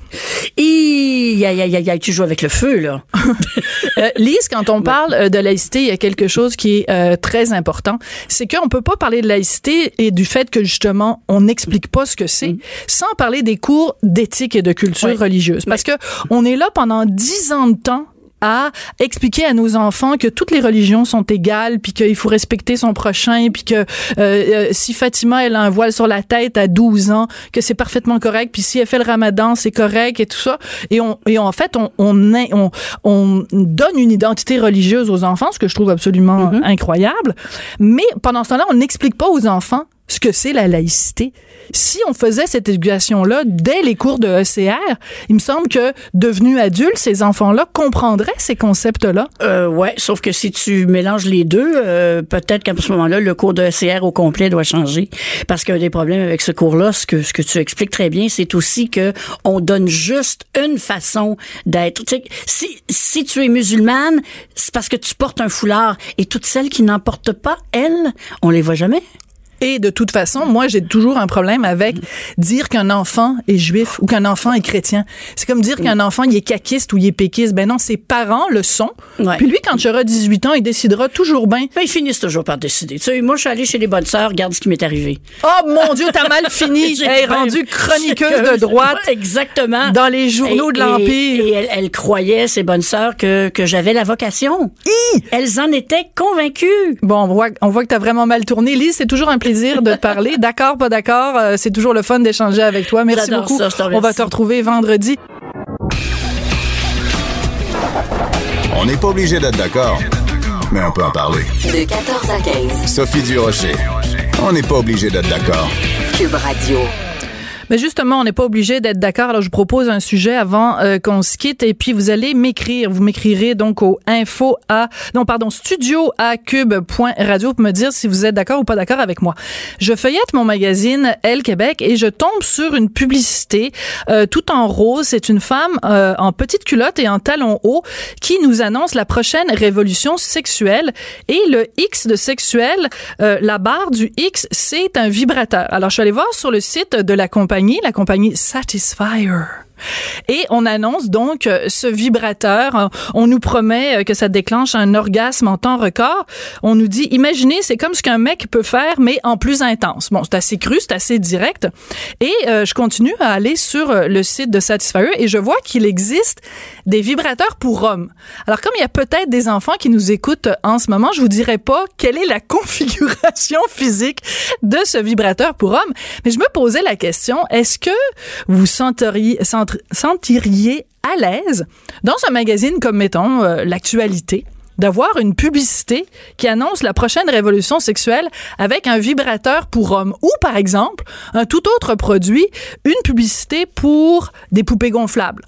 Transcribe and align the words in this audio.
Et 0.57 1.43
aïe, 1.45 1.61
aïe, 1.61 1.89
aïe, 1.89 1.99
tu 1.99 2.11
joues 2.11 2.23
avec 2.23 2.41
le 2.41 2.49
feu, 2.49 2.79
là. 2.79 3.03
euh, 3.97 4.09
Lise, 4.17 4.47
quand 4.49 4.69
on 4.69 4.81
parle 4.81 5.13
euh, 5.13 5.29
de 5.29 5.37
laïcité, 5.37 5.81
il 5.81 5.87
y 5.87 5.91
a 5.91 5.97
quelque 5.97 6.27
chose 6.27 6.55
qui 6.55 6.77
est 6.77 6.89
euh, 6.89 7.15
très 7.15 7.53
important. 7.53 7.99
C'est 8.27 8.47
qu'on 8.47 8.67
peut 8.67 8.81
pas 8.81 8.97
parler 8.97 9.21
de 9.21 9.27
laïcité 9.27 9.93
et 9.99 10.09
du 10.09 10.25
fait 10.25 10.49
que, 10.49 10.63
justement, 10.63 11.21
on 11.27 11.41
n'explique 11.41 11.87
pas 11.87 12.07
ce 12.07 12.15
que 12.15 12.25
c'est 12.25 12.53
mm. 12.53 12.59
sans 12.87 13.13
parler 13.15 13.43
des 13.43 13.57
cours 13.57 13.95
d'éthique 14.01 14.55
et 14.55 14.63
de 14.63 14.73
culture 14.73 15.17
religieuse. 15.19 15.65
Parce 15.65 15.83
que 15.83 15.91
on 16.31 16.43
est 16.45 16.55
là 16.55 16.69
pendant 16.73 17.05
dix 17.05 17.51
ans 17.51 17.67
de 17.67 17.77
temps 17.77 18.07
à 18.43 18.71
expliquer 18.99 19.45
à 19.45 19.53
nos 19.53 19.77
enfants 19.77 20.17
que 20.17 20.27
toutes 20.27 20.51
les 20.51 20.59
religions 20.59 21.05
sont 21.05 21.23
égales, 21.23 21.79
puis 21.79 21.93
qu'il 21.93 22.15
faut 22.15 22.27
respecter 22.27 22.75
son 22.75 22.93
prochain, 22.93 23.47
puis 23.51 23.63
que 23.63 23.75
euh, 23.75 23.85
euh, 24.17 24.67
si 24.71 24.93
Fatima 24.93 25.45
elle 25.45 25.55
a 25.55 25.61
un 25.61 25.69
voile 25.69 25.93
sur 25.93 26.07
la 26.07 26.21
tête 26.21 26.57
à 26.57 26.67
12 26.67 27.11
ans, 27.11 27.27
que 27.53 27.61
c'est 27.61 27.73
parfaitement 27.73 28.19
correct, 28.19 28.51
puis 28.51 28.61
si 28.61 28.79
elle 28.79 28.85
fait 28.85 28.97
le 28.97 29.05
Ramadan, 29.05 29.55
c'est 29.55 29.71
correct 29.71 30.19
et 30.19 30.25
tout 30.25 30.37
ça. 30.37 30.59
Et 30.89 30.99
on 30.99 31.17
et 31.25 31.37
en 31.37 31.53
fait 31.53 31.77
on 31.77 31.89
on, 31.97 32.33
on, 32.51 32.71
on 33.03 33.45
donne 33.51 33.97
une 33.97 34.11
identité 34.11 34.59
religieuse 34.59 35.09
aux 35.09 35.23
enfants, 35.23 35.51
ce 35.53 35.59
que 35.59 35.69
je 35.69 35.75
trouve 35.75 35.89
absolument 35.89 36.51
mm-hmm. 36.51 36.63
incroyable. 36.65 37.35
Mais 37.79 38.03
pendant 38.21 38.43
ce 38.43 38.49
temps-là, 38.49 38.65
on 38.69 38.73
n'explique 38.73 39.15
pas 39.15 39.29
aux 39.29 39.47
enfants 39.47 39.85
ce 40.07 40.19
que 40.19 40.33
c'est 40.33 40.53
la 40.53 40.67
laïcité. 40.67 41.31
Si 41.71 41.99
on 42.07 42.13
faisait 42.13 42.47
cette 42.47 42.69
éducation-là 42.69 43.43
dès 43.45 43.81
les 43.81 43.95
cours 43.95 44.19
de 44.19 44.27
ECR, 44.27 44.97
il 45.29 45.35
me 45.35 45.39
semble 45.39 45.67
que 45.67 45.93
devenus 46.13 46.59
adultes, 46.59 46.97
ces 46.97 47.23
enfants-là 47.23 47.67
comprendraient 47.71 48.31
ces 48.37 48.55
concepts-là. 48.55 49.27
Euh, 49.41 49.67
ouais, 49.67 49.93
sauf 49.97 50.21
que 50.21 50.31
si 50.31 50.51
tu 50.51 50.85
mélanges 50.85 51.25
les 51.25 51.43
deux, 51.43 51.73
euh, 51.75 52.21
peut-être 52.21 52.63
qu'à 52.63 52.73
ce 52.77 52.91
moment-là, 52.91 53.19
le 53.19 53.33
cours 53.35 53.53
de 53.53 53.63
ECR 53.63 54.03
au 54.03 54.11
complet 54.11 54.49
doit 54.49 54.63
changer. 54.63 55.09
Parce 55.47 55.63
qu'un 55.63 55.77
des 55.77 55.89
problèmes 55.89 56.21
avec 56.21 56.41
ce 56.41 56.51
cours-là, 56.51 56.91
ce 56.91 57.05
que, 57.05 57.41
tu 57.41 57.57
expliques 57.57 57.91
très 57.91 58.09
bien, 58.09 58.27
c'est 58.29 58.55
aussi 58.55 58.89
que 58.89 59.13
on 59.43 59.59
donne 59.59 59.87
juste 59.87 60.45
une 60.61 60.77
façon 60.77 61.37
d'être. 61.65 62.03
Si, 62.45 62.81
si 62.89 63.23
tu 63.23 63.43
es 63.43 63.47
musulmane, 63.47 64.21
c'est 64.55 64.73
parce 64.73 64.89
que 64.89 64.95
tu 64.95 65.15
portes 65.15 65.41
un 65.41 65.49
foulard. 65.49 65.97
Et 66.17 66.25
toutes 66.25 66.45
celles 66.45 66.69
qui 66.69 66.83
n'en 66.83 66.99
portent 66.99 67.33
pas, 67.33 67.57
elles, 67.71 68.13
on 68.41 68.49
les 68.49 68.61
voit 68.61 68.75
jamais. 68.75 69.03
Et 69.63 69.79
de 69.79 69.89
toute 69.89 70.11
façon, 70.11 70.45
moi, 70.45 70.67
j'ai 70.67 70.83
toujours 70.83 71.17
un 71.17 71.25
problème 71.25 71.63
avec 71.63 71.95
dire 72.37 72.67
qu'un 72.67 72.89
enfant 72.89 73.37
est 73.47 73.57
juif 73.57 73.97
ou 74.01 74.05
qu'un 74.05 74.25
enfant 74.25 74.51
est 74.51 74.59
chrétien. 74.59 75.05
C'est 75.37 75.45
comme 75.45 75.61
dire 75.61 75.77
qu'un 75.77 76.01
enfant, 76.01 76.23
il 76.23 76.35
est 76.35 76.41
caquiste 76.41 76.91
ou 76.91 76.97
il 76.97 77.05
est 77.05 77.13
péquiste. 77.13 77.53
Ben 77.53 77.69
non, 77.69 77.77
ses 77.77 77.95
parents 77.95 78.49
le 78.49 78.61
sont. 78.61 78.91
Puis 79.37 79.47
lui, 79.47 79.59
quand 79.65 79.81
il 79.81 79.87
aura 79.87 80.03
18 80.03 80.45
ans, 80.47 80.53
il 80.53 80.63
décidera 80.63 81.07
toujours 81.07 81.47
bien. 81.47 81.67
Ben, 81.73 81.81
ils 81.81 81.87
finissent 81.87 82.19
toujours 82.19 82.43
par 82.43 82.57
décider. 82.57 82.95
Tu 82.95 83.05
sais, 83.05 83.21
moi, 83.21 83.37
je 83.37 83.41
suis 83.41 83.49
allée 83.49 83.65
chez 83.65 83.77
les 83.77 83.87
bonnes 83.87 84.05
sœurs, 84.05 84.31
regarde 84.31 84.53
ce 84.53 84.59
qui 84.59 84.67
m'est 84.67 84.83
arrivé. 84.83 85.19
Oh 85.45 85.65
mon 85.65 85.93
Dieu, 85.93 86.07
t'as 86.11 86.27
mal 86.27 86.43
fini. 86.49 87.01
Elle 87.01 87.23
est 87.23 87.25
rendue 87.25 87.63
chroniqueuse 87.63 88.51
de 88.51 88.57
droite. 88.57 88.97
Exactement. 89.07 89.91
Dans 89.91 90.09
les 90.09 90.29
journaux 90.29 90.73
de 90.73 90.79
l'Empire. 90.79 91.45
Et, 91.45 91.51
elle, 91.51 91.67
elle, 91.71 91.89
croyait, 91.89 92.49
ces 92.49 92.63
bonnes 92.63 92.81
sœurs, 92.81 93.15
que, 93.15 93.47
que 93.47 93.65
j'avais 93.65 93.93
la 93.93 94.03
vocation. 94.03 94.71
Elles 95.31 95.61
en 95.61 95.71
étaient 95.71 96.07
convaincues. 96.15 96.97
Bon, 97.01 97.21
on 97.21 97.27
voit, 97.27 97.47
on 97.61 97.69
voit 97.69 97.83
que 97.83 97.87
t'as 97.87 97.99
vraiment 97.99 98.25
mal 98.25 98.43
tourné. 98.43 98.75
Lise, 98.75 98.95
c'est 98.97 99.07
toujours 99.07 99.29
un 99.29 99.37
plaisir 99.37 99.52
de 99.53 99.93
te 99.93 99.97
parler. 99.97 100.37
D'accord, 100.37 100.77
pas 100.77 100.89
d'accord. 100.89 101.35
Euh, 101.37 101.55
c'est 101.57 101.71
toujours 101.71 101.93
le 101.93 102.01
fun 102.01 102.19
d'échanger 102.19 102.61
avec 102.61 102.87
toi. 102.87 103.05
Merci 103.05 103.31
beaucoup. 103.31 103.59
On 103.91 103.99
va 103.99 104.13
te 104.13 104.21
retrouver 104.21 104.61
vendredi. 104.61 105.17
On 108.75 108.85
n'est 108.85 108.97
pas 108.97 109.07
obligé 109.07 109.39
d'être 109.39 109.57
d'accord, 109.57 109.99
mais 110.71 110.81
on 110.83 110.91
peut 110.91 111.03
en 111.03 111.11
parler. 111.11 111.43
De 111.63 111.85
14 111.85 112.29
à 112.29 112.41
15. 112.41 112.93
Sophie 112.93 113.21
Durocher. 113.21 113.75
On 114.45 114.51
n'est 114.51 114.61
pas 114.61 114.75
obligé 114.75 115.09
d'être 115.09 115.29
d'accord. 115.29 115.69
Cube 116.17 116.33
Radio. 116.33 116.79
Mais 117.73 117.79
justement, 117.79 118.19
on 118.19 118.23
n'est 118.23 118.33
pas 118.33 118.45
obligé 118.45 118.81
d'être 118.81 118.99
d'accord. 118.99 119.31
Alors, 119.31 119.41
je 119.41 119.47
vous 119.47 119.49
propose 119.49 119.89
un 119.89 119.99
sujet 119.99 120.35
avant 120.35 120.77
euh, 120.77 120.99
qu'on 120.99 121.23
se 121.23 121.39
quitte 121.39 121.63
et 121.63 121.73
puis 121.73 121.91
vous 121.91 122.11
allez 122.11 122.35
m'écrire. 122.35 122.91
Vous 122.91 123.01
m'écrirez 123.01 123.55
donc 123.55 123.81
au 123.81 123.99
info 124.05 124.57
à, 124.69 124.89
non, 125.15 125.25
pardon, 125.25 125.49
studio 125.49 126.11
à 126.19 126.37
cube.radio 126.37 127.55
pour 127.55 127.63
me 127.63 127.71
dire 127.71 127.91
si 127.91 128.07
vous 128.07 128.27
êtes 128.27 128.35
d'accord 128.35 128.59
ou 128.59 128.63
pas 128.63 128.75
d'accord 128.75 128.99
avec 128.99 129.23
moi. 129.23 129.33
Je 129.79 129.95
feuillette 129.95 130.33
mon 130.35 130.45
magazine 130.45 131.15
Elle 131.23 131.41
Québec 131.41 131.81
et 131.81 131.95
je 131.95 132.05
tombe 132.05 132.43
sur 132.43 132.75
une 132.75 132.91
publicité 132.91 133.71
euh, 134.07 134.27
tout 134.27 134.51
en 134.51 134.67
rose. 134.67 135.07
C'est 135.07 135.27
une 135.27 135.39
femme 135.39 135.79
euh, 135.83 136.13
en 136.19 136.31
petite 136.31 136.65
culotte 136.65 136.99
et 136.99 137.09
en 137.09 137.17
talons 137.17 137.59
hauts 137.63 137.81
qui 138.21 138.37
nous 138.43 138.61
annonce 138.61 138.93
la 138.93 139.05
prochaine 139.05 139.49
révolution 139.49 140.17
sexuelle 140.17 140.93
et 141.27 141.41
le 141.49 141.65
X 141.77 142.05
de 142.05 142.17
sexuel, 142.17 142.87
la 143.17 143.57
barre 143.57 143.89
du 143.89 144.11
X, 144.15 144.47
c'est 144.51 144.95
un 144.95 145.09
vibrateur. 145.09 145.65
Alors, 145.73 145.89
je 145.89 145.95
suis 145.95 146.01
allée 146.03 146.11
voir 146.11 146.31
sur 146.33 146.51
le 146.51 146.59
site 146.59 146.95
de 146.95 147.13
la 147.15 147.27
compagnie, 147.27 147.62
la 147.81 147.91
compagnie 147.91 148.35
Satisfyer. 148.35 149.65
Et 150.27 150.45
on 150.49 150.65
annonce 150.65 151.09
donc 151.09 151.47
euh, 151.47 151.65
ce 151.67 151.87
vibrateur. 151.87 152.75
Euh, 152.75 152.87
on 153.13 153.27
nous 153.27 153.39
promet 153.39 153.97
euh, 153.97 154.03
que 154.03 154.13
ça 154.13 154.29
déclenche 154.29 154.75
un 154.75 154.93
orgasme 154.93 155.47
en 155.47 155.57
temps 155.57 155.77
record. 155.77 156.25
On 156.61 156.75
nous 156.75 156.87
dit, 156.87 157.07
imaginez, 157.11 157.57
c'est 157.61 157.77
comme 157.77 157.93
ce 157.93 158.01
qu'un 158.01 158.17
mec 158.17 158.47
peut 158.49 158.63
faire, 158.63 158.99
mais 158.99 159.19
en 159.23 159.37
plus 159.37 159.61
intense. 159.61 160.09
Bon, 160.11 160.23
c'est 160.23 160.35
assez 160.35 160.57
cru, 160.57 160.77
c'est 160.79 160.93
assez 160.93 161.19
direct. 161.19 161.67
Et 162.19 162.33
je 162.45 162.73
continue 162.73 163.13
à 163.19 163.33
aller 163.33 163.55
sur 163.55 163.93
le 163.93 164.23
site 164.23 164.49
de 164.49 164.59
Satisfyer 164.59 165.09
et 165.17 165.27
je 165.27 165.37
vois 165.37 165.57
qu'il 165.63 165.85
existe 165.85 166.41
des 166.85 167.01
vibrateurs 167.01 167.55
pour 167.55 167.83
hommes. 167.83 168.11
Alors, 168.47 168.61
comme 168.61 168.73
il 168.77 168.81
y 168.81 168.85
a 168.85 168.89
peut-être 168.89 169.29
des 169.29 169.47
enfants 169.47 169.73
qui 169.79 169.89
nous 169.89 170.11
écoutent 170.11 170.49
en 170.63 170.79
ce 170.79 170.89
moment, 170.89 171.11
je 171.13 171.21
vous 171.21 171.27
dirai 171.27 171.57
pas 171.57 171.85
quelle 171.97 172.17
est 172.17 172.25
la 172.25 172.39
configuration 172.39 173.59
physique 173.69 174.19
de 174.61 174.77
ce 174.85 174.97
vibrateur 174.97 175.55
pour 175.55 175.71
hommes, 175.71 175.93
mais 176.25 176.31
je 176.31 176.39
me 176.39 176.49
posais 176.53 176.81
la 176.81 176.95
question, 176.95 177.37
est-ce 177.49 177.79
que 177.79 177.89
vous 178.47 178.65
senteriez, 178.65 179.37
sentiriez 179.91 180.85
à 181.03 181.19
l'aise 181.19 181.65
dans 182.03 182.15
un 182.27 182.31
magazine 182.31 182.79
comme, 182.79 182.97
mettons, 182.97 183.43
euh, 183.43 183.65
l'actualité, 183.65 184.45
d'avoir 184.77 185.17
une 185.19 185.35
publicité 185.35 186.05
qui 186.37 186.47
annonce 186.47 186.83
la 186.83 186.93
prochaine 186.93 187.29
révolution 187.29 187.79
sexuelle 187.79 188.27
avec 188.57 188.87
un 188.87 188.97
vibrateur 188.97 189.67
pour 189.67 189.91
hommes 189.91 190.13
ou 190.21 190.29
par 190.41 190.57
exemple 190.57 191.03
un 191.33 191.45
tout 191.45 191.63
autre 191.75 191.95
produit, 191.95 192.47
une 192.85 193.01
publicité 193.03 193.65
pour 193.65 194.31
des 194.51 194.63
poupées 194.63 194.91
gonflables. 194.91 195.43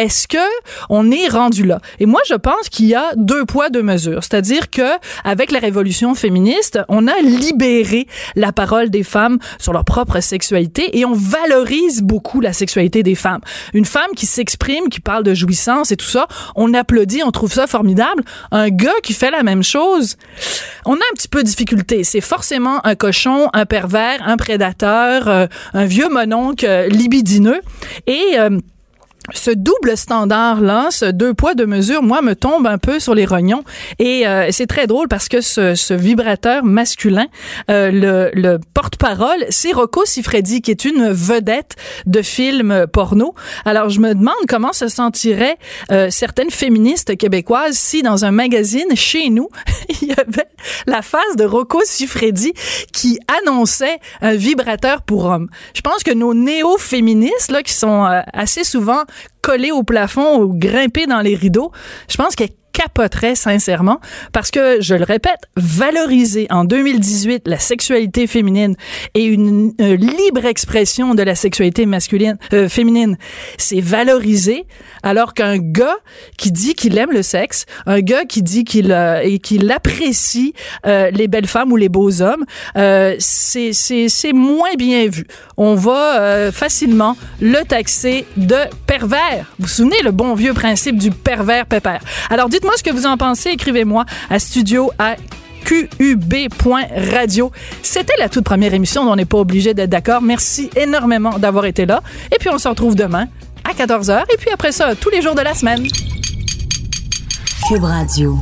Est-ce 0.00 0.26
que 0.26 0.38
on 0.88 1.10
est 1.10 1.28
rendu 1.28 1.66
là? 1.66 1.78
Et 1.98 2.06
moi, 2.06 2.22
je 2.26 2.32
pense 2.32 2.70
qu'il 2.70 2.86
y 2.86 2.94
a 2.94 3.12
deux 3.16 3.44
poids 3.44 3.68
deux 3.68 3.82
mesures, 3.82 4.24
c'est-à-dire 4.24 4.70
que 4.70 4.96
avec 5.24 5.52
la 5.52 5.58
révolution 5.58 6.14
féministe, 6.14 6.78
on 6.88 7.06
a 7.06 7.20
libéré 7.20 8.06
la 8.34 8.50
parole 8.50 8.88
des 8.88 9.02
femmes 9.02 9.38
sur 9.58 9.74
leur 9.74 9.84
propre 9.84 10.20
sexualité 10.20 10.98
et 10.98 11.04
on 11.04 11.12
valorise 11.12 12.00
beaucoup 12.00 12.40
la 12.40 12.54
sexualité 12.54 13.02
des 13.02 13.14
femmes. 13.14 13.42
Une 13.74 13.84
femme 13.84 14.12
qui 14.16 14.24
s'exprime, 14.24 14.88
qui 14.88 15.00
parle 15.00 15.22
de 15.22 15.34
jouissance 15.34 15.92
et 15.92 15.98
tout 15.98 16.06
ça, 16.06 16.28
on 16.56 16.72
applaudit, 16.72 17.22
on 17.22 17.30
trouve 17.30 17.52
ça 17.52 17.66
formidable. 17.66 18.22
Un 18.52 18.70
gars 18.70 19.00
qui 19.02 19.12
fait 19.12 19.30
la 19.30 19.42
même 19.42 19.62
chose, 19.62 20.16
on 20.86 20.94
a 20.94 20.96
un 20.96 21.14
petit 21.14 21.28
peu 21.28 21.42
de 21.42 21.48
difficulté. 21.48 22.04
C'est 22.04 22.22
forcément 22.22 22.80
un 22.86 22.94
cochon, 22.94 23.50
un 23.52 23.66
pervers, 23.66 24.26
un 24.26 24.38
prédateur, 24.38 25.28
euh, 25.28 25.46
un 25.74 25.84
vieux 25.84 26.08
mononcle 26.08 26.64
euh, 26.66 26.88
libidineux 26.88 27.60
et 28.06 28.38
euh, 28.38 28.58
ce 29.32 29.50
double 29.50 29.96
standard 29.96 30.60
là, 30.60 30.88
ce 30.90 31.04
deux 31.04 31.34
poids 31.34 31.54
deux 31.54 31.66
mesures, 31.66 32.02
moi 32.02 32.22
me 32.22 32.34
tombe 32.34 32.66
un 32.66 32.78
peu 32.78 32.98
sur 32.98 33.14
les 33.14 33.26
rognons 33.26 33.62
et 33.98 34.26
euh, 34.26 34.48
c'est 34.50 34.66
très 34.66 34.86
drôle 34.86 35.08
parce 35.08 35.28
que 35.28 35.40
ce, 35.40 35.74
ce 35.74 35.94
vibrateur 35.94 36.64
masculin, 36.64 37.26
euh, 37.70 37.90
le, 37.90 38.30
le 38.34 38.58
porte-parole, 38.74 39.44
c'est 39.50 39.72
Rocco 39.72 40.04
Siffredi 40.04 40.62
qui 40.62 40.70
est 40.70 40.84
une 40.84 41.10
vedette 41.10 41.76
de 42.06 42.22
films 42.22 42.86
porno. 42.92 43.34
Alors 43.64 43.90
je 43.90 44.00
me 44.00 44.14
demande 44.14 44.34
comment 44.48 44.72
se 44.72 44.88
sentiraient 44.88 45.58
euh, 45.92 46.08
certaines 46.10 46.50
féministes 46.50 47.16
québécoises 47.16 47.76
si 47.76 48.02
dans 48.02 48.24
un 48.24 48.30
magazine 48.30 48.96
chez 48.96 49.28
nous 49.30 49.48
il 50.02 50.08
y 50.08 50.12
avait 50.12 50.48
la 50.86 51.02
face 51.02 51.36
de 51.36 51.44
Rocco 51.44 51.80
Siffredi 51.84 52.52
qui 52.92 53.18
annonçait 53.42 53.98
un 54.22 54.34
vibrateur 54.34 55.02
pour 55.02 55.26
hommes. 55.26 55.48
Je 55.74 55.82
pense 55.82 56.02
que 56.02 56.12
nos 56.12 56.34
néo-féministes 56.34 57.50
là 57.50 57.62
qui 57.62 57.72
sont 57.72 58.04
assez 58.32 58.64
souvent 58.64 59.04
collé 59.42 59.70
au 59.70 59.82
plafond 59.82 60.40
ou 60.40 60.54
grimper 60.54 61.06
dans 61.06 61.20
les 61.20 61.34
rideaux. 61.34 61.72
Je 62.08 62.16
pense 62.16 62.34
qu'elle 62.34 62.50
capoterait 62.72 63.34
sincèrement 63.34 64.00
parce 64.32 64.50
que, 64.50 64.80
je 64.80 64.94
le 64.94 65.04
répète, 65.04 65.40
valoriser 65.56 66.46
en 66.50 66.64
2018 66.64 67.42
la 67.46 67.58
sexualité 67.58 68.26
féminine 68.26 68.76
et 69.14 69.24
une, 69.24 69.72
libre 69.78 70.44
expression 70.44 71.14
de 71.14 71.22
la 71.22 71.34
sexualité 71.34 71.86
masculine, 71.86 72.38
euh, 72.52 72.68
féminine, 72.68 73.16
c'est 73.58 73.80
valoriser 73.80 74.66
alors 75.02 75.34
qu'un 75.34 75.58
gars 75.58 75.96
qui 76.36 76.52
dit 76.52 76.74
qu'il 76.74 76.96
aime 76.98 77.12
le 77.12 77.22
sexe, 77.22 77.66
un 77.86 78.00
gars 78.00 78.24
qui 78.24 78.42
dit 78.42 78.64
qu'il 78.64 78.92
euh, 78.92 79.20
et 79.22 79.38
qu'il 79.38 79.70
apprécie 79.70 80.54
euh, 80.86 81.10
les 81.10 81.28
belles 81.28 81.46
femmes 81.46 81.72
ou 81.72 81.76
les 81.76 81.88
beaux 81.88 82.22
hommes, 82.22 82.44
c'est 83.18 83.72
c'est 83.72 84.32
moins 84.32 84.74
bien 84.78 85.08
vu. 85.08 85.26
On 85.56 85.74
va 85.74 86.50
facilement 86.52 87.16
le 87.40 87.64
taxer 87.64 88.24
de 88.36 88.56
pervers. 88.86 89.52
Vous 89.58 89.66
vous 89.66 89.68
souvenez 89.68 90.02
le 90.02 90.10
bon 90.10 90.34
vieux 90.34 90.54
principe 90.54 90.96
du 90.96 91.10
pervers 91.10 91.66
pépère. 91.66 92.00
Alors 92.30 92.48
dites-moi 92.60 92.76
ce 92.76 92.82
que 92.82 92.90
vous 92.90 93.06
en 93.06 93.16
pensez. 93.16 93.50
Écrivez-moi 93.50 94.04
à 94.28 94.38
studio 94.38 94.92
à 94.98 95.16
qub.radio. 95.64 97.50
C'était 97.82 98.16
la 98.18 98.28
toute 98.28 98.44
première 98.44 98.74
émission 98.74 99.02
on 99.02 99.16
n'est 99.16 99.24
pas 99.24 99.38
obligé 99.38 99.72
d'être 99.72 99.88
d'accord. 99.88 100.20
Merci 100.20 100.68
énormément 100.76 101.38
d'avoir 101.38 101.64
été 101.64 101.86
là. 101.86 102.02
Et 102.30 102.36
puis 102.38 102.50
on 102.50 102.58
se 102.58 102.68
retrouve 102.68 102.94
demain 102.94 103.28
à 103.64 103.72
14h. 103.72 104.24
Et 104.34 104.36
puis 104.36 104.50
après 104.52 104.72
ça, 104.72 104.94
tous 104.94 105.08
les 105.08 105.22
jours 105.22 105.34
de 105.34 105.40
la 105.40 105.54
semaine. 105.54 105.86
Cube 107.66 107.84
Radio. 107.84 108.38